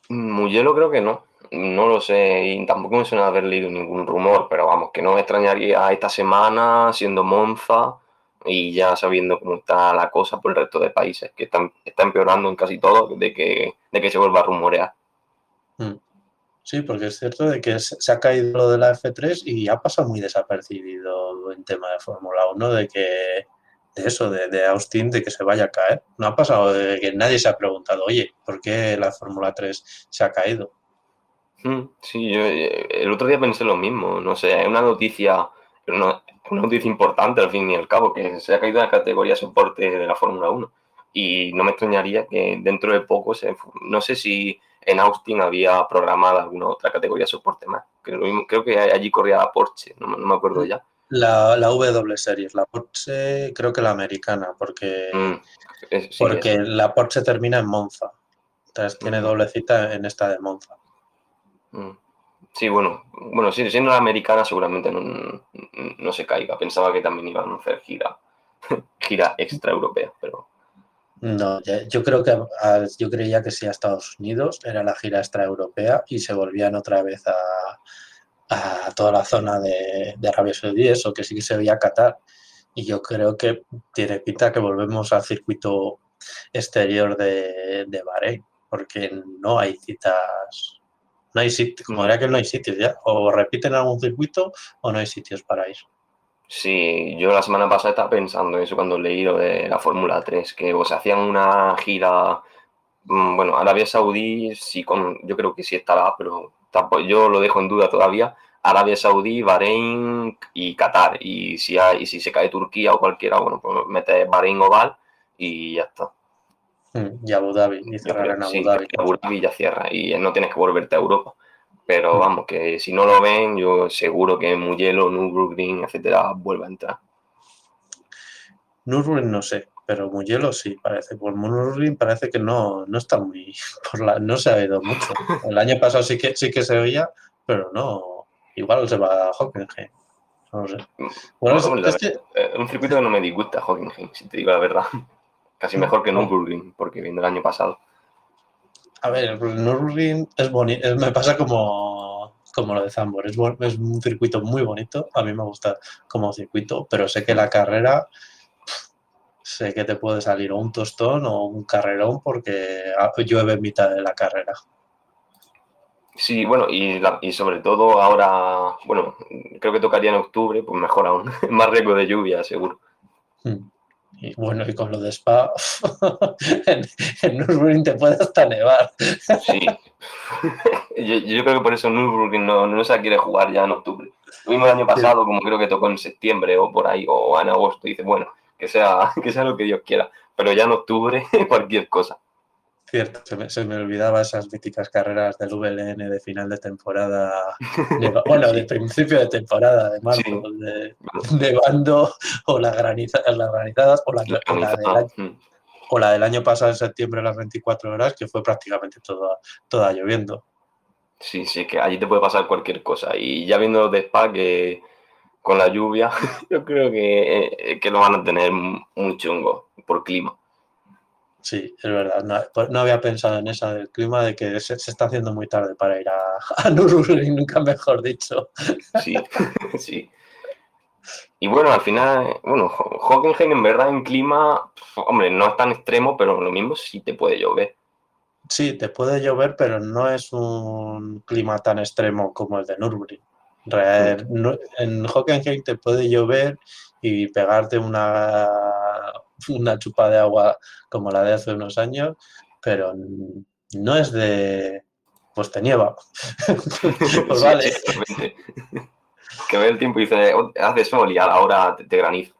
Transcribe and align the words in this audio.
Mugello 0.08 0.74
creo 0.74 0.90
que 0.90 1.00
no. 1.00 1.24
No 1.52 1.86
lo 1.86 2.00
sé 2.00 2.44
y 2.44 2.66
tampoco 2.66 2.96
me 2.96 3.04
suena 3.04 3.26
haber 3.26 3.44
leído 3.44 3.70
ningún 3.70 4.06
rumor, 4.06 4.48
pero 4.50 4.66
vamos, 4.66 4.90
que 4.92 5.02
no 5.02 5.14
me 5.14 5.20
extrañaría 5.20 5.92
esta 5.92 6.08
semana 6.08 6.92
siendo 6.92 7.22
Monza 7.22 7.96
y 8.44 8.72
ya 8.72 8.96
sabiendo 8.96 9.38
cómo 9.38 9.56
está 9.56 9.94
la 9.94 10.10
cosa 10.10 10.40
por 10.40 10.52
el 10.52 10.56
resto 10.56 10.78
de 10.78 10.90
países, 10.90 11.32
que 11.36 11.44
están, 11.44 11.72
está 11.84 12.02
empeorando 12.02 12.48
en 12.48 12.56
casi 12.56 12.78
todo, 12.78 13.16
de 13.16 13.32
que, 13.32 13.74
de 13.92 14.00
que 14.00 14.10
se 14.10 14.18
vuelva 14.18 14.40
a 14.40 14.44
rumorear. 14.44 14.92
Mm. 15.78 15.94
Sí, 16.62 16.82
porque 16.82 17.06
es 17.06 17.18
cierto 17.18 17.44
de 17.44 17.60
que 17.60 17.78
se 17.78 18.10
ha 18.10 18.18
caído 18.18 18.58
lo 18.58 18.70
de 18.70 18.78
la 18.78 18.92
F3 18.92 19.42
y 19.44 19.68
ha 19.68 19.76
pasado 19.76 20.08
muy 20.08 20.20
desapercibido 20.20 21.52
en 21.52 21.64
tema 21.64 21.90
de 21.92 22.00
Fórmula 22.00 22.42
1, 22.52 22.72
de 22.72 22.88
que 22.88 23.46
de 23.96 24.06
eso, 24.06 24.30
de, 24.30 24.66
Austin, 24.66 25.10
de 25.10 25.22
que 25.22 25.30
se 25.30 25.42
vaya 25.42 25.64
a 25.64 25.70
caer. 25.70 26.02
No 26.18 26.26
ha 26.26 26.36
pasado 26.36 26.72
de 26.72 27.00
que 27.00 27.12
nadie 27.12 27.38
se 27.38 27.48
ha 27.48 27.56
preguntado, 27.56 28.04
oye, 28.04 28.34
¿por 28.44 28.60
qué 28.60 28.96
la 28.98 29.10
Fórmula 29.10 29.54
3 29.54 30.06
se 30.10 30.22
ha 30.22 30.30
caído? 30.30 30.72
Hmm, 31.64 31.88
sí, 32.02 32.30
yo 32.30 32.40
eh, 32.40 32.86
el 32.90 33.10
otro 33.10 33.26
día 33.26 33.40
pensé 33.40 33.64
lo 33.64 33.76
mismo. 33.76 34.20
No 34.20 34.36
sé, 34.36 34.52
hay 34.52 34.66
una 34.66 34.82
noticia, 34.82 35.48
una, 35.88 36.22
una 36.50 36.62
noticia 36.62 36.90
importante 36.90 37.40
al 37.40 37.50
fin 37.50 37.70
y 37.70 37.74
al 37.74 37.88
cabo, 37.88 38.12
que 38.12 38.38
se 38.38 38.54
ha 38.54 38.60
caído 38.60 38.80
la 38.80 38.90
categoría 38.90 39.34
soporte 39.34 39.90
de 39.90 40.06
la 40.06 40.14
Fórmula 40.14 40.50
1. 40.50 40.72
Y 41.14 41.52
no 41.54 41.64
me 41.64 41.70
extrañaría 41.70 42.26
que 42.26 42.58
dentro 42.60 42.92
de 42.92 43.00
poco, 43.00 43.32
se, 43.34 43.56
no 43.80 44.02
sé 44.02 44.14
si 44.14 44.60
en 44.82 45.00
Austin 45.00 45.40
había 45.40 45.88
programada 45.88 46.42
alguna 46.42 46.68
otra 46.68 46.92
categoría 46.92 47.26
soporte 47.26 47.66
más. 47.66 47.84
Creo, 48.02 48.62
que 48.62 48.78
allí 48.78 49.10
corría 49.10 49.38
la 49.38 49.50
Porsche, 49.50 49.94
no, 49.98 50.08
no 50.08 50.26
me 50.26 50.34
acuerdo 50.34 50.66
ya. 50.66 50.84
La, 51.08 51.56
la 51.56 51.68
W 51.68 52.16
Series, 52.16 52.54
la 52.54 52.66
Porsche, 52.66 53.52
creo 53.54 53.72
que 53.72 53.80
la 53.80 53.90
americana, 53.90 54.54
porque, 54.58 55.10
mm, 55.12 55.34
porque 56.18 56.58
la 56.58 56.92
Porsche 56.92 57.22
termina 57.22 57.58
en 57.58 57.66
Monza. 57.66 58.10
Entonces 58.66 58.98
tiene 58.98 59.20
doble 59.20 59.48
cita 59.48 59.94
en 59.94 60.04
esta 60.04 60.28
de 60.28 60.38
Monza. 60.38 60.76
Mm. 61.70 61.90
Sí, 62.52 62.70
bueno, 62.70 63.04
bueno, 63.12 63.52
sí, 63.52 63.70
siendo 63.70 63.90
la 63.90 63.98
americana 63.98 64.44
seguramente 64.44 64.90
no, 64.90 66.12
se 66.12 66.24
caiga. 66.24 66.58
Pensaba 66.58 66.90
que 66.90 67.02
también 67.02 67.28
iban 67.28 67.50
a 67.52 67.56
hacer 67.56 67.80
gira, 67.80 68.18
gira 68.98 69.34
extra 69.36 69.72
europea, 69.72 70.10
pero. 70.20 70.48
No, 71.20 71.60
yo 71.62 72.02
creo 72.02 72.22
que 72.22 72.38
yo 72.98 73.10
creía 73.10 73.42
que 73.42 73.50
sí 73.50 73.66
a 73.66 73.70
Estados 73.70 74.18
Unidos 74.18 74.60
era 74.64 74.82
la 74.82 74.94
gira 74.94 75.18
extra 75.18 75.44
europea 75.44 76.04
y 76.08 76.18
se 76.18 76.34
volvían 76.34 76.74
otra 76.74 77.02
vez 77.02 77.26
a, 77.26 77.34
a 78.48 78.92
toda 78.94 79.12
la 79.12 79.24
zona 79.24 79.58
de, 79.58 80.14
de 80.16 80.28
Arabia 80.28 80.54
Saudí, 80.54 80.88
eso 80.88 81.12
que 81.12 81.24
sí 81.24 81.34
que 81.34 81.42
se 81.42 81.56
veía 81.56 81.78
Qatar. 81.78 82.18
Y 82.74 82.84
yo 82.84 83.00
creo 83.00 83.36
que 83.36 83.62
tiene 83.94 84.20
pinta 84.20 84.52
que 84.52 84.60
volvemos 84.60 85.12
al 85.12 85.22
circuito 85.22 86.00
exterior 86.52 87.16
de, 87.16 87.86
de 87.88 88.02
Bahrein, 88.02 88.44
porque 88.68 89.10
no 89.40 89.58
hay 89.58 89.76
citas, 89.76 90.80
no 91.34 91.40
hay 91.40 91.50
sitios, 91.50 91.86
como 91.86 92.04
era 92.04 92.18
que 92.18 92.28
no 92.28 92.36
hay 92.36 92.44
sitios 92.44 92.76
ya, 92.78 92.96
o 93.04 93.30
repiten 93.30 93.74
algún 93.74 94.00
circuito 94.00 94.52
o 94.82 94.92
no 94.92 94.98
hay 94.98 95.06
sitios 95.06 95.42
para 95.42 95.68
ir. 95.68 95.76
Sí, 96.48 97.16
yo 97.18 97.32
la 97.32 97.42
semana 97.42 97.68
pasada 97.68 97.90
estaba 97.90 98.10
pensando 98.10 98.56
en 98.56 98.64
eso 98.64 98.76
cuando 98.76 98.98
leí 98.98 99.24
lo 99.24 99.36
de 99.36 99.68
la 99.68 99.78
Fórmula 99.78 100.22
3, 100.22 100.54
que 100.54 100.72
o 100.72 100.84
se 100.84 100.94
hacían 100.94 101.18
una 101.18 101.76
gira, 101.78 102.40
mm, 103.04 103.36
bueno, 103.36 103.56
Arabia 103.56 103.84
Saudí, 103.84 104.54
sí, 104.54 104.84
con, 104.84 105.18
yo 105.26 105.36
creo 105.36 105.54
que 105.54 105.64
sí 105.64 105.74
estará, 105.74 106.14
pero 106.16 106.52
yo 107.06 107.28
lo 107.28 107.40
dejo 107.40 107.60
en 107.60 107.68
duda 107.68 107.88
todavía, 107.88 108.34
Arabia 108.62 108.96
Saudí, 108.96 109.42
Bahrein 109.42 110.36
y 110.54 110.74
Qatar. 110.74 111.18
Y 111.20 111.56
si, 111.58 111.78
hay, 111.78 112.02
y 112.02 112.06
si 112.06 112.20
se 112.20 112.32
cae 112.32 112.48
Turquía 112.48 112.92
o 112.94 112.98
cualquiera, 112.98 113.38
bueno, 113.38 113.60
pues 113.60 113.86
mete 113.88 114.24
Bahrein 114.24 114.60
Oval 114.60 114.96
y 115.38 115.74
ya 115.74 115.82
está. 115.84 116.10
Mm, 116.94 117.26
y 117.26 117.32
Abu 117.32 117.52
Dhabi, 117.52 117.82
y 117.84 117.98
cerrar 117.98 118.30
Abu 118.42 118.62
Dhabi. 118.64 118.86
Abu 118.98 119.16
Dhabi 119.16 119.40
ya 119.40 119.50
cierra 119.50 119.88
y 119.90 120.18
no 120.18 120.32
tienes 120.32 120.52
que 120.52 120.58
volverte 120.58 120.96
a 120.96 120.98
Europa. 120.98 121.34
Pero 121.86 122.16
mm. 122.16 122.18
vamos, 122.18 122.46
que 122.46 122.78
si 122.80 122.92
no 122.92 123.06
lo 123.06 123.20
ven, 123.20 123.56
yo 123.56 123.88
seguro 123.88 124.38
que 124.38 124.56
Mugello, 124.56 125.10
Nürburgring, 125.10 125.84
etcétera, 125.84 126.32
vuelva 126.34 126.66
a 126.66 126.68
entrar. 126.68 126.98
Nürburgring 128.84 129.30
no 129.30 129.42
sé, 129.42 129.68
pero 129.86 130.10
Mugello 130.10 130.52
sí, 130.52 130.76
parece. 130.82 131.16
Por 131.16 131.34
Nürburgring 131.36 131.96
parece 131.96 132.28
que 132.28 132.38
no, 132.38 132.84
no 132.86 132.98
está 132.98 133.18
muy. 133.18 133.54
Por 133.90 134.00
la, 134.02 134.18
no 134.18 134.36
se 134.36 134.50
ha 134.50 134.56
oído 134.56 134.82
mucho. 134.82 135.14
El 135.48 135.56
año 135.58 135.78
pasado 135.80 136.02
sí 136.02 136.18
que, 136.18 136.34
sí 136.36 136.50
que 136.50 136.62
se 136.62 136.76
oía, 136.78 137.08
pero 137.46 137.70
no. 137.72 138.26
Igual 138.56 138.88
se 138.88 138.96
va 138.96 139.26
a 139.26 139.30
Hockenheim. 139.30 139.90
No 140.52 140.66
sé. 140.66 140.76
Bueno, 140.98 141.60
Bueno, 141.60 141.76
es- 141.76 141.82
la 141.82 141.88
es 141.90 141.96
que- 141.96 142.18
Eh, 142.34 142.52
un 142.58 142.68
circuito 142.68 142.96
que 142.96 143.02
no 143.02 143.10
me 143.10 143.20
disgusta, 143.20 143.62
Hockenheim, 143.64 144.10
si 144.12 144.28
te 144.28 144.38
digo 144.38 144.50
la 144.50 144.58
verdad. 144.58 144.84
Casi 145.58 145.76
mejor 145.78 146.02
que 146.02 146.12
Nürburgring, 146.12 146.72
porque 146.76 147.00
viene 147.00 147.18
el 147.20 147.24
año 147.24 147.42
pasado. 147.42 147.78
A 149.02 149.10
ver, 149.10 149.40
Nürburgring 149.40 150.28
es 150.36 150.50
bonito, 150.50 150.96
me 150.96 151.12
pasa 151.12 151.36
como, 151.36 152.34
como 152.54 152.74
lo 152.74 152.82
de 152.82 152.90
Zambor, 152.90 153.26
es, 153.26 153.36
es 153.60 153.78
un 153.78 154.00
circuito 154.02 154.40
muy 154.40 154.62
bonito, 154.62 155.08
a 155.14 155.22
mí 155.22 155.32
me 155.32 155.42
gusta 155.44 155.76
como 156.08 156.32
circuito, 156.32 156.86
pero 156.90 157.06
sé 157.08 157.24
que 157.24 157.34
la 157.34 157.48
carrera, 157.50 158.08
sé 159.46 159.72
que 159.72 159.84
te 159.84 159.94
puede 159.94 160.20
salir 160.20 160.50
o 160.50 160.56
un 160.56 160.72
tostón 160.72 161.24
o 161.24 161.44
un 161.44 161.62
carrerón 161.62 162.20
porque 162.20 162.92
ah, 162.98 163.12
llueve 163.18 163.52
en 163.52 163.60
mitad 163.60 163.88
de 163.88 164.00
la 164.02 164.12
carrera. 164.12 164.52
Sí, 166.16 166.44
bueno, 166.44 166.66
y, 166.68 166.98
la- 166.98 167.20
y 167.22 167.30
sobre 167.30 167.60
todo 167.60 168.02
ahora, 168.02 168.76
bueno, 168.86 169.14
creo 169.60 169.72
que 169.72 169.78
tocaría 169.78 170.10
en 170.10 170.16
octubre, 170.16 170.64
pues 170.64 170.80
mejor 170.80 171.06
aún. 171.06 171.30
Más 171.50 171.70
riesgo 171.70 171.94
de 171.94 172.08
lluvia, 172.08 172.42
seguro. 172.42 172.80
Mm. 173.44 173.68
Y 174.18 174.34
bueno, 174.34 174.64
y 174.66 174.74
con 174.74 174.90
lo 174.90 174.98
de 174.98 175.12
Spa, 175.12 175.52
en, 176.66 176.84
en 177.22 177.36
Nürburgring 177.38 177.84
te 177.84 177.94
puede 177.94 178.14
hasta 178.14 178.46
nevar. 178.46 178.90
Sí. 178.98 179.60
yo, 180.96 181.14
yo 181.18 181.44
creo 181.44 181.58
que 181.58 181.60
por 181.60 181.74
eso 181.74 181.88
Nürburgring 181.88 182.46
no, 182.46 182.66
no 182.66 182.82
se 182.82 183.00
quiere 183.00 183.18
jugar 183.18 183.52
ya 183.52 183.62
en 183.64 183.72
octubre. 183.72 184.10
Lo 184.46 184.50
mismo 184.50 184.66
el 184.66 184.72
año 184.72 184.86
pasado, 184.86 185.24
como 185.24 185.40
creo 185.40 185.58
que 185.58 185.68
tocó 185.68 185.88
en 185.88 185.98
septiembre 185.98 186.56
o 186.58 186.72
por 186.72 186.88
ahí, 186.88 187.04
o 187.08 187.38
en 187.40 187.50
agosto, 187.50 187.82
dice, 187.84 188.02
bueno, 188.02 188.26
que 188.58 188.68
sea, 188.68 189.12
que 189.22 189.32
sea 189.32 189.44
lo 189.44 189.56
que 189.56 189.64
Dios 189.64 189.80
quiera. 189.84 190.10
Pero 190.36 190.52
ya 190.52 190.64
en 190.64 190.72
octubre, 190.72 191.24
cualquier 191.48 191.88
cosa. 191.88 192.18
Cierto, 192.88 193.20
se 193.24 193.34
me, 193.36 193.50
se 193.50 193.64
me 193.64 193.74
olvidaba 193.74 194.20
esas 194.20 194.52
míticas 194.52 194.88
carreras 194.90 195.36
del 195.38 195.54
VLN 195.54 196.08
de 196.08 196.20
final 196.20 196.48
de 196.48 196.58
temporada, 196.58 197.56
bueno, 198.26 198.52
de 198.52 198.62
principio 198.68 199.18
de 199.18 199.26
temporada, 199.26 199.90
de 199.90 200.00
marzo, 200.02 200.22
Sí. 200.22 200.40
de, 200.60 200.94
nevando, 201.36 202.14
o 202.46 202.58
la 202.60 202.70
graniza, 202.70 203.20
las 203.26 203.50
granizadas, 203.50 204.02
o 204.06 204.12
la, 204.12 204.22
o, 204.48 204.54
la 204.56 204.76
del 204.76 204.86
año, 204.86 205.06
Mm. 205.16 205.38
o 205.90 205.98
la 205.98 206.12
del 206.12 206.22
año 206.22 206.44
pasado 206.44 206.70
en 206.70 206.76
septiembre, 206.76 207.22
las 207.22 207.36
24 207.36 207.92
horas, 207.92 208.14
que 208.16 208.28
fue 208.28 208.40
prácticamente 208.44 209.00
toda, 209.00 209.36
toda 209.66 209.92
lloviendo. 209.92 210.44
Sí, 211.18 211.44
sí, 211.44 211.66
que 211.66 211.80
allí 211.80 211.98
te 211.98 212.06
puede 212.06 212.20
pasar 212.20 212.46
cualquier 212.46 212.84
cosa. 212.84 213.16
Y 213.16 213.46
ya 213.46 213.58
viendo 213.58 213.88
de 213.88 213.98
Spa 214.00 214.32
que 214.32 214.80
con 215.46 215.58
la 215.58 215.68
lluvia, 215.68 216.10
yo 216.50 216.64
creo 216.64 216.90
que, 216.90 217.46
eh, 217.56 217.78
que 217.80 217.88
lo 217.92 218.00
van 218.00 218.16
a 218.16 218.24
tener 218.24 218.50
muy 218.50 219.16
chungo 219.16 219.68
por 219.86 220.02
clima. 220.02 220.36
Sí, 221.40 221.72
es 221.80 221.84
verdad, 221.88 222.24
no, 222.24 222.40
pues 222.52 222.68
no 222.70 222.80
había 222.80 223.00
pensado 223.00 223.38
en 223.38 223.46
esa 223.46 223.72
del 223.72 223.88
clima, 223.90 224.24
de 224.24 224.34
que 224.34 224.58
se, 224.58 224.76
se 224.76 224.90
está 224.90 225.04
haciendo 225.04 225.32
muy 225.32 225.46
tarde 225.46 225.76
para 225.76 226.00
ir 226.00 226.08
a, 226.08 226.38
a 226.66 226.70
Nürburgring, 226.70 227.36
nunca 227.36 227.60
mejor 227.60 228.02
dicho. 228.02 228.50
Sí, 229.04 229.14
sí. 229.78 230.10
Y 231.38 231.46
bueno, 231.46 231.70
al 231.70 231.80
final, 231.82 232.40
bueno, 232.42 232.66
Ho- 232.66 232.98
Hockenheim 232.98 233.52
en 233.52 233.62
verdad 233.62 233.88
en 233.90 234.02
clima, 234.02 234.72
hombre, 234.96 235.30
no 235.30 235.46
es 235.46 235.56
tan 235.56 235.70
extremo, 235.70 236.16
pero 236.16 236.40
lo 236.40 236.50
mismo 236.50 236.74
sí 236.74 237.02
te 237.02 237.14
puede 237.14 237.38
llover. 237.38 237.76
Sí, 238.48 238.72
te 238.76 238.88
puede 238.88 239.20
llover, 239.22 239.54
pero 239.56 239.78
no 239.78 240.10
es 240.10 240.32
un 240.32 241.20
clima 241.20 241.56
tan 241.60 241.78
extremo 241.78 242.34
como 242.34 242.58
el 242.58 242.66
de 242.66 242.76
Nürburgring. 242.78 243.22
Real- 243.66 244.26
no- 244.30 244.58
en 244.78 245.04
Hockenheim 245.06 245.62
te 245.62 245.76
puede 245.76 246.08
llover 246.08 246.58
y 247.02 247.28
pegarte 247.28 247.78
una, 247.78 248.48
una 249.48 249.78
chupa 249.78 250.08
de 250.08 250.18
agua 250.18 250.56
como 250.88 251.10
la 251.10 251.22
de 251.22 251.34
hace 251.34 251.52
unos 251.52 251.78
años, 251.78 252.16
pero 252.62 252.94
no 253.74 253.96
es 253.96 254.12
de... 254.12 254.82
Pues 255.34 255.50
te 255.50 255.60
nieva. 255.60 255.94
pues 257.28 257.42
vale. 257.42 257.70
sí. 257.70 258.34
Que 259.50 259.58
ve 259.58 259.68
el 259.68 259.78
tiempo 259.78 259.98
y 259.98 260.02
dice, 260.06 260.32
"Oh, 260.32 260.50
hace 260.58 260.84
sol 260.84 261.12
y 261.12 261.18
a 261.18 261.26
la 261.26 261.40
hora 261.40 261.76
te, 261.76 261.84
te 261.84 261.96
graniza. 261.98 262.32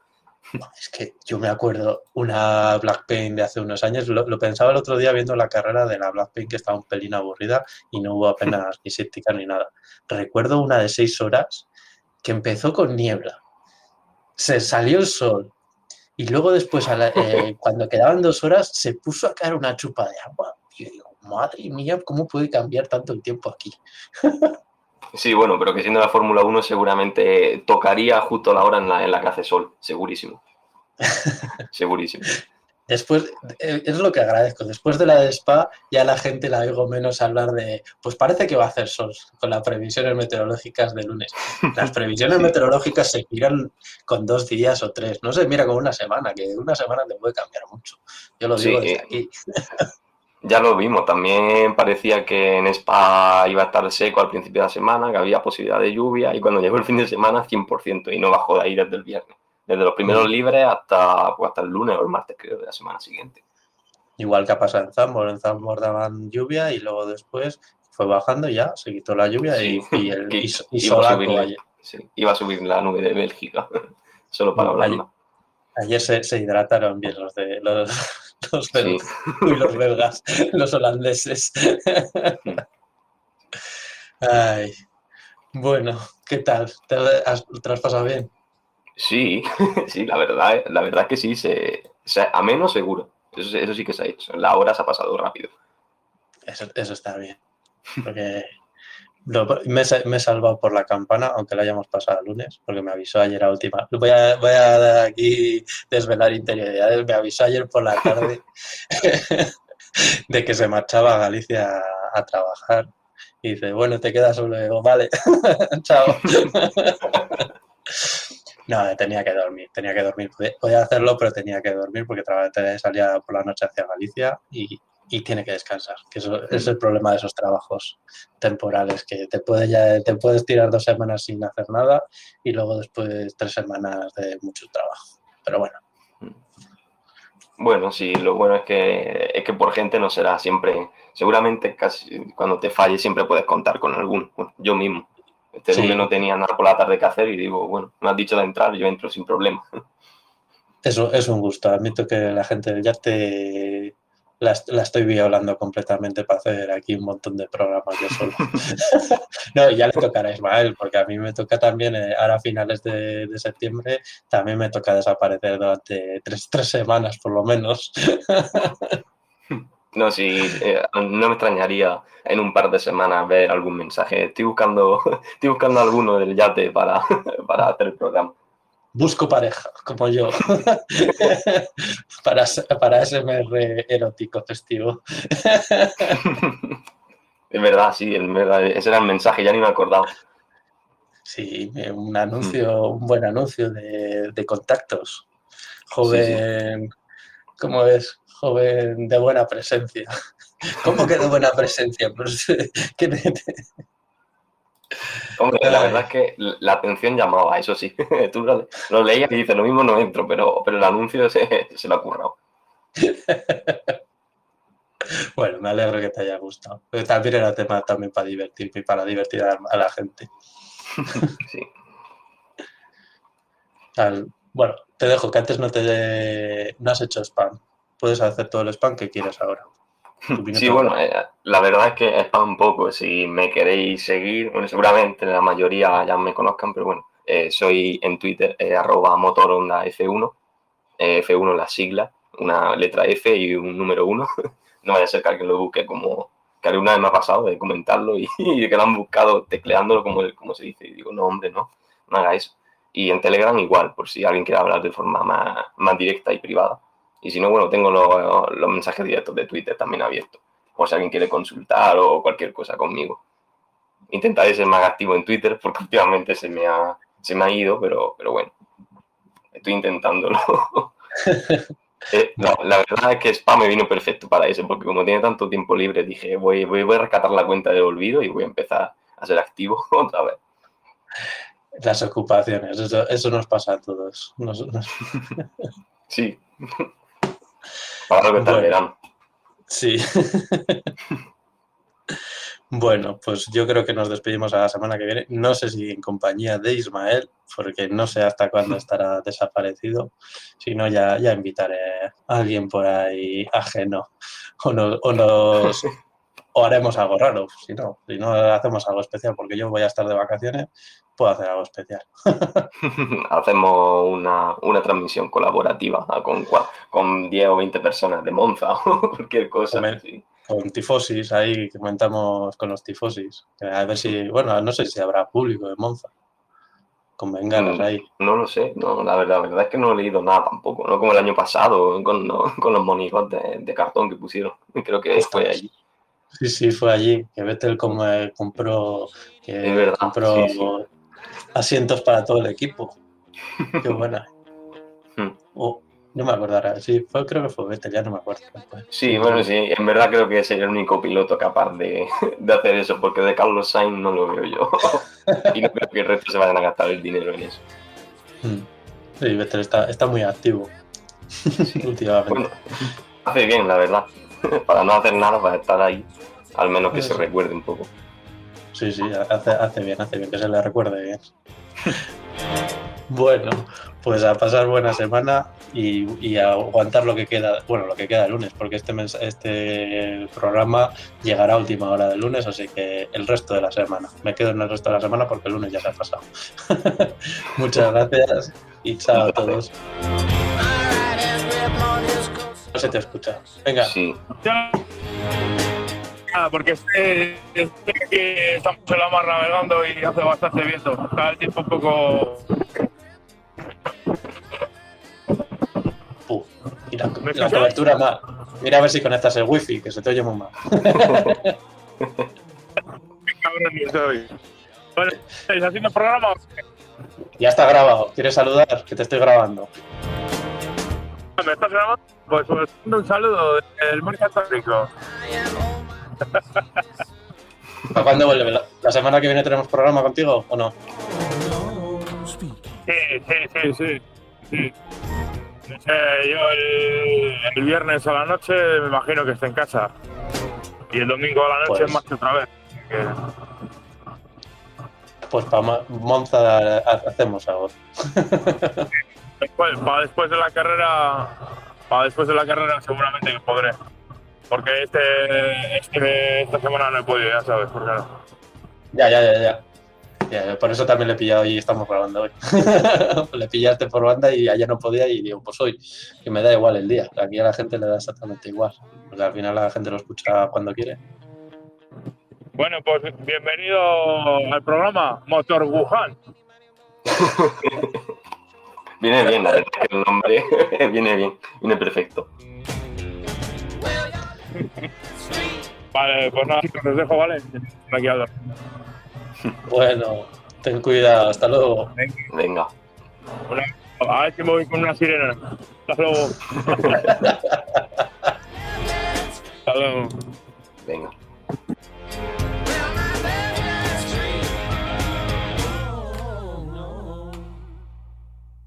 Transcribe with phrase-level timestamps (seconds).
[0.79, 4.77] Es que yo me acuerdo una Blackpink de hace unos años, lo, lo pensaba el
[4.77, 8.15] otro día viendo la carrera de la Blackpink que estaba un pelín aburrida y no
[8.15, 9.69] hubo apenas ni séptica ni nada.
[10.09, 11.69] Recuerdo una de seis horas
[12.23, 13.39] que empezó con niebla,
[14.37, 15.53] se salió el sol
[16.17, 19.77] y luego después, a la- eh, cuando quedaban dos horas, se puso a caer una
[19.77, 20.57] chupa de agua.
[20.79, 23.73] Y yo digo, madre mía, ¿cómo puede cambiar tanto el tiempo aquí?
[25.15, 29.05] Sí, bueno, pero que siendo la Fórmula 1 seguramente tocaría justo la hora en la,
[29.05, 30.43] en la que hace sol, segurísimo.
[31.71, 32.25] segurísimo.
[32.89, 33.25] Después,
[33.59, 34.65] eh, es lo que agradezco.
[34.65, 38.47] Después de la de Spa, ya la gente la oigo menos hablar de, pues parece
[38.47, 41.33] que va a hacer sol con las previsiones meteorológicas de lunes.
[41.75, 42.43] Las previsiones Sí.
[42.45, 43.73] meteorológicas se miran
[44.05, 47.17] con dos días o tres, no se mira con una semana, que una semana te
[47.17, 47.97] puede cambiar mucho.
[48.39, 49.31] Yo lo digo Sí, desde eh, aquí.
[50.49, 54.67] Ya lo vimos, también parecía que en Spa iba a estar seco al principio de
[54.67, 58.13] la semana, que había posibilidad de lluvia y cuando llegó el fin de semana 100%
[58.13, 59.37] y no bajó de ahí desde el viernes.
[59.67, 60.31] Desde los primeros Mm.
[60.31, 63.43] libres hasta, pues, hasta el lunes o el martes, creo, de la semana siguiente.
[64.19, 65.29] Igual que ha pasado en Zambor.
[65.29, 69.61] En Zambor daban lluvia y luego después fue bajando y ya, se quitó la lluvia
[69.61, 71.57] y, Sí, y, el, y, y iba a subir-.
[71.81, 73.69] Sí, iba a subir la nube de Bélgica,
[74.31, 75.09] solo para hablarla.
[75.77, 77.91] Ayer se, se hidrataron bien los de los,
[78.53, 78.97] los, Sí.
[79.43, 80.23] uy, los belgas,
[80.53, 81.53] los holandeses.
[84.21, 84.73] Ay,
[85.53, 86.73] bueno, ¿qué tal?
[86.89, 88.31] ¿Te has, te has pasado bien?
[88.97, 89.43] Sí,
[89.89, 93.11] sí, la verdad, la verdad es que sí, se, se- a menos seguro.
[93.33, 94.33] Eso, eso sí que se ha hecho.
[94.35, 95.51] La hora se ha pasado rápido.
[96.47, 97.39] Eso, eso está bien.
[98.03, 98.45] Porque
[99.27, 102.83] lo- me, me he salvado por la campana, aunque la hayamos pasado el lunes, porque
[102.83, 103.87] me avisó ayer a última.
[103.91, 107.05] Voy a, voy a aquí desvelar interioridades.
[107.07, 108.43] Me avisó ayer por la tarde
[110.29, 112.89] de que se marchaba a Galicia a, a trabajar.
[113.43, 114.59] Y dice, bueno, te quedas solo.
[114.61, 115.09] Digo, vale,
[115.83, 116.17] chao.
[118.69, 120.29] No, tenía que dormir, tenía que dormir.
[120.61, 122.23] Podía- hacerlo, pero tenía que dormir porque
[122.83, 124.77] salía por la noche hacia Galicia y,
[125.09, 125.97] y tiene que descansar.
[126.11, 127.99] Que eso es el problema de esos trabajos
[128.39, 132.03] temporales, que te, puede ya, te puedes tirar dos semanas sin hacer nada
[132.43, 135.19] y luego después tres semanas de mucho trabajo.
[135.45, 135.79] Pero bueno,
[137.59, 140.91] Bueno, sí, lo bueno es que, es que por gente no será siempre.
[141.15, 144.31] Seguramente casi cuando te falle siempre puedes contar con alguno.
[144.37, 145.09] Bueno, yo mismo.
[145.53, 145.95] Este Sí.
[145.95, 148.45] no tenía nada por la tarde que hacer y digo, bueno, me has dicho de
[148.45, 149.63] entrar, yo entro sin problema.
[150.83, 151.71] eso es un gusto.
[151.71, 153.76] Admito que la gente ya te...
[154.39, 158.33] La, la estoy violando completamente para hacer aquí un montón de programas yo solo.
[159.55, 162.41] no, ya le tocará a Ismael, porque a mí me toca también, eh, ahora a
[162.41, 167.93] finales de, de septiembre, también me toca desaparecer durante tres, tres semanas por lo menos.
[169.97, 174.27] No, sí, eh, no me extrañaría en un par de semanas ver algún mensaje.
[174.27, 175.01] Estoy buscando,
[175.33, 177.01] estoy buscando alguno del yate para,
[177.47, 178.35] para hacer el programa.
[178.99, 180.31] Busco pareja, como yo,
[182.25, 182.47] para,
[182.81, 185.03] para SMR erótico festivo.
[187.51, 190.07] Es verdad, sí, es verdad, ese era el mensaje, ya ni me he acordado.
[191.23, 195.29] Sí, un anuncio, un buen anuncio de, de contactos.
[195.91, 196.89] Joven,
[197.59, 198.19] ¿cómo es?
[198.41, 200.05] Joven de buena presencia.
[200.85, 202.11] ¿Cómo que de buena presencia?
[202.17, 202.47] Pues,
[202.97, 203.35] ¿qué te-
[205.39, 207.95] Hombre, la verdad es que la atención llamaba, eso sí.
[208.33, 211.69] Tú lo, lo leías y dices, lo mismo no entro, pero, pero el anuncio se,
[211.77, 212.37] se lo ha currado.
[215.37, 216.83] Bueno, me alegro que te haya gustado.
[217.07, 220.29] También era tema también para divertirme y para divertir a, a la gente.
[221.51, 221.61] Sí.
[223.97, 227.59] Al- bueno, te dejo que antes no te no has hecho spam.
[227.99, 229.65] Puedes hacer todo el spam que quieras ahora.
[230.55, 231.13] Sí, bueno, eh,
[231.45, 236.05] la verdad es que está un poco, si me queréis seguir, bueno, seguramente la mayoría
[236.05, 240.33] ya me conozcan, pero bueno, eh, soy en Twitter eh, arroba motoronda F1,
[240.99, 244.27] eh, F1 la sigla, una letra F y un número 1.
[244.87, 246.31] No vaya a ser que alguien lo busque como
[246.63, 250.05] que alguna vez me ha pasado de comentarlo y, y que lo han buscado tecleándolo
[250.05, 250.87] como, como se dice.
[250.87, 251.71] Y digo, no, hombre, no,
[252.09, 252.53] no haga eso.
[252.93, 256.39] Y en Telegram igual, por si alguien quiere hablar de forma más, más directa y
[256.39, 256.81] privada.
[257.23, 260.41] Y si no, bueno, tengo los, los mensajes directos de Twitter también abiertos.
[260.77, 263.23] Por si alguien quiere consultar o cualquier cosa conmigo.
[264.11, 267.81] Intentaré ser más activo en Twitter porque últimamente se me ha, se me ha ido,
[267.81, 268.53] pero, pero bueno,
[269.53, 270.39] estoy intentándolo.
[272.13, 275.19] Eh, la, la verdad es que Spam me vino perfecto para eso, porque como tiene
[275.21, 278.45] tanto tiempo libre, dije, voy, voy, voy a rescatar la cuenta del olvido y voy
[278.45, 280.35] a empezar a ser activo otra vez.
[281.83, 284.35] Las ocupaciones, eso, eso nos pasa a todos.
[284.37, 284.87] Nos- nos-
[286.07, 286.39] Sí.
[288.09, 288.61] Para lo Bueno.
[288.61, 288.99] verano.
[289.67, 289.97] sí.
[292.69, 295.27] Bueno, pues yo creo que nos despedimos a la semana que viene.
[295.29, 300.13] No sé si en compañía de Ismael, porque no sé hasta cuándo estará desaparecido.
[300.59, 304.09] Si no, ya, ya invitaré a alguien por ahí ajeno.
[304.65, 305.83] O, no- o nos
[306.59, 307.47] o haremos algo raro.
[307.67, 310.69] Si no, si no hacemos algo especial, porque yo voy a estar de vacaciones,
[311.15, 312.01] puedo hacer algo especial.
[313.31, 316.47] Hacemos una, una transmisión colaborativa con,
[316.91, 319.81] con 10 o 20 personas de Monza o cualquier cosa.
[320.01, 320.25] Sí.
[320.49, 323.47] Con tifosis, ahí que comentamos con los tifosis.
[323.61, 326.09] A ver si, bueno, no sé si habrá público de Monza.
[327.17, 327.83] Con bengalas Mm.
[327.83, 328.03] ahí.
[328.21, 330.87] No lo sé, no, la, verdad, la verdad es que no he leído nada tampoco,
[330.87, 334.53] no como el año pasado con, lo- con los monigos de, de cartón que pusieron.
[334.85, 335.49] Creo que fue Ostras.
[335.57, 335.71] allí.
[336.39, 337.25] Sí, sí, fue allí.
[337.35, 339.09] Que Vettel como, eh, compró,
[339.43, 340.61] que Es verdad, compró sí, sí.
[341.55, 342.95] asientos para todo el equipo.
[343.83, 344.27] Qué buena.
[345.17, 345.31] Hmm.
[345.55, 345.81] Oh,
[346.15, 346.81] no me acordará.
[346.81, 348.43] Sí, fue, creo que fue Vettel, ya no me acuerdo.
[348.89, 352.07] Sí, bueno, sí, en verdad creo que sería el único piloto capaz de,
[352.39, 354.71] de hacer eso, porque de Carlos Sainz no lo veo yo.
[355.55, 357.61] y no creo que el resto se vayan a gastar el dinero en eso.
[358.43, 358.61] Mm.
[359.19, 360.69] Sí, Vettel está, está muy activo
[361.85, 362.29] últimamente.
[362.35, 362.51] Bueno,
[363.25, 364.05] hace bien, la verdad.
[364.67, 366.05] Para no hacer nada, para estar ahí,
[366.55, 367.87] al menos que se recuerde un poco.
[368.73, 371.21] Sí, sí, hace, hace bien, hace bien, que se le recuerde bien.
[373.09, 373.51] bueno,
[374.03, 378.07] pues a pasar buena semana y, y a aguantar lo que queda, bueno, lo que
[378.07, 380.91] queda el lunes, porque este, este programa
[381.23, 384.09] llegará a última hora del lunes, así que el resto de la semana.
[384.23, 386.23] Me quedo en el resto de la semana porque el lunes ya se ha pasado.
[387.57, 389.73] Muchas gracias y chao a todos.
[392.77, 393.41] No se te escucha.
[393.65, 394.15] Venga, Sí,
[396.35, 397.39] Ah, porque este
[398.11, 400.93] que estamos en la mar navegando y hace bastante viento.
[401.11, 402.39] Está el tiempo un poco.
[406.29, 406.45] pu,
[406.91, 408.21] y la, ¿Me la cobertura mal.
[408.61, 410.51] Mira a ver si conectas el wifi, que se te oye muy mal.
[410.69, 411.57] Qué
[413.41, 414.29] cabrón ni soy.
[414.95, 416.35] Bueno, ¿estáis haciendo programa?
[417.39, 418.13] Ya está grabado.
[418.15, 418.85] ¿Quieres saludar?
[418.85, 419.67] Que te estoy grabando.
[421.45, 422.03] ¿Me estás grabando?
[422.29, 424.89] Pues os mando un saludo del Murcia Tórico.
[427.93, 428.51] ¿Para cuándo vuelve?
[428.83, 430.73] ¿La, semana que viene tenemos programa contigo o no?
[432.27, 432.53] Sí,
[432.87, 434.03] sí, sí, sí.
[434.51, 434.73] sí.
[435.87, 439.91] Eh, yo el, el viernes a la noche me imagino que esté en casa.
[440.93, 442.49] Y el domingo a la noche Pues- más que otra vez.
[445.31, 447.69] Pues para Monza ha- hacemos algo.
[449.41, 451.29] Después, para después de la carrera,
[451.89, 453.71] para después de la carrera seguramente que podré.
[454.49, 458.07] Porque este, este- esta semana no he podido, ya sabes, no.
[458.93, 459.61] Ya, ya, ya,
[460.31, 460.59] ya.
[460.59, 462.31] por eso también le he pillado y estamos grabando hoy.
[463.33, 465.79] le pillaste por banda y ayer no podía y digo, pues hoy,
[466.23, 467.09] que me da igual el día.
[467.17, 468.73] Aquí a la gente le da exactamente igual.
[469.09, 470.97] Porque al final la gente lo escucha cuando quiere.
[472.53, 476.17] Bueno, pues bienvenido al programa Motor Wuhan.
[479.01, 480.43] Viene bien, el nombre
[480.91, 482.29] viene bien, viene perfecto.
[485.93, 487.43] Vale, pues nada, chicos, dejo, ¿vale?
[487.93, 488.07] Aquí.
[489.69, 490.27] Bueno,
[490.63, 491.91] ten cuidado, hasta luego.
[492.33, 492.69] Venga.
[494.01, 495.37] A ver si me voy con una sirena.
[495.89, 496.29] Hasta luego.
[499.59, 500.09] hasta luego.
[500.87, 501.11] Venga.